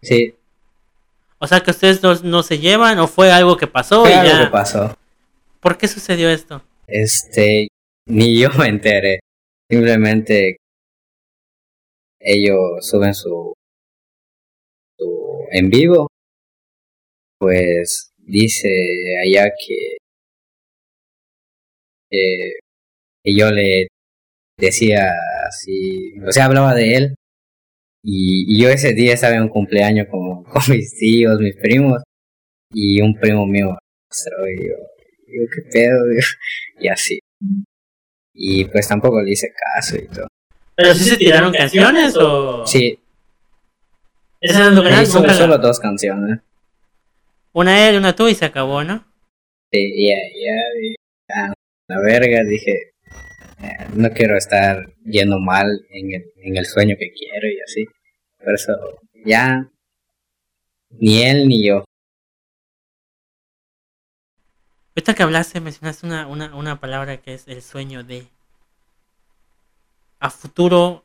sí. 0.00 0.34
O 1.38 1.46
sea 1.46 1.60
que 1.60 1.72
ustedes 1.72 2.02
no, 2.02 2.14
no, 2.22 2.42
se 2.42 2.58
llevan 2.58 2.98
o 3.00 3.08
fue 3.08 3.32
algo 3.32 3.56
que 3.56 3.66
pasó 3.66 4.02
fue 4.02 4.14
algo 4.14 4.44
que 4.44 4.50
pasó. 4.50 4.96
¿Por 5.58 5.76
qué 5.76 5.88
sucedió 5.88 6.30
esto? 6.30 6.62
Este, 6.86 7.68
ni 8.06 8.38
yo 8.38 8.50
me 8.50 8.68
enteré. 8.68 9.20
Simplemente 9.68 10.56
ellos 12.20 12.86
suben 12.86 13.14
su, 13.14 13.54
su 14.96 15.46
en 15.50 15.68
vivo. 15.68 16.08
Pues 17.38 18.12
dice 18.18 18.68
allá 19.24 19.50
que, 19.66 19.96
eh, 22.10 22.52
que 23.22 23.34
yo 23.36 23.50
le 23.50 23.88
decía 24.58 25.12
así, 25.48 26.14
o 26.26 26.32
sea, 26.32 26.46
hablaba 26.46 26.74
de 26.74 26.94
él. 26.94 27.14
Y, 28.02 28.60
yo 28.60 28.68
ese 28.70 28.94
día 28.94 29.14
estaba 29.14 29.34
en 29.34 29.42
un 29.42 29.48
cumpleaños 29.48 30.06
con, 30.10 30.44
con 30.44 30.62
mis 30.68 30.96
tíos, 30.98 31.38
mis 31.40 31.56
primos, 31.56 32.02
y 32.72 33.00
un 33.00 33.14
primo 33.18 33.46
mío 33.46 33.76
y 34.12 34.68
yo, 34.68 34.74
yo 35.26 35.50
qué 35.54 35.62
pedo, 35.70 36.04
y 36.80 36.88
así. 36.88 37.18
Y 38.34 38.64
pues 38.66 38.88
tampoco 38.88 39.22
le 39.22 39.32
hice 39.32 39.52
caso 39.74 39.96
y 39.96 40.06
todo. 40.08 40.26
¿Pero 40.74 40.94
sí 40.94 41.04
se 41.04 41.16
tiraron 41.16 41.52
canciones 41.52 42.16
o...? 42.16 42.66
Sí. 42.66 42.98
¿Ese 44.40 44.54
es 44.54 44.68
canal? 44.68 45.06
Solo, 45.06 45.34
solo 45.34 45.58
dos 45.58 45.78
canciones. 45.78 46.40
Una 47.52 47.88
él, 47.88 47.98
una 47.98 48.14
tú 48.14 48.28
y 48.28 48.34
se 48.34 48.46
acabó, 48.46 48.82
¿no? 48.82 49.04
Sí, 49.70 50.08
ya, 50.08 50.16
ya, 50.16 50.96
la 51.90 51.98
verga, 51.98 52.44
dije, 52.44 52.92
eh, 53.62 53.86
no 53.94 54.10
quiero 54.10 54.36
estar 54.36 54.94
yendo 55.04 55.40
mal 55.40 55.66
en 55.90 56.14
el, 56.14 56.24
en 56.36 56.56
el 56.56 56.64
sueño 56.64 56.94
que 56.96 57.10
quiero 57.12 57.48
y 57.48 57.60
así. 57.60 57.84
Por 58.38 58.54
eso, 58.54 58.72
ya, 59.24 59.68
ni 60.90 61.22
él 61.22 61.48
ni 61.48 61.66
yo. 61.66 61.84
Ahorita 64.94 65.14
que 65.14 65.22
hablaste, 65.24 65.60
mencionaste 65.60 66.06
una, 66.06 66.28
una, 66.28 66.54
una 66.54 66.78
palabra 66.78 67.16
que 67.16 67.34
es 67.34 67.48
el 67.48 67.60
sueño 67.60 68.04
de. 68.04 68.28
A 70.20 70.30
futuro, 70.30 71.04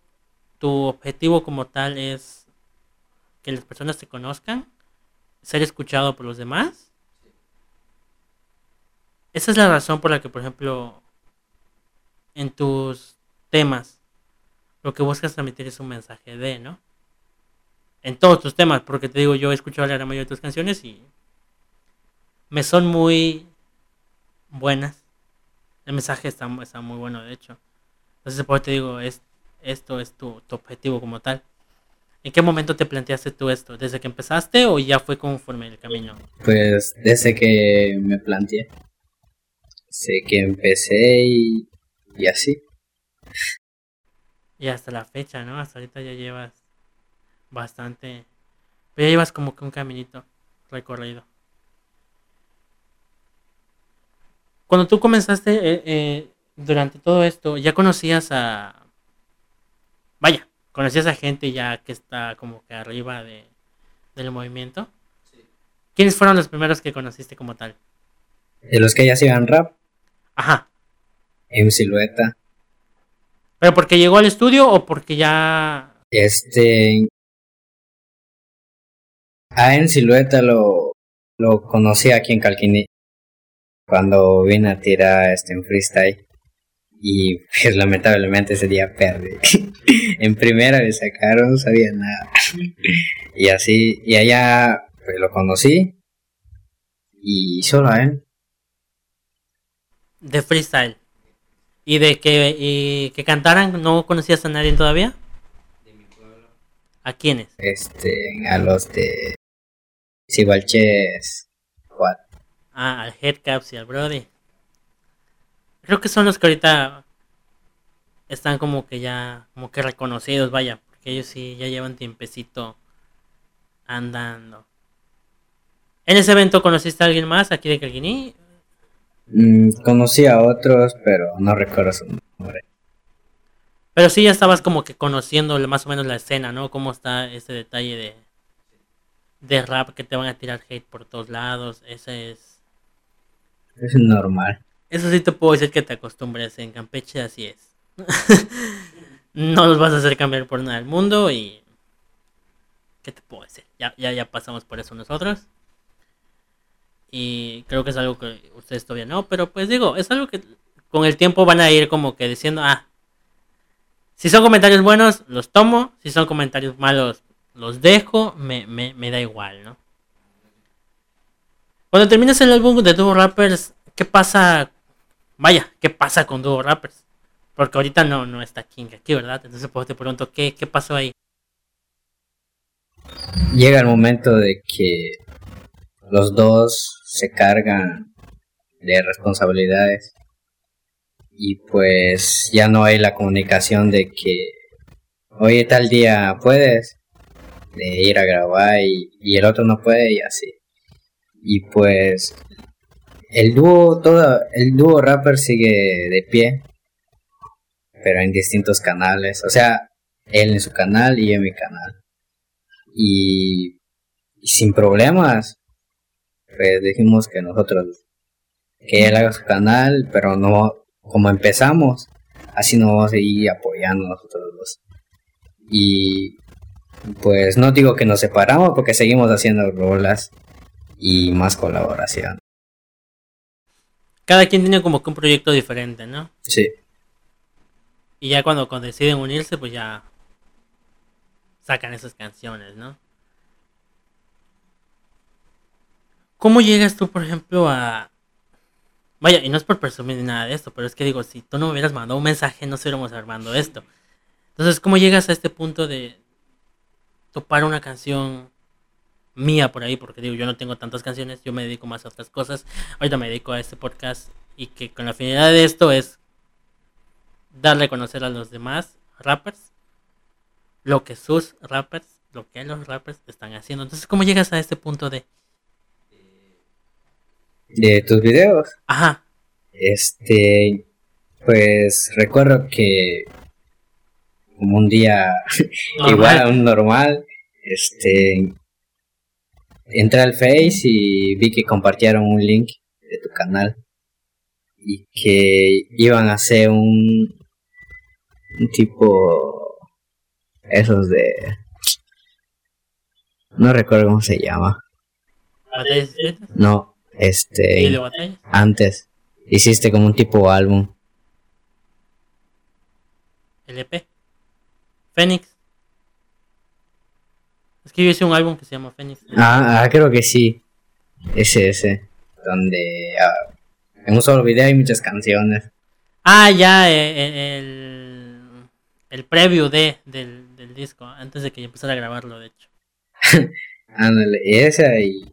tu 0.60 0.70
objetivo 0.70 1.44
como 1.44 1.66
tal 1.66 1.98
es 1.98 2.46
que 3.42 3.52
las 3.52 3.66
personas 3.66 3.98
te 3.98 4.06
conozcan, 4.06 4.72
ser 5.42 5.64
escuchado 5.64 6.16
por 6.16 6.28
los 6.28 6.38
demás. 6.38 6.85
Esa 9.36 9.52
es 9.52 9.58
la 9.58 9.68
razón 9.68 10.00
por 10.00 10.12
la 10.12 10.22
que, 10.22 10.30
por 10.30 10.40
ejemplo, 10.40 11.04
en 12.36 12.50
tus 12.50 13.18
temas, 13.50 14.00
lo 14.82 14.94
que 14.94 15.04
buscas 15.04 15.34
transmitir 15.34 15.68
es 15.68 15.78
un 15.82 15.90
mensaje 15.90 16.38
de, 16.38 16.58
¿no? 16.58 16.80
En 18.02 18.16
todos 18.16 18.40
tus 18.40 18.56
temas, 18.56 18.80
porque 18.80 19.10
te 19.10 19.20
digo, 19.20 19.36
yo 19.36 19.52
he 19.52 19.54
escuchado 19.54 19.90
la 19.90 19.98
mayoría 20.06 20.22
de 20.22 20.30
tus 20.30 20.40
canciones 20.40 20.86
y 20.86 21.02
me 22.50 22.64
son 22.64 22.88
muy 22.88 23.46
buenas. 24.52 25.04
El 25.86 25.96
mensaje 25.96 26.30
está, 26.30 26.48
muy 26.48 26.98
bueno, 26.98 27.22
de 27.22 27.34
hecho. 27.34 27.58
Entonces, 28.20 28.46
por 28.46 28.62
te 28.62 28.72
digo, 28.72 29.02
es, 29.02 29.20
esto 29.62 30.00
es 30.00 30.14
tu, 30.14 30.42
objetivo 30.50 31.02
como 31.02 31.20
tal. 31.20 31.44
¿En 32.24 32.32
qué 32.32 32.42
momento 32.42 32.78
te 32.78 32.86
planteaste 32.86 33.32
tú 33.32 33.50
esto? 33.50 33.78
¿Desde 33.78 34.00
que 34.00 34.08
empezaste 34.08 34.66
o 34.66 34.80
ya 34.80 34.98
fue 35.02 35.18
conforme 35.18 35.68
el 35.68 35.78
camino? 35.78 36.16
Pues 36.46 36.96
desde 37.04 37.36
que 37.36 38.00
me 38.02 38.18
planteé. 38.18 38.70
Sé 39.98 40.24
que 40.28 40.40
empecé 40.40 41.22
y, 41.22 41.70
y 42.18 42.28
así. 42.28 42.62
Y 44.60 44.68
hasta 44.68 44.92
la 44.92 45.06
fecha, 45.06 45.46
¿no? 45.46 45.58
Hasta 45.58 45.80
ahorita 45.80 46.02
ya 46.02 46.12
llevas 46.12 46.52
bastante... 47.50 48.26
Pero 48.94 49.06
ya 49.06 49.12
llevas 49.12 49.32
como 49.32 49.56
que 49.56 49.64
un 49.64 49.72
caminito 49.72 50.26
recorrido. 50.70 51.24
Cuando 54.68 54.86
tú 54.86 55.00
comenzaste 55.00 55.54
eh, 55.54 55.84
eh, 55.86 56.28
durante 56.58 57.00
todo 57.00 57.24
esto, 57.24 57.56
¿ya 57.56 57.74
conocías 57.74 58.34
a... 58.34 58.76
Vaya, 60.20 60.46
conocías 60.74 61.06
a 61.06 61.16
gente 61.16 61.54
ya 61.54 61.78
que 61.78 61.94
está 61.94 62.36
como 62.36 62.66
que 62.68 62.74
arriba 62.74 63.24
de, 63.24 63.46
del 64.14 64.32
movimiento? 64.32 64.90
Sí. 65.32 65.40
¿Quiénes 65.96 66.18
fueron 66.18 66.36
los 66.36 66.50
primeros 66.50 66.82
que 66.82 66.92
conociste 66.92 67.38
como 67.38 67.56
tal? 67.56 67.78
De 68.62 68.82
los 68.82 68.94
que 68.94 69.06
ya 69.06 69.14
hacían 69.14 69.48
rap. 69.48 69.72
Ajá. 70.36 70.70
En 71.50 71.72
silueta. 71.72 72.38
¿Pero 73.60 73.74
porque 73.74 73.98
llegó 73.98 74.18
al 74.18 74.26
estudio 74.26 74.70
o 74.70 74.86
porque 74.86 75.16
ya... 75.16 75.96
Este... 76.12 77.08
Ah, 79.50 79.76
en 79.76 79.88
silueta 79.88 80.42
lo, 80.42 80.94
lo 81.38 81.62
conocí 81.62 82.12
aquí 82.12 82.34
en 82.34 82.42
Calquini 82.42 82.86
cuando 83.88 84.44
vine 84.44 84.72
a 84.72 84.80
tirar 84.80 85.32
este 85.32 85.54
en 85.54 85.64
freestyle 85.64 86.26
y 87.00 87.38
pues 87.38 87.76
lamentablemente 87.76 88.56
ese 88.56 88.68
día 88.68 88.94
perdí. 88.96 89.38
en 90.20 90.36
primera 90.36 90.80
le 90.80 90.92
sacaron, 90.92 91.52
no 91.52 91.58
sabía 91.58 91.92
nada. 91.94 92.32
y 93.36 93.50
así, 93.50 94.02
y 94.06 94.16
allá 94.16 94.88
pues 95.04 95.18
lo 95.20 95.30
conocí 95.30 95.96
y 97.22 97.62
solo 97.64 97.90
a 97.90 98.04
él. 98.04 98.25
De 100.26 100.42
freestyle. 100.42 100.98
¿Y 101.86 102.00
de 102.00 102.20
que, 102.20 102.56
y 102.58 103.12
que 103.12 103.24
cantaran? 103.24 103.80
¿No 103.84 104.08
conocías 104.08 104.44
a 104.44 104.50
nadie 104.50 104.74
todavía? 104.74 105.14
De 105.86 105.94
mi 105.94 106.06
pueblo. 106.06 106.48
¿A 107.04 107.14
quiénes? 107.14 107.50
Este, 107.60 108.48
a 108.50 108.58
los 108.58 108.92
de 108.92 109.36
Sibalches 110.28 111.48
Ah, 112.74 113.04
al 113.04 113.16
Headcaps 113.22 113.72
y 113.74 113.78
al 113.78 113.86
Brody. 113.86 114.26
Creo 115.84 116.02
que 116.02 116.10
son 116.10 116.26
los 116.26 116.40
que 116.40 116.48
ahorita 116.48 117.06
están 118.28 118.58
como 118.58 118.88
que 118.88 119.00
ya, 119.00 119.48
como 119.54 119.70
que 119.70 119.84
reconocidos, 119.84 120.50
vaya, 120.50 120.82
porque 120.90 121.12
ellos 121.12 121.28
sí 121.28 121.56
ya 121.58 121.68
llevan 121.68 121.96
tiempecito 121.96 122.76
andando. 123.86 124.66
¿En 126.08 126.18
ese 126.18 126.32
evento 126.32 126.64
conociste 126.64 127.04
a 127.04 127.08
alguien 127.08 127.28
más 127.28 127.52
aquí 127.52 127.70
de 127.70 127.80
Calguiní? 127.80 128.36
Mm, 129.28 129.72
conocí 129.84 130.26
a 130.26 130.42
otros, 130.42 130.96
pero 131.04 131.34
no 131.40 131.56
recuerdo 131.56 131.92
su 131.94 132.06
nombre. 132.06 132.64
Pero 133.94 134.10
sí 134.10 134.24
ya 134.24 134.32
estabas 134.32 134.62
como 134.62 134.84
que 134.84 134.96
conociendo 134.96 135.58
más 135.68 135.86
o 135.86 135.90
menos 135.90 136.06
la 136.06 136.16
escena, 136.16 136.52
¿no? 136.52 136.70
Cómo 136.70 136.92
está 136.92 137.32
ese 137.32 137.54
detalle 137.54 137.96
de, 137.96 138.16
de 139.42 139.66
rap 139.66 139.90
que 139.90 140.04
te 140.04 140.16
van 140.16 140.28
a 140.28 140.38
tirar 140.38 140.62
hate 140.70 140.86
por 140.86 141.06
todos 141.06 141.30
lados. 141.30 141.82
Ese 141.88 142.32
es 142.32 142.56
es 143.82 143.96
normal. 143.96 144.60
Eso 144.90 145.10
sí 145.10 145.20
te 145.20 145.32
puedo 145.32 145.54
decir 145.54 145.72
que 145.72 145.82
te 145.82 145.94
acostumbres. 145.94 146.58
En 146.60 146.72
Campeche 146.72 147.22
así 147.22 147.46
es. 147.46 147.76
no 149.34 149.68
los 149.68 149.78
vas 149.78 149.94
a 149.94 149.98
hacer 149.98 150.18
cambiar 150.18 150.48
por 150.48 150.62
nada 150.62 150.78
del 150.78 150.86
mundo 150.86 151.30
y... 151.32 151.62
¿Qué 153.04 153.12
te 153.12 153.22
puedo 153.22 153.44
decir? 153.44 153.64
Ya, 153.78 153.94
ya, 153.98 154.12
ya 154.12 154.26
pasamos 154.26 154.66
por 154.66 154.80
eso 154.80 154.96
nosotros. 154.96 155.44
Y 157.18 157.64
creo 157.70 157.86
que 157.86 157.92
es 157.92 157.98
algo 157.98 158.20
que 158.20 158.42
ustedes 158.58 158.86
todavía 158.86 159.06
no, 159.06 159.26
pero 159.26 159.50
pues 159.50 159.70
digo, 159.70 159.96
es 159.96 160.12
algo 160.12 160.28
que 160.28 160.42
con 160.90 161.06
el 161.06 161.16
tiempo 161.16 161.46
van 161.46 161.62
a 161.62 161.72
ir 161.72 161.88
como 161.88 162.18
que 162.18 162.28
diciendo, 162.28 162.62
ah, 162.62 162.88
si 164.16 164.30
son 164.30 164.44
comentarios 164.44 164.82
buenos, 164.82 165.24
los 165.30 165.50
tomo, 165.50 165.94
si 166.04 166.12
son 166.12 166.26
comentarios 166.26 166.78
malos, 166.78 167.24
los 167.54 167.80
dejo, 167.80 168.34
me, 168.34 168.68
me, 168.68 169.12
da 169.12 169.22
igual, 169.22 169.64
¿no? 169.64 169.78
Cuando 171.90 172.10
termines 172.10 172.42
el 172.42 172.52
álbum 172.52 172.84
de 172.84 172.94
Duo 172.94 173.14
Rappers, 173.14 173.74
¿qué 173.96 174.04
pasa? 174.04 174.70
Vaya, 175.38 175.72
¿qué 175.80 175.90
pasa 175.90 176.28
con 176.28 176.42
Duo 176.42 176.62
Rappers? 176.62 177.06
Porque 177.56 177.78
ahorita 177.78 178.04
no, 178.04 178.26
no 178.26 178.42
está 178.42 178.64
King 178.64 178.88
aquí, 178.94 179.16
¿verdad? 179.16 179.42
Entonces 179.46 179.70
pues 179.72 179.88
te 179.88 179.96
pregunto, 179.96 180.34
¿qué, 180.34 180.54
¿qué 180.54 180.68
pasó 180.68 180.98
ahí? 180.98 181.14
Llega 183.54 183.80
el 183.80 183.86
momento 183.86 184.36
de 184.36 184.62
que 184.68 185.25
los 186.12 186.36
dos 186.36 187.02
se 187.06 187.32
cargan 187.32 188.14
de 188.80 189.02
responsabilidades 189.02 190.14
y 191.32 191.56
pues 191.56 192.50
ya 192.54 192.68
no 192.68 192.84
hay 192.84 192.98
la 192.98 193.14
comunicación 193.14 193.92
de 193.92 194.12
que 194.12 194.52
oye 195.30 195.64
tal 195.66 195.90
día 195.90 196.38
puedes 196.42 196.98
de 197.76 198.02
ir 198.02 198.20
a 198.20 198.26
grabar 198.26 198.80
y, 198.82 199.10
y 199.20 199.38
el 199.38 199.46
otro 199.46 199.66
no 199.66 199.82
puede 199.82 200.14
y 200.14 200.22
así 200.22 200.54
y 201.42 201.62
pues 201.70 202.36
el 203.30 203.54
dúo 203.54 204.02
todo 204.02 204.40
el 204.54 204.76
dúo 204.78 205.02
rapper 205.02 205.38
sigue 205.38 206.08
de 206.10 206.26
pie 206.30 206.64
pero 208.04 208.20
en 208.22 208.32
distintos 208.32 208.80
canales 208.80 209.44
o 209.44 209.50
sea 209.50 209.90
él 210.26 210.52
en 210.52 210.60
su 210.60 210.72
canal 210.72 211.20
y 211.20 211.34
en 211.34 211.42
mi 211.42 211.54
canal. 211.54 212.02
Y 212.94 213.80
sin 214.42 214.74
problemas 214.74 215.58
pues 216.56 216.82
dijimos 216.82 217.28
que 217.28 217.42
nosotros 217.42 218.06
que 218.80 219.08
él 219.08 219.16
haga 219.16 219.32
su 219.32 219.44
canal 219.44 220.10
pero 220.12 220.36
no 220.36 220.86
como 221.02 221.30
empezamos 221.30 222.08
así 222.54 222.78
nos 222.78 222.90
vamos 222.90 223.06
a 223.06 223.10
seguir 223.10 223.50
apoyando 223.50 224.08
nosotros 224.08 224.44
dos 224.58 224.80
y 225.70 226.38
pues 227.22 227.58
no 227.58 227.72
digo 227.72 227.96
que 227.96 228.06
nos 228.06 228.20
separamos 228.20 228.72
porque 228.76 228.94
seguimos 228.94 229.30
haciendo 229.30 229.72
rolas 229.72 230.32
y 230.98 231.32
más 231.32 231.56
colaboración. 231.56 232.40
Cada 234.26 234.48
quien 234.48 234.64
tiene 234.64 234.82
como 234.82 235.04
que 235.04 235.10
un 235.10 235.16
proyecto 235.16 235.52
diferente, 235.52 236.08
¿no? 236.08 236.32
Sí. 236.42 236.68
Y 238.20 238.30
ya 238.30 238.42
cuando, 238.42 238.68
cuando 238.68 238.88
deciden 238.88 239.18
unirse, 239.18 239.58
pues 239.58 239.72
ya 239.72 240.04
sacan 241.62 241.94
esas 241.94 242.16
canciones, 242.16 242.76
¿no? 242.76 242.98
¿Cómo 246.38 246.62
llegas 246.62 246.96
tú, 246.96 247.10
por 247.10 247.24
ejemplo, 247.24 247.70
a... 247.70 248.12
Vaya, 249.20 249.40
y 249.40 249.50
no 249.50 249.58
es 249.58 249.64
por 249.64 249.80
presumir 249.80 250.18
ni 250.18 250.24
nada 250.24 250.46
de 250.46 250.54
esto, 250.54 250.72
pero 250.72 250.86
es 250.86 250.96
que 250.96 251.04
digo, 251.04 251.24
si 251.24 251.42
tú 251.42 251.58
no 251.58 251.68
me 251.68 251.72
hubieras 251.72 251.94
mandado 251.94 252.18
un 252.18 252.24
mensaje, 252.24 252.68
no 252.68 252.76
estuviéramos 252.76 253.12
armando 253.14 253.54
esto. 253.54 253.84
Entonces, 254.50 254.80
¿cómo 254.80 254.98
llegas 254.98 255.30
a 255.30 255.32
este 255.32 255.50
punto 255.50 255.88
de 255.88 256.20
topar 257.32 257.64
una 257.64 257.82
canción 257.82 258.50
mía 259.36 259.72
por 259.72 259.84
ahí, 259.84 259.98
porque 259.98 260.22
digo, 260.22 260.36
yo 260.36 260.46
no 260.46 260.56
tengo 260.58 260.78
tantas 260.78 261.04
canciones, 261.04 261.42
yo 261.44 261.54
me 261.54 261.64
dedico 261.64 261.86
más 261.86 262.06
a 262.06 262.10
otras 262.10 262.30
cosas. 262.30 262.66
Ahorita 263.00 263.18
me 263.18 263.28
dedico 263.28 263.52
a 263.52 263.60
este 263.60 263.76
podcast 263.76 264.32
y 264.56 264.68
que 264.68 264.94
con 264.94 265.06
la 265.06 265.14
finalidad 265.14 265.52
de 265.52 265.66
esto 265.66 265.92
es 265.92 266.20
darle 267.62 267.86
a 267.86 267.90
conocer 267.90 268.24
a 268.24 268.30
los 268.30 268.50
demás 268.50 268.98
rappers 269.20 269.74
lo 270.84 271.04
que 271.04 271.16
sus 271.16 271.56
rappers, 271.62 272.08
lo 272.32 272.50
que 272.50 272.64
los 272.64 272.88
rappers 272.88 273.20
están 273.28 273.54
haciendo. 273.54 273.84
Entonces, 273.84 274.08
¿cómo 274.08 274.24
llegas 274.24 274.54
a 274.54 274.60
este 274.60 274.76
punto 274.76 275.10
de... 275.10 275.26
De 277.68 278.02
tus 278.02 278.22
videos. 278.22 278.70
Ajá. 278.88 279.24
Este, 279.72 280.86
pues 281.46 282.12
recuerdo 282.16 282.68
que 282.70 283.26
como 284.58 284.78
un 284.78 284.90
día 284.90 285.34
igual 286.08 286.40
a 286.40 286.48
un 286.48 286.64
normal, 286.64 287.26
este, 287.64 288.54
entré 289.88 290.22
al 290.22 290.34
Face 290.34 290.82
y 290.84 291.36
vi 291.36 291.52
que 291.52 291.64
compartieron 291.64 292.24
un 292.24 292.40
link 292.40 292.70
de 293.02 293.20
tu 293.22 293.30
canal 293.34 293.76
y 294.78 295.06
que 295.12 295.88
iban 295.98 296.30
a 296.30 296.34
hacer 296.34 296.70
un, 296.70 297.36
un 298.60 298.72
tipo 298.72 299.78
esos 300.64 301.10
de 301.10 301.34
no 303.58 303.72
recuerdo 303.72 304.08
cómo 304.08 304.22
se 304.22 304.38
llama 304.40 304.80
no 306.56 306.95
este 307.20 308.00
antes 308.44 309.08
hiciste 309.48 309.92
como 309.92 310.06
un 310.06 310.16
tipo 310.16 310.50
álbum 310.50 310.88
LP 313.68 314.06
Fénix 315.14 315.56
es 317.86 317.94
que 317.94 318.04
yo 318.04 318.10
hice 318.10 318.26
un 318.26 318.34
álbum 318.34 318.58
que 318.58 318.66
se 318.66 318.72
llama 318.72 318.92
Fénix. 318.92 319.22
Ah, 319.38 319.84
ah 319.84 319.90
creo 319.90 320.10
que 320.10 320.24
sí. 320.24 320.60
Ese, 321.36 321.70
ese. 321.70 322.08
Donde 322.44 323.16
ah, 323.22 323.54
en 324.08 324.16
un 324.16 324.22
solo 324.22 324.44
video 324.44 324.66
hay 324.66 324.74
muchas 324.74 325.02
canciones. 325.02 325.70
Ah, 326.24 326.50
ya, 326.50 326.90
eh, 326.90 327.14
eh, 327.16 327.58
el, 327.60 328.70
el 329.12 329.26
preview 329.26 329.70
de, 329.70 329.98
del, 330.06 330.56
del 330.56 330.74
disco, 330.74 331.06
antes 331.06 331.44
de 331.44 331.52
que 331.52 331.62
yo 331.62 331.66
empezara 331.66 331.94
a 331.94 331.96
grabarlo, 331.96 332.40
de 332.40 332.48
hecho. 332.48 332.70
Ándale, 333.96 334.42
y 334.44 334.56
esa 334.56 335.00
y, 335.00 335.32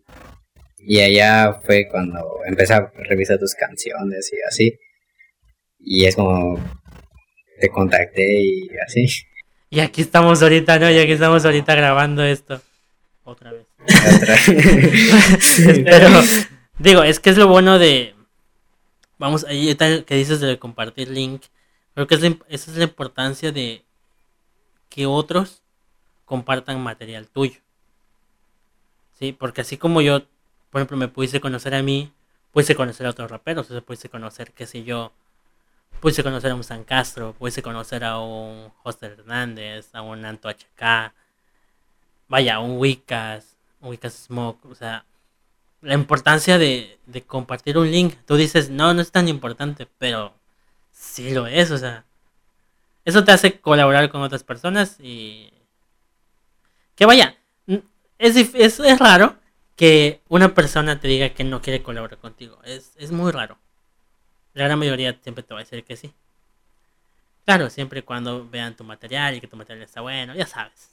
y 0.84 1.00
allá 1.00 1.60
fue 1.64 1.88
cuando 1.88 2.40
empecé 2.46 2.74
a 2.74 2.92
revisar 2.94 3.38
tus 3.38 3.54
canciones 3.54 4.32
y 4.32 4.36
así. 4.46 4.78
Y 5.78 6.04
es 6.04 6.16
como 6.16 6.58
te 7.60 7.68
contacté 7.68 8.42
y 8.42 8.68
así. 8.84 9.06
Y 9.70 9.80
aquí 9.80 10.02
estamos 10.02 10.42
ahorita, 10.42 10.78
¿no? 10.78 10.90
Y 10.90 10.98
aquí 10.98 11.12
estamos 11.12 11.44
ahorita 11.44 11.74
grabando 11.74 12.22
esto. 12.24 12.60
Otra 13.24 13.52
vez. 13.52 13.66
Pero, 15.84 16.08
digo, 16.78 17.02
es 17.04 17.20
que 17.20 17.30
es 17.30 17.36
lo 17.36 17.48
bueno 17.48 17.78
de. 17.78 18.14
Vamos, 19.18 19.44
ahí 19.44 19.74
que 19.76 20.14
dices 20.16 20.40
de 20.40 20.58
compartir 20.58 21.08
link. 21.08 21.42
Creo 21.94 22.06
que 22.06 22.16
es 22.16 22.22
esa 22.22 22.70
es 22.70 22.76
la 22.76 22.84
importancia 22.84 23.52
de 23.52 23.84
que 24.88 25.06
otros 25.06 25.62
compartan 26.24 26.80
material 26.80 27.28
tuyo. 27.28 27.60
Sí, 29.18 29.32
porque 29.32 29.60
así 29.60 29.76
como 29.76 30.00
yo, 30.00 30.26
por 30.72 30.80
ejemplo, 30.80 30.96
me 30.96 31.08
pudiste 31.08 31.40
conocer 31.40 31.74
a 31.74 31.82
mí, 31.82 32.10
pudiste 32.50 32.74
conocer 32.74 33.06
a 33.06 33.10
otros 33.10 33.30
raperos, 33.30 33.70
o 33.70 33.80
sea, 33.80 34.10
conocer, 34.10 34.52
qué 34.52 34.66
sé 34.66 34.82
yo, 34.82 35.12
Pude 36.00 36.20
conocer 36.24 36.50
a 36.50 36.56
un 36.56 36.64
San 36.64 36.82
Castro, 36.82 37.32
pude 37.38 37.62
conocer 37.62 38.02
a 38.02 38.18
un 38.18 38.70
José 38.82 39.06
Hernández, 39.06 39.88
a 39.92 40.02
un 40.02 40.24
Anto 40.24 40.48
HK, 40.48 41.12
vaya, 42.26 42.58
un 42.58 42.76
Wicas, 42.76 43.56
un 43.80 43.90
Wicas 43.90 44.14
Smoke, 44.26 44.64
o 44.64 44.74
sea, 44.74 45.04
la 45.80 45.94
importancia 45.94 46.58
de, 46.58 46.98
de 47.06 47.22
compartir 47.22 47.78
un 47.78 47.88
link. 47.88 48.16
Tú 48.26 48.34
dices, 48.34 48.68
no, 48.68 48.92
no 48.94 49.00
es 49.00 49.12
tan 49.12 49.28
importante, 49.28 49.86
pero 49.98 50.34
sí 50.90 51.32
lo 51.32 51.46
es, 51.46 51.70
o 51.70 51.78
sea, 51.78 52.04
eso 53.04 53.22
te 53.22 53.30
hace 53.30 53.60
colaborar 53.60 54.10
con 54.10 54.22
otras 54.22 54.42
personas 54.42 54.96
y... 54.98 55.52
Que 56.96 57.06
vaya, 57.06 57.36
es, 58.18 58.36
es, 58.36 58.80
es 58.80 58.98
raro 58.98 59.36
que 59.76 60.20
una 60.28 60.54
persona 60.54 61.00
te 61.00 61.08
diga 61.08 61.30
que 61.30 61.44
no 61.44 61.62
quiere 61.62 61.82
colaborar 61.82 62.18
contigo, 62.18 62.58
es, 62.64 62.92
es 62.98 63.10
muy 63.10 63.32
raro 63.32 63.58
la 64.54 64.64
gran 64.64 64.78
mayoría 64.78 65.18
siempre 65.22 65.42
te 65.42 65.54
va 65.54 65.60
a 65.60 65.64
decir 65.64 65.84
que 65.84 65.96
sí. 65.96 66.12
Claro, 67.44 67.70
siempre 67.70 68.04
cuando 68.04 68.48
vean 68.48 68.76
tu 68.76 68.84
material 68.84 69.34
y 69.34 69.40
que 69.40 69.48
tu 69.48 69.56
material 69.56 69.84
está 69.84 70.00
bueno, 70.00 70.34
ya 70.34 70.46
sabes. 70.46 70.90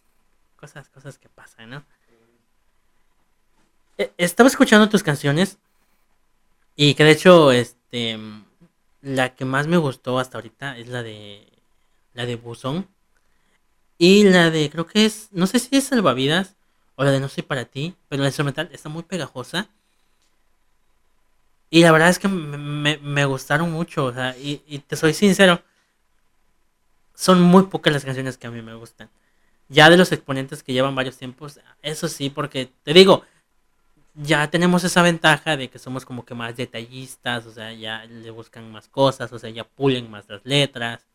Cosas, 0.56 0.90
cosas 0.90 1.18
que 1.18 1.30
pasan, 1.30 1.70
¿no? 1.70 1.84
E, 3.98 4.12
estaba 4.18 4.48
escuchando 4.48 4.90
tus 4.90 5.04
canciones 5.04 5.58
y 6.76 6.94
que 6.94 7.04
de 7.04 7.12
hecho, 7.12 7.52
este, 7.52 8.18
la 9.02 9.36
que 9.36 9.46
más 9.46 9.68
me 9.68 9.78
gustó 9.78 10.20
hasta 10.20 10.38
ahorita 10.38 10.78
es 10.78 10.88
la 10.88 11.04
de, 11.04 11.48
la 12.14 12.26
de 12.26 12.36
Buzón. 12.36 12.88
Y 13.98 14.24
la 14.24 14.50
de, 14.50 14.70
creo 14.70 14.88
que 14.88 15.06
es, 15.06 15.28
no 15.32 15.46
sé 15.46 15.60
si 15.60 15.76
es 15.76 15.84
Salvavidas 15.86 16.56
o 17.00 17.04
la 17.06 17.12
de 17.12 17.22
No 17.22 17.30
soy 17.30 17.44
para 17.44 17.64
ti, 17.64 17.96
pero 18.10 18.22
la 18.22 18.28
instrumental 18.28 18.70
está 18.74 18.90
muy 18.90 19.04
pegajosa. 19.04 19.70
Y 21.70 21.82
la 21.82 21.94
verdad 21.94 22.10
es 22.10 22.20
que 22.20 22.28
me, 22.28 22.98
me, 22.98 23.26
gustaron 23.26 23.72
mucho, 23.72 24.04
o 24.06 24.14
sea, 24.14 24.36
y, 24.38 24.62
y, 24.68 24.80
te 24.80 24.98
soy 24.98 25.14
sincero, 25.14 25.62
son 27.16 27.42
muy 27.42 27.64
pocas 27.68 27.94
las 27.94 28.04
canciones 28.04 28.38
que 28.38 28.48
a 28.48 28.52
mí 28.52 28.62
me 28.62 28.74
gustan. 28.74 29.10
Ya 29.70 29.90
de 29.90 29.96
los 29.96 30.12
exponentes 30.12 30.62
que 30.62 30.74
llevan 30.74 30.94
varios 30.94 31.16
tiempos, 31.18 31.62
eso 31.82 32.10
sí, 32.10 32.30
porque 32.30 32.70
te 32.84 32.92
digo, 32.92 33.24
ya 34.16 34.50
tenemos 34.50 34.84
esa 34.84 35.02
ventaja 35.02 35.56
de 35.56 35.70
que 35.70 35.80
somos 35.80 36.04
como 36.04 36.26
que 36.26 36.36
más 36.36 36.58
detallistas, 36.58 37.46
o 37.46 37.52
sea, 37.54 37.72
ya 37.72 38.04
le 38.08 38.30
buscan 38.32 38.70
más 38.74 38.90
cosas, 38.90 39.32
o 39.32 39.40
sea, 39.40 39.50
ya 39.50 39.64
pulen 39.64 40.12
más 40.12 40.28
las 40.28 40.42
letras. 40.44 41.06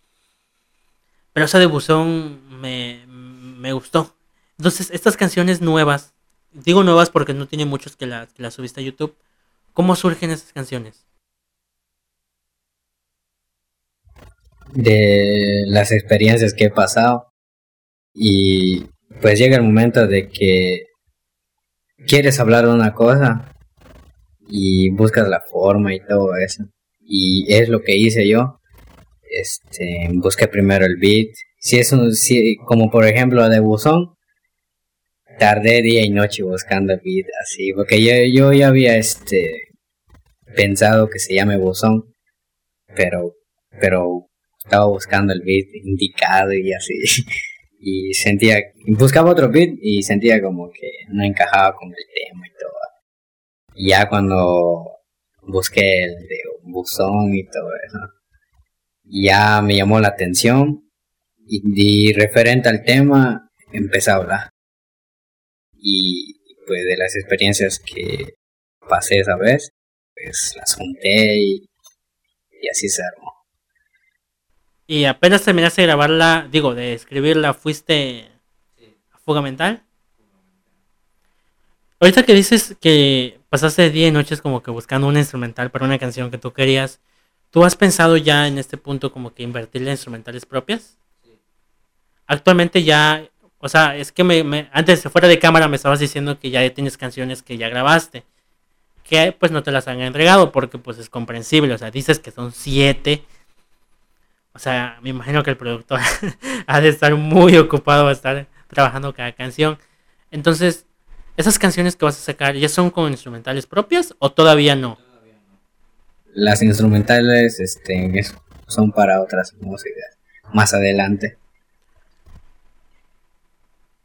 Pero 1.35 1.45
esa 1.45 1.59
de 1.59 1.67
Buzón 1.67 2.61
me, 2.61 3.05
me 3.07 3.73
gustó. 3.75 4.15
Entonces, 4.59 4.91
estas 4.93 5.17
canciones 5.17 5.61
nuevas, 5.61 6.15
digo 6.53 6.85
nuevas 6.85 7.11
porque 7.11 7.35
no 7.35 7.47
tiene 7.47 7.65
muchos 7.65 7.97
que 7.97 8.07
las, 8.07 8.33
que 8.33 8.43
las 8.43 8.55
subiste 8.55 8.81
a 8.81 8.85
YouTube 8.85 9.17
¿Cómo 9.75 9.97
surgen 9.97 10.31
esas 10.31 10.53
canciones? 10.53 11.05
De 14.73 15.65
las 15.67 15.91
experiencias 15.91 16.55
que 16.55 16.67
he 16.67 16.71
pasado. 16.71 17.27
Y 18.15 18.87
pues 19.21 19.41
llega 19.41 19.57
el 19.57 19.65
momento 19.65 20.07
de 20.07 20.29
que 20.29 20.85
quieres 22.07 22.39
hablar 22.39 22.67
de 22.67 22.73
una 22.73 22.95
cosa 22.95 23.53
y 24.49 24.91
buscas 24.91 25.29
la 25.29 25.41
forma 25.41 25.93
y 25.93 25.99
todo 26.07 26.37
eso. 26.37 26.63
Y 27.01 27.53
es 27.53 27.69
lo 27.69 27.83
que 27.83 27.97
hice 27.97 28.29
yo. 28.29 28.61
Este, 29.29 30.09
busqué 30.13 30.47
primero 30.47 30.87
el 30.87 30.99
beat. 31.01 31.35
Si 31.59 31.81
es 31.81 31.91
un, 31.91 32.15
si, 32.15 32.59
como 32.59 32.93
por 32.93 33.07
ejemplo 33.07 33.49
de 33.49 33.59
Buzón, 33.59 34.14
tardé 35.39 35.83
día 35.83 36.05
y 36.05 36.11
noche 36.11 36.43
buscando 36.43 36.93
el 36.93 37.01
beat 37.01 37.27
así, 37.43 37.73
porque 37.73 38.03
yo, 38.03 38.13
yo 38.33 38.53
ya 38.53 38.69
había 38.69 38.97
este 38.97 39.71
pensado 40.57 41.09
que 41.09 41.19
se 41.19 41.35
llame 41.35 41.59
Buzón, 41.59 42.15
pero, 42.95 43.35
pero 43.81 44.27
estaba 44.65 44.87
buscando 44.87 45.33
el 45.33 45.43
beat 45.43 45.67
indicado 45.85 46.53
y 46.53 46.73
así. 46.73 46.95
Y 47.87 48.15
sentía, 48.15 48.63
buscaba 48.97 49.31
otro 49.31 49.51
beat 49.51 49.75
y 49.83 50.03
sentía 50.03 50.41
como 50.41 50.71
que 50.71 50.91
no 51.09 51.23
encajaba 51.23 51.77
con 51.77 51.91
el 51.91 51.95
tema 51.95 52.47
y 52.47 52.51
todo. 52.59 52.73
Y 53.75 53.91
ya 53.91 54.09
cuando 54.09 55.01
busqué 55.43 56.05
el 56.05 56.15
de 56.15 56.39
buzón 56.63 57.35
y 57.35 57.45
todo 57.45 57.69
eso, 57.87 57.99
ya 59.05 59.61
me 59.61 59.77
llamó 59.77 60.01
la 60.01 60.09
atención 60.09 60.91
y, 61.47 62.13
referente 62.15 62.71
al 62.71 62.83
tema 62.85 63.51
empecé 63.73 64.11
a 64.11 64.15
hablar. 64.15 64.51
Y 65.87 66.41
pues 66.67 66.83
de 66.87 66.97
las 66.97 67.15
experiencias 67.15 67.79
que 67.79 68.35
pasé 68.89 69.19
esa 69.19 69.37
vez, 69.37 69.71
pues 70.15 70.55
las 70.57 70.75
junté 70.75 71.37
y, 71.37 71.69
y 72.63 72.69
así 72.71 72.89
se 72.89 73.03
armó. 73.03 73.33
Y 74.87 75.05
apenas 75.05 75.43
terminaste 75.43 75.83
de 75.83 75.87
grabarla, 75.89 76.49
digo, 76.51 76.75
de 76.75 76.95
escribirla, 76.95 77.53
fuiste 77.53 78.31
a 79.13 79.19
fuga 79.19 79.43
mental. 79.43 79.85
Ahorita 82.01 82.23
que 82.23 82.35
dices 82.35 82.77
que 82.81 83.41
pasaste 83.49 83.91
día 83.91 84.09
y 84.09 84.11
noches 84.11 84.41
como 84.41 84.63
que 84.63 84.71
buscando 84.71 85.07
un 85.07 85.17
instrumental 85.17 85.71
para 85.71 85.85
una 85.85 85.99
canción 85.99 86.31
que 86.31 86.39
tú 86.39 86.53
querías, 86.53 87.01
¿tú 87.51 87.65
has 87.65 87.77
pensado 87.77 88.17
ya 88.17 88.47
en 88.47 88.59
este 88.59 88.77
punto 88.77 89.13
como 89.13 89.35
que 89.35 89.43
invertirle 89.43 89.91
instrumentales 89.91 90.45
propias? 90.45 90.99
Actualmente 92.27 92.83
ya, 92.83 93.29
o 93.65 93.69
sea, 93.69 93.97
es 93.97 94.13
que 94.13 94.23
me, 94.25 94.69
antes 94.73 95.03
de 95.03 95.11
fuera 95.11 95.27
de 95.27 95.39
cámara 95.39 95.69
me 95.69 95.77
estabas 95.77 95.99
diciendo 95.99 96.39
que 96.39 96.51
ya 96.51 96.69
tienes 96.75 96.97
canciones 96.97 97.43
que 97.43 97.57
ya 97.57 97.69
grabaste, 97.69 98.25
que 99.03 99.33
pues 99.33 99.53
no 99.53 99.63
te 99.63 99.73
las 99.73 99.89
han 99.89 100.01
entregado 100.01 100.53
porque 100.53 100.79
pues 100.79 100.99
es 100.99 101.09
comprensible, 101.09 101.75
o 101.75 101.79
sea, 101.79 101.91
dices 101.91 102.19
que 102.19 102.31
son 102.31 102.53
siete 102.53 103.25
o 104.55 104.61
sea, 104.61 104.99
me 105.03 105.11
imagino 105.11 105.43
que 105.43 105.51
el 105.51 105.57
productor 105.57 105.99
ha 106.67 106.81
de 106.81 106.89
estar 106.89 107.15
muy 107.17 107.57
ocupado, 107.57 108.07
a 108.07 108.13
estar 108.13 108.47
trabajando 108.69 109.13
cada 109.13 109.33
canción. 109.33 109.79
Entonces, 110.31 110.87
¿esas 111.37 111.59
canciones 111.59 111.97
que 111.97 112.05
vas 112.05 112.17
a 112.17 112.21
sacar 112.21 112.55
ya 112.55 112.69
son 112.69 112.91
con 112.91 113.11
instrumentales 113.11 113.67
propias 113.67 114.15
o 114.21 114.31
todavía 114.31 114.77
no? 114.77 114.97
Las 116.33 116.63
instrumentales 116.63 117.59
este, 117.59 118.23
son 118.69 118.93
para 118.93 119.21
otras 119.21 119.55
músicas 119.61 120.19
más 120.53 120.73
adelante. 120.73 121.37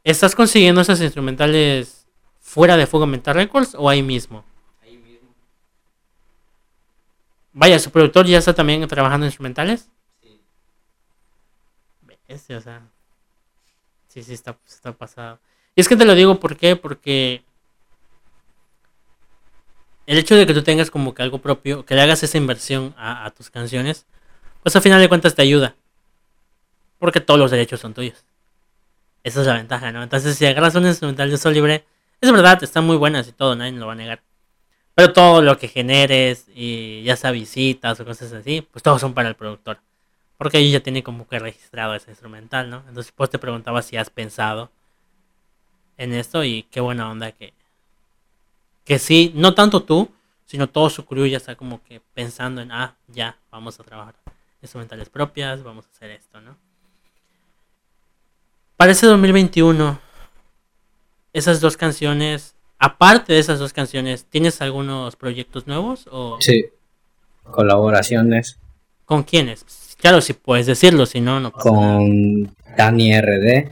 ¿Estás 0.04 0.34
consiguiendo 0.34 0.80
esas 0.80 1.00
instrumentales 1.00 2.06
fuera 2.40 2.76
de 2.76 2.86
Fuego 2.86 3.06
Mental 3.06 3.34
Records 3.34 3.74
o 3.74 3.88
ahí 3.88 4.02
mismo? 4.02 4.44
Ahí 4.82 4.96
mismo. 4.96 5.34
Vaya, 7.52 7.78
su 7.78 7.90
productor 7.90 8.26
ya 8.26 8.38
está 8.38 8.54
también 8.54 8.86
trabajando 8.88 9.26
en 9.26 9.28
instrumentales. 9.28 9.88
Este, 12.28 12.54
o 12.54 12.60
sea. 12.60 12.82
Sí, 14.08 14.22
sí, 14.22 14.34
está, 14.34 14.56
está 14.66 14.92
pasado. 14.92 15.40
Y 15.74 15.80
es 15.80 15.88
que 15.88 15.96
te 15.96 16.04
lo 16.04 16.14
digo, 16.14 16.38
¿por 16.40 16.56
qué? 16.56 16.76
Porque 16.76 17.44
el 20.06 20.18
hecho 20.18 20.34
de 20.34 20.46
que 20.46 20.54
tú 20.54 20.62
tengas 20.62 20.90
como 20.90 21.14
que 21.14 21.22
algo 21.22 21.38
propio, 21.38 21.84
que 21.84 21.94
le 21.94 22.02
hagas 22.02 22.22
esa 22.22 22.36
inversión 22.36 22.94
a, 22.98 23.30
tus 23.30 23.50
canciones, 23.50 24.06
pues 24.62 24.74
al 24.74 24.82
final 24.82 25.00
de 25.00 25.08
cuentas 25.08 25.34
te 25.34 25.42
ayuda. 25.42 25.76
Porque 26.98 27.20
todos 27.20 27.38
los 27.38 27.50
derechos 27.50 27.80
son 27.80 27.94
tuyos. 27.94 28.24
Esa 29.22 29.40
es 29.40 29.46
la 29.46 29.54
ventaja, 29.54 29.92
¿no? 29.92 30.02
Entonces, 30.02 30.36
si 30.36 30.46
agarras 30.46 30.74
un 30.74 30.86
instrumental 30.86 31.30
de 31.30 31.36
sol 31.36 31.52
libre, 31.54 31.84
es 32.20 32.32
verdad, 32.32 32.62
están 32.62 32.84
muy 32.84 32.96
buenas 32.96 33.28
y 33.28 33.32
todo, 33.32 33.54
nadie 33.56 33.72
lo 33.72 33.86
va 33.86 33.92
a 33.92 33.96
negar. 33.96 34.22
Pero 34.94 35.12
todo 35.12 35.42
lo 35.42 35.58
que 35.58 35.68
generes, 35.68 36.46
y 36.54 37.02
ya 37.02 37.16
sea 37.16 37.30
visitas 37.30 37.98
o 38.00 38.04
cosas 38.04 38.32
así, 38.32 38.62
pues 38.62 38.82
todos 38.82 39.00
son 39.00 39.14
para 39.14 39.28
el 39.28 39.36
productor. 39.36 39.78
Porque 40.36 40.58
ahí 40.58 40.70
ya 40.70 40.80
tiene 40.80 41.02
como 41.02 41.28
que 41.28 41.38
registrado 41.38 41.94
ese 41.94 42.10
instrumental, 42.10 42.70
¿no? 42.70 42.82
Entonces 42.88 43.12
pues 43.14 43.30
te 43.30 43.38
preguntaba 43.38 43.82
si 43.82 43.96
has 43.96 44.10
pensado 44.10 44.70
en 45.96 46.14
esto 46.14 46.44
y 46.44 46.64
qué 46.64 46.80
buena 46.80 47.10
onda 47.10 47.32
que, 47.32 47.52
que 48.84 48.98
sí, 48.98 49.32
no 49.34 49.54
tanto 49.54 49.82
tú, 49.82 50.10
sino 50.46 50.68
todo 50.68 50.90
su 50.90 51.04
crew 51.06 51.26
ya 51.26 51.36
está 51.36 51.56
como 51.56 51.82
que 51.84 52.00
pensando 52.14 52.60
en, 52.62 52.72
ah, 52.72 52.96
ya, 53.08 53.38
vamos 53.50 53.78
a 53.78 53.84
trabajar 53.84 54.14
instrumentales 54.62 55.08
propias, 55.08 55.62
vamos 55.62 55.86
a 55.86 55.90
hacer 55.90 56.10
esto, 56.10 56.40
¿no? 56.40 56.56
Para 58.80 58.92
ese 58.92 59.04
2021, 59.04 60.00
esas 61.34 61.60
dos 61.60 61.76
canciones, 61.76 62.54
aparte 62.78 63.34
de 63.34 63.38
esas 63.38 63.58
dos 63.58 63.74
canciones, 63.74 64.24
¿tienes 64.24 64.62
algunos 64.62 65.16
proyectos 65.16 65.66
nuevos? 65.66 66.08
O... 66.10 66.38
Sí, 66.40 66.64
colaboraciones. 67.42 68.58
¿Con 69.04 69.22
quiénes? 69.24 69.66
Claro, 69.98 70.22
si 70.22 70.32
puedes 70.32 70.64
decirlo, 70.64 71.04
si 71.04 71.20
no, 71.20 71.40
no 71.40 71.52
Con 71.52 72.56
Dani 72.74 73.20
RD, 73.20 73.70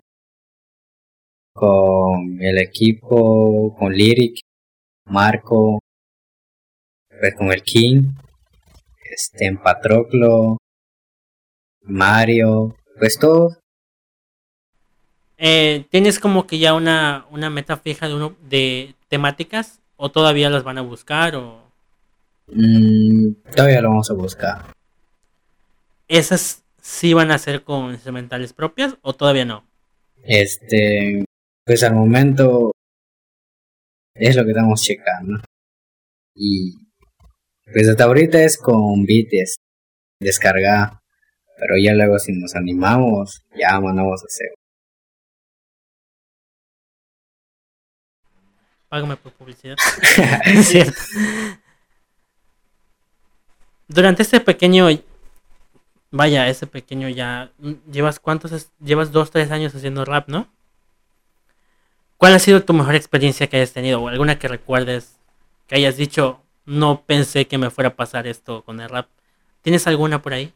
con 1.55 2.43
el 2.43 2.59
equipo, 2.59 3.75
con 3.79 3.95
Lyric, 3.95 4.41
Marco, 5.07 5.79
pues 7.19 7.35
con 7.35 7.51
el 7.51 7.63
King, 7.63 8.13
este, 9.11 9.47
en 9.47 9.57
Patroclo, 9.57 10.59
Mario, 11.81 12.77
pues 12.99 13.19
todo. 13.19 13.58
Eh, 15.39 15.87
¿Tienes 15.91 16.19
como 16.19 16.47
que 16.47 16.59
ya 16.59 16.75
una, 16.75 17.27
una 17.31 17.49
meta 17.49 17.77
fija 17.77 18.09
de, 18.09 18.15
uno, 18.15 18.37
de 18.49 18.95
temáticas 19.09 19.81
o 19.97 20.11
todavía 20.11 20.51
las 20.51 20.65
van 20.65 20.79
a 20.79 20.83
buscar 20.83 21.37
o...? 21.37 21.63
Mm, 22.49 23.35
todavía 23.55 23.81
lo 23.81 23.91
vamos 23.91 24.11
a 24.11 24.15
buscar. 24.15 24.75
¿Esas 26.09 26.65
sí 26.83 27.15
van 27.15 27.31
a 27.31 27.39
ser 27.39 27.63
con 27.63 27.93
instrumentales 27.93 28.53
propias 28.53 28.97
o 29.03 29.13
todavía 29.13 29.45
no? 29.45 29.65
Este, 30.25 31.25
pues 31.65 31.85
al 31.85 31.95
momento 31.95 32.73
es 34.15 34.35
lo 34.35 34.45
que 34.45 34.51
estamos 34.51 34.83
checando. 34.83 35.41
Y 36.35 36.75
pues 37.73 37.89
hasta 37.89 38.05
ahorita 38.05 38.43
es 38.43 38.59
con 38.59 39.05
beats 39.05 39.57
descargar, 40.21 40.99
pero 41.59 41.75
ya 41.81 41.95
luego 41.95 42.19
si 42.19 42.33
nos 42.33 42.57
animamos, 42.57 43.43
ya 43.57 43.79
mandamos 43.81 44.23
a 44.23 44.27
hacer. 44.27 44.49
Págame 48.89 49.17
por 49.17 49.33
publicidad. 49.33 49.77
cierto. 50.63 50.99
Durante 53.87 54.23
este 54.23 54.41
pequeño 54.41 54.89
Vaya, 56.11 56.49
ese 56.49 56.67
pequeño 56.67 57.09
ya. 57.09 57.53
¿Llevas 57.91 58.19
cuántos? 58.19 58.71
Llevas 58.81 59.13
dos, 59.13 59.31
tres 59.31 59.51
años 59.51 59.75
haciendo 59.75 60.05
rap, 60.05 60.29
¿no? 60.29 60.49
¿Cuál 62.17 62.35
ha 62.35 62.39
sido 62.39 62.65
tu 62.65 62.73
mejor 62.73 62.95
experiencia 62.95 63.47
que 63.47 63.59
hayas 63.59 63.73
tenido? 63.73 64.03
O 64.03 64.09
alguna 64.09 64.39
que 64.39 64.49
recuerdes 64.49 65.19
que 65.67 65.77
hayas 65.77 65.97
dicho, 65.97 66.41
no 66.65 67.03
pensé 67.05 67.47
que 67.47 67.59
me 67.59 67.71
fuera 67.71 67.91
a 67.91 67.97
pasar 67.97 68.27
esto 68.27 68.65
con 68.65 68.81
el 68.81 68.89
rap. 68.89 69.09
¿Tienes 69.63 69.87
alguna 69.87 70.23
por 70.23 70.33
ahí? 70.33 70.53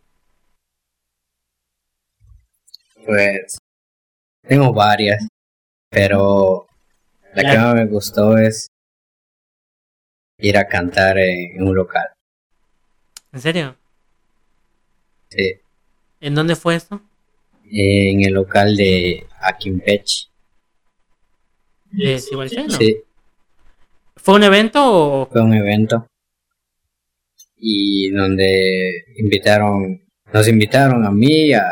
Pues 3.05 3.59
tengo 4.43 4.73
varias, 4.73 5.29
pero 5.91 6.67
la, 7.35 7.51
que 7.51 7.59
más 7.59 7.75
me 7.75 7.87
gustó 7.87 8.37
es 8.37 8.69
ir 10.39 10.57
a 10.57 10.67
cantar 10.67 11.19
en 11.19 11.63
un 11.63 11.75
local. 11.75 12.09
¿En 13.33 13.41
serio? 13.41 13.77
Sí. 15.31 15.55
¿En 16.21 16.35
dónde 16.35 16.57
fue 16.57 16.75
esto? 16.75 17.01
En 17.65 18.23
el 18.25 18.35
local 18.35 18.77
de 18.77 19.27
Akimpech. 19.41 20.29
¿De 21.91 22.19
Sí. 22.19 23.03
¿Fue 24.17 24.35
un 24.35 24.43
evento 24.43 24.81
o...? 24.85 25.29
Fue 25.31 25.43
un 25.43 25.55
evento. 25.55 26.07
Y 27.57 28.11
donde 28.11 29.05
invitaron, 29.17 30.03
nos 30.33 30.49
invitaron 30.49 31.05
a 31.05 31.11
mí 31.11 31.49
y 31.49 31.53
a, 31.55 31.67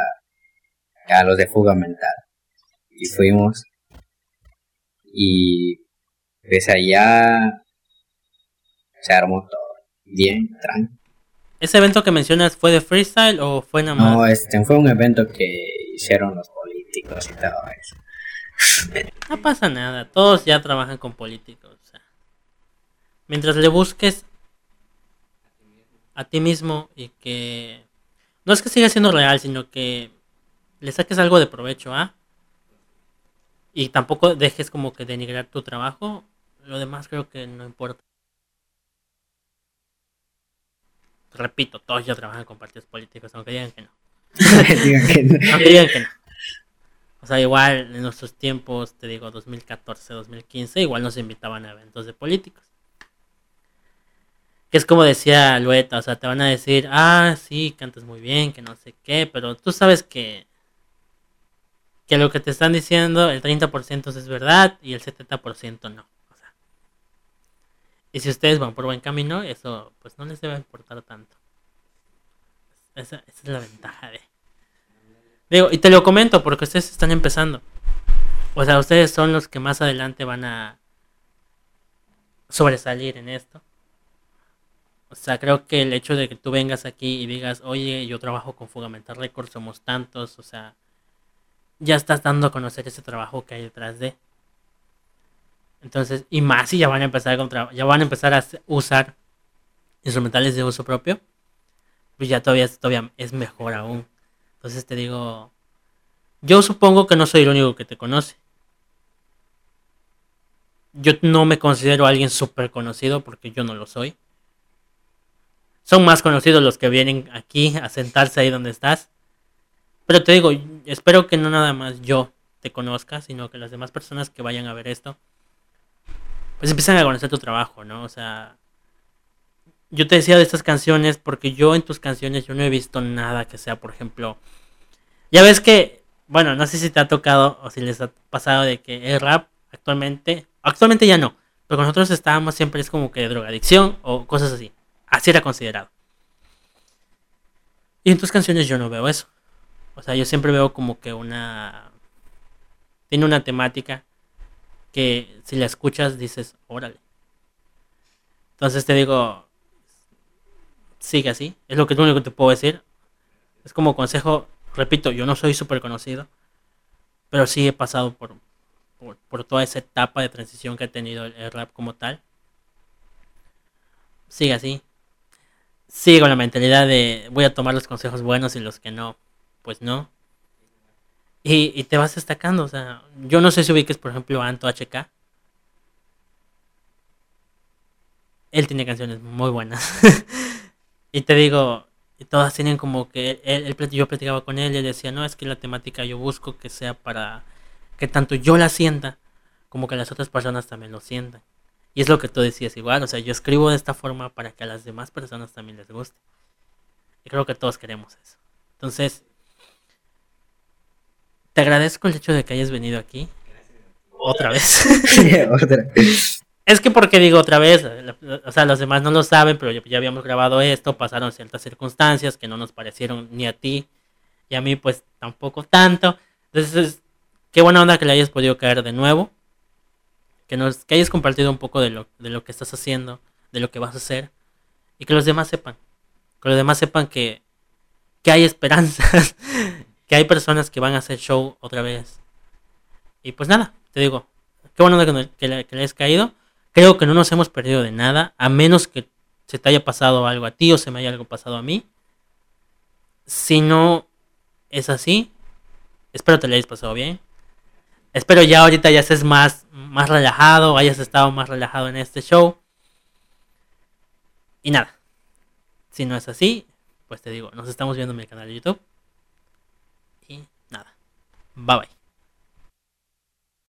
a 1.08 1.24
los 1.24 1.36
de 1.36 1.46
Fuga 1.46 1.74
Mental. 1.74 2.14
Y 2.90 3.06
fuimos. 3.06 3.64
Y 5.12 5.76
pues 6.42 6.68
allá 6.68 7.64
se 9.00 9.12
armó 9.12 9.46
todo. 9.50 9.60
bien, 10.04 10.56
tranquilo. 10.60 11.00
¿Ese 11.60 11.76
evento 11.76 12.02
que 12.02 12.10
mencionas 12.10 12.56
fue 12.56 12.72
de 12.72 12.80
freestyle 12.80 13.38
o 13.40 13.60
fue 13.60 13.82
nada 13.82 13.94
más? 13.94 14.12
No, 14.12 14.26
este 14.26 14.64
fue 14.64 14.78
un 14.78 14.88
evento 14.88 15.26
que 15.26 15.92
hicieron 15.94 16.34
los 16.34 16.48
políticos 16.48 17.28
y 17.30 17.34
todo 17.34 17.52
eso. 17.78 17.96
No 19.28 19.40
pasa 19.40 19.68
nada, 19.68 20.06
todos 20.06 20.44
ya 20.44 20.60
trabajan 20.60 20.98
con 20.98 21.12
políticos. 21.12 21.78
O 21.80 21.86
sea, 21.86 22.00
mientras 23.28 23.54
le 23.54 23.68
busques 23.68 24.24
a 26.14 26.24
ti 26.24 26.40
mismo 26.40 26.90
y 26.96 27.10
que 27.20 27.84
no 28.44 28.52
es 28.52 28.60
que 28.60 28.68
siga 28.68 28.88
siendo 28.88 29.12
real, 29.12 29.38
sino 29.38 29.70
que 29.70 30.10
le 30.80 30.90
saques 30.90 31.18
algo 31.18 31.38
de 31.38 31.46
provecho, 31.46 31.94
¿ah? 31.94 32.14
Y 33.72 33.90
tampoco 33.90 34.34
dejes 34.34 34.70
como 34.70 34.92
que 34.92 35.04
denigrar 35.04 35.46
tu 35.46 35.62
trabajo. 35.62 36.24
Lo 36.64 36.78
demás 36.78 37.08
creo 37.08 37.28
que 37.28 37.46
no 37.46 37.64
importa. 37.64 38.02
Repito, 41.32 41.78
todos 41.78 42.04
ya 42.04 42.14
trabajan 42.14 42.44
con 42.44 42.58
partidos 42.58 42.86
políticos, 42.86 43.32
aunque 43.34 43.52
digan 43.52 43.70
que 43.70 43.82
no. 43.82 43.90
Digan 44.84 45.06
que 45.06 45.22
no. 45.22 45.52
Aunque 45.52 45.68
digan 45.68 45.88
que 45.88 46.00
no. 46.00 46.06
O 47.22 47.26
sea, 47.26 47.40
igual 47.40 47.94
en 47.94 48.02
nuestros 48.02 48.34
tiempos, 48.34 48.94
te 48.94 49.06
digo, 49.06 49.30
2014, 49.30 50.14
2015, 50.14 50.80
igual 50.80 51.02
nos 51.02 51.16
invitaban 51.18 51.66
a 51.66 51.72
eventos 51.72 52.06
de 52.06 52.14
políticos. 52.14 52.64
Que 54.70 54.78
es 54.78 54.86
como 54.86 55.02
decía 55.02 55.58
Lueta, 55.58 55.98
o 55.98 56.02
sea, 56.02 56.16
te 56.16 56.26
van 56.26 56.40
a 56.40 56.46
decir, 56.46 56.88
ah, 56.90 57.36
sí, 57.40 57.74
cantas 57.78 58.04
muy 58.04 58.20
bien, 58.20 58.52
que 58.52 58.62
no 58.62 58.76
sé 58.76 58.94
qué, 59.02 59.28
pero 59.30 59.56
tú 59.56 59.72
sabes 59.72 60.02
que, 60.02 60.46
que 62.10 62.18
lo 62.18 62.28
que 62.28 62.40
te 62.40 62.50
están 62.50 62.72
diciendo, 62.72 63.30
el 63.30 63.40
30% 63.40 64.08
es 64.08 64.26
verdad 64.26 64.76
y 64.82 64.94
el 64.94 65.00
70% 65.00 65.94
no. 65.94 66.08
O 66.32 66.36
sea, 66.36 66.52
y 68.10 68.18
si 68.18 68.28
ustedes 68.28 68.58
van 68.58 68.74
por 68.74 68.84
buen 68.84 68.98
camino, 68.98 69.44
eso 69.44 69.92
pues 70.00 70.18
no 70.18 70.24
les 70.24 70.40
debe 70.40 70.56
importar 70.56 71.02
tanto. 71.02 71.36
Esa, 72.96 73.22
esa 73.28 73.42
es 73.44 73.48
la 73.48 73.60
ventaja 73.60 74.10
de... 74.10 74.20
Digo, 75.50 75.68
y 75.70 75.78
te 75.78 75.88
lo 75.88 76.02
comento 76.02 76.42
porque 76.42 76.64
ustedes 76.64 76.90
están 76.90 77.12
empezando. 77.12 77.62
O 78.56 78.64
sea, 78.64 78.80
ustedes 78.80 79.12
son 79.12 79.32
los 79.32 79.46
que 79.46 79.60
más 79.60 79.80
adelante 79.80 80.24
van 80.24 80.44
a 80.44 80.80
sobresalir 82.48 83.18
en 83.18 83.28
esto. 83.28 83.62
O 85.10 85.14
sea, 85.14 85.38
creo 85.38 85.68
que 85.68 85.82
el 85.82 85.92
hecho 85.92 86.16
de 86.16 86.28
que 86.28 86.34
tú 86.34 86.50
vengas 86.50 86.86
aquí 86.86 87.22
y 87.22 87.26
digas, 87.28 87.62
oye, 87.64 88.04
yo 88.08 88.18
trabajo 88.18 88.56
con 88.56 88.68
Fundamental 88.68 89.14
Records, 89.14 89.52
somos 89.52 89.82
tantos, 89.82 90.40
o 90.40 90.42
sea, 90.42 90.74
ya 91.80 91.96
estás 91.96 92.22
dando 92.22 92.46
a 92.46 92.52
conocer 92.52 92.86
ese 92.88 93.02
trabajo 93.02 93.44
que 93.44 93.54
hay 93.56 93.62
detrás 93.62 93.98
de. 93.98 94.16
Entonces, 95.82 96.24
y 96.30 96.40
más 96.42 96.70
si 96.70 96.78
ya 96.78 96.88
van 96.88 97.02
a 97.02 97.06
empezar 97.06 97.38
tra- 97.38 97.72
ya 97.72 97.84
van 97.84 98.00
a 98.00 98.04
empezar 98.04 98.34
a 98.34 98.44
usar 98.66 99.14
instrumentales 100.04 100.54
de 100.56 100.64
uso 100.64 100.84
propio, 100.84 101.20
pues 102.16 102.28
ya 102.28 102.42
todavía, 102.42 102.68
todavía 102.68 103.10
es 103.16 103.32
mejor 103.32 103.74
aún. 103.74 104.06
Entonces 104.56 104.86
te 104.86 104.94
digo, 104.96 105.52
yo 106.42 106.62
supongo 106.62 107.06
que 107.06 107.16
no 107.16 107.26
soy 107.26 107.42
el 107.42 107.50
único 107.50 107.76
que 107.76 107.84
te 107.84 107.96
conoce. 107.96 108.36
Yo 110.92 111.12
no 111.22 111.44
me 111.44 111.58
considero 111.58 112.06
alguien 112.06 112.30
súper 112.30 112.70
conocido 112.70 113.20
porque 113.20 113.52
yo 113.52 113.64
no 113.64 113.74
lo 113.74 113.86
soy. 113.86 114.16
Son 115.84 116.04
más 116.04 116.22
conocidos 116.22 116.62
los 116.62 116.78
que 116.78 116.88
vienen 116.88 117.28
aquí 117.32 117.76
a 117.76 117.88
sentarse 117.88 118.40
ahí 118.40 118.50
donde 118.50 118.70
estás. 118.70 119.08
Pero 120.10 120.24
te 120.24 120.32
digo, 120.32 120.50
espero 120.86 121.28
que 121.28 121.36
no 121.36 121.50
nada 121.50 121.72
más 121.72 122.02
yo 122.02 122.32
te 122.58 122.72
conozca, 122.72 123.20
sino 123.20 123.48
que 123.48 123.58
las 123.58 123.70
demás 123.70 123.92
personas 123.92 124.28
que 124.28 124.42
vayan 124.42 124.66
a 124.66 124.74
ver 124.74 124.88
esto, 124.88 125.16
pues 126.58 126.68
empiezan 126.68 126.96
a 126.96 127.04
conocer 127.04 127.30
tu 127.30 127.38
trabajo, 127.38 127.84
¿no? 127.84 128.02
O 128.02 128.08
sea, 128.08 128.56
yo 129.90 130.08
te 130.08 130.16
decía 130.16 130.36
de 130.36 130.42
estas 130.42 130.64
canciones 130.64 131.16
porque 131.16 131.52
yo 131.52 131.76
en 131.76 131.82
tus 131.82 132.00
canciones 132.00 132.44
yo 132.44 132.54
no 132.54 132.64
he 132.64 132.70
visto 132.70 133.00
nada 133.00 133.44
que 133.44 133.56
sea, 133.56 133.78
por 133.78 133.92
ejemplo, 133.92 134.36
ya 135.30 135.44
ves 135.44 135.60
que, 135.60 136.02
bueno, 136.26 136.56
no 136.56 136.66
sé 136.66 136.78
si 136.78 136.90
te 136.90 136.98
ha 136.98 137.06
tocado 137.06 137.60
o 137.62 137.70
si 137.70 137.80
les 137.80 138.00
ha 138.00 138.10
pasado 138.30 138.64
de 138.64 138.80
que 138.80 139.14
el 139.14 139.20
rap 139.20 139.46
actualmente, 139.72 140.44
actualmente 140.62 141.06
ya 141.06 141.18
no, 141.18 141.36
pero 141.68 141.82
nosotros 141.82 142.10
estábamos 142.10 142.56
siempre 142.56 142.80
es 142.80 142.90
como 142.90 143.12
que 143.12 143.28
drogadicción 143.28 143.96
o 144.02 144.26
cosas 144.26 144.50
así, 144.50 144.72
así 145.06 145.30
era 145.30 145.40
considerado. 145.40 145.88
Y 148.02 148.10
en 148.10 148.18
tus 148.18 148.32
canciones 148.32 148.66
yo 148.66 148.76
no 148.76 148.90
veo 148.90 149.06
eso. 149.06 149.28
O 149.94 150.02
sea, 150.02 150.14
yo 150.14 150.24
siempre 150.24 150.52
veo 150.52 150.72
como 150.72 151.00
que 151.00 151.12
una... 151.12 151.90
Tiene 153.08 153.24
una 153.24 153.42
temática 153.42 154.04
que 154.92 155.40
si 155.44 155.56
la 155.56 155.66
escuchas 155.66 156.18
dices, 156.18 156.56
órale. 156.68 156.96
Entonces 158.52 158.84
te 158.84 158.94
digo, 158.94 159.46
sigue 160.98 161.30
así. 161.30 161.56
Es 161.68 161.76
lo 161.76 161.86
que 161.86 161.94
lo 161.94 162.04
único 162.04 162.18
que 162.18 162.24
te 162.24 162.30
puedo 162.30 162.50
decir. 162.50 162.82
Es 163.64 163.72
como 163.72 163.96
consejo, 163.96 164.46
repito, 164.74 165.10
yo 165.10 165.26
no 165.26 165.36
soy 165.36 165.54
súper 165.54 165.80
conocido, 165.80 166.28
pero 167.30 167.46
sí 167.46 167.66
he 167.66 167.72
pasado 167.72 168.12
por, 168.14 168.34
por, 168.98 169.16
por 169.16 169.44
toda 169.44 169.62
esa 169.62 169.80
etapa 169.80 170.22
de 170.22 170.28
transición 170.28 170.76
que 170.76 170.84
ha 170.84 170.92
tenido 170.92 171.26
el, 171.26 171.34
el 171.34 171.50
rap 171.50 171.72
como 171.72 171.94
tal. 171.94 172.22
Sigue 174.28 174.54
así. 174.54 174.82
Sigue 175.88 176.20
con 176.20 176.30
la 176.30 176.36
mentalidad 176.36 176.86
de 176.86 177.28
voy 177.32 177.44
a 177.44 177.54
tomar 177.54 177.74
los 177.74 177.88
consejos 177.88 178.22
buenos 178.22 178.54
y 178.56 178.60
los 178.60 178.78
que 178.78 178.92
no, 178.92 179.16
pues 179.62 179.82
no. 179.82 180.10
Y, 181.42 181.72
y 181.74 181.84
te 181.84 181.96
vas 181.96 182.14
destacando, 182.14 182.64
o 182.64 182.68
sea, 182.68 183.02
yo 183.26 183.40
no 183.40 183.50
sé 183.50 183.64
si 183.64 183.72
ubiques, 183.72 183.98
por 183.98 184.10
ejemplo, 184.10 184.42
a 184.42 184.48
Anto 184.48 184.68
HK. 184.68 185.08
Él 188.52 188.66
tiene 188.66 188.84
canciones 188.84 189.20
muy 189.20 189.50
buenas. 189.50 190.00
y 191.12 191.22
te 191.22 191.34
digo, 191.34 191.86
todas 192.28 192.54
tienen 192.54 192.76
como 192.76 193.08
que 193.08 193.40
él, 193.44 193.74
yo 193.90 194.08
platicaba 194.08 194.44
con 194.44 194.58
él 194.58 194.74
y 194.74 194.78
él 194.78 194.84
decía, 194.84 195.12
no, 195.12 195.24
es 195.24 195.36
que 195.36 195.46
la 195.46 195.56
temática 195.56 196.04
yo 196.04 196.18
busco 196.18 196.58
que 196.58 196.68
sea 196.68 196.94
para 196.94 197.44
que 197.96 198.08
tanto 198.08 198.34
yo 198.34 198.56
la 198.56 198.68
sienta 198.68 199.18
como 199.68 199.86
que 199.86 199.96
las 199.96 200.10
otras 200.12 200.28
personas 200.28 200.66
también 200.66 200.92
lo 200.92 201.00
sientan. 201.00 201.42
Y 201.94 202.02
es 202.02 202.08
lo 202.08 202.18
que 202.18 202.28
tú 202.28 202.40
decías 202.40 202.76
igual, 202.76 203.02
o 203.02 203.06
sea, 203.06 203.18
yo 203.18 203.32
escribo 203.32 203.70
de 203.70 203.76
esta 203.76 203.94
forma 203.94 204.28
para 204.30 204.52
que 204.52 204.64
a 204.64 204.66
las 204.66 204.84
demás 204.84 205.10
personas 205.10 205.52
también 205.52 205.76
les 205.76 205.88
guste. 205.88 206.16
Y 207.24 207.30
creo 207.30 207.46
que 207.46 207.54
todos 207.54 207.78
queremos 207.78 208.16
eso. 208.22 208.36
Entonces, 208.74 209.24
te 211.52 211.60
agradezco 211.60 212.08
el 212.08 212.16
hecho 212.16 212.32
de 212.32 212.44
que 212.44 212.54
hayas 212.54 212.70
venido 212.70 212.98
aquí. 212.98 213.28
Otra 214.12 214.50
vez. 214.50 214.86
Otra. 215.50 215.86
Es 216.66 216.80
que 216.80 216.90
porque 216.90 217.18
digo 217.18 217.38
otra 217.40 217.58
vez, 217.58 217.84
o 218.44 218.52
sea, 218.52 218.64
los 218.64 218.78
demás 218.78 219.02
no 219.02 219.10
lo 219.10 219.24
saben, 219.24 219.58
pero 219.58 219.72
ya, 219.72 219.82
ya 219.84 219.96
habíamos 219.96 220.22
grabado 220.22 220.60
esto, 220.60 220.96
pasaron 220.96 221.32
ciertas 221.32 221.62
circunstancias 221.62 222.36
que 222.36 222.46
no 222.46 222.56
nos 222.56 222.70
parecieron 222.70 223.28
ni 223.32 223.44
a 223.48 223.52
ti 223.52 223.88
y 224.48 224.54
a 224.54 224.60
mí 224.60 224.76
pues 224.76 225.02
tampoco 225.18 225.64
tanto. 225.64 226.16
Entonces, 226.52 227.00
qué 227.50 227.62
buena 227.62 227.82
onda 227.82 227.98
que 227.98 228.04
le 228.04 228.12
hayas 228.12 228.30
podido 228.30 228.56
caer 228.56 228.82
de 228.82 228.92
nuevo, 228.92 229.30
que 230.46 230.56
nos 230.56 230.84
que 230.84 230.94
hayas 230.94 231.10
compartido 231.10 231.50
un 231.50 231.58
poco 231.58 231.80
de 231.80 231.90
lo 231.90 232.06
de 232.18 232.30
lo 232.30 232.44
que 232.44 232.52
estás 232.52 232.72
haciendo, 232.72 233.20
de 233.50 233.60
lo 233.60 233.70
que 233.70 233.78
vas 233.78 233.94
a 233.94 233.98
hacer 233.98 234.30
y 234.98 235.06
que 235.06 235.14
los 235.14 235.24
demás 235.24 235.48
sepan, 235.48 235.76
que 236.40 236.48
los 236.50 236.56
demás 236.56 236.78
sepan 236.78 237.06
que 237.06 237.42
que 238.22 238.30
hay 238.30 238.44
esperanzas, 238.44 239.34
que 240.10 240.16
hay 240.16 240.24
personas 240.24 240.70
que 240.70 240.80
van 240.80 240.94
a 240.94 240.98
hacer 240.98 241.20
show 241.20 241.56
otra 241.60 241.82
vez. 241.82 242.20
Y 243.22 243.30
pues 243.30 243.48
nada, 243.48 243.74
te 243.92 244.00
digo, 244.00 244.26
qué 244.74 244.82
bueno 244.82 244.98
que, 244.98 245.30
que 245.38 245.46
le, 245.46 245.64
que 245.64 245.76
hayas 245.76 245.94
caído. 245.94 246.34
Creo 246.72 246.98
que 246.98 247.06
no 247.06 247.14
nos 247.14 247.30
hemos 247.30 247.48
perdido 247.48 247.84
de 247.84 247.92
nada, 247.92 248.34
a 248.36 248.48
menos 248.48 248.88
que 248.88 249.08
se 249.46 249.60
te 249.60 249.68
haya 249.68 249.84
pasado 249.84 250.26
algo 250.26 250.46
a 250.46 250.50
ti 250.50 250.72
o 250.72 250.78
se 250.78 250.90
me 250.90 250.98
haya 250.98 251.10
algo 251.10 251.26
pasado 251.26 251.56
a 251.56 251.62
mí. 251.62 251.86
Si 253.24 253.60
no 253.60 254.08
es 254.68 254.90
así, 254.90 255.30
espero 256.12 256.40
te 256.40 256.48
lo 256.48 256.54
hayas 256.54 256.66
pasado 256.66 256.92
bien. 256.92 257.20
Espero 258.12 258.42
ya 258.42 258.62
ahorita 258.62 258.90
ya 258.90 258.98
estés 258.98 259.22
más, 259.22 259.68
más 259.70 260.08
relajado, 260.08 260.76
hayas 260.76 260.98
estado 260.98 261.30
más 261.30 261.48
relajado 261.48 261.88
en 261.88 261.96
este 261.96 262.20
show. 262.20 262.58
Y 264.60 264.72
nada, 264.72 264.98
si 265.92 266.04
no 266.04 266.16
es 266.16 266.28
así, 266.28 266.66
pues 267.06 267.22
te 267.22 267.30
digo, 267.30 267.52
nos 267.52 267.68
estamos 267.68 267.94
viendo 267.94 268.10
en 268.10 268.16
mi 268.16 268.26
canal 268.26 268.48
de 268.48 268.54
YouTube. 268.56 268.80
Bye 271.56 271.76
bye. 271.78 271.99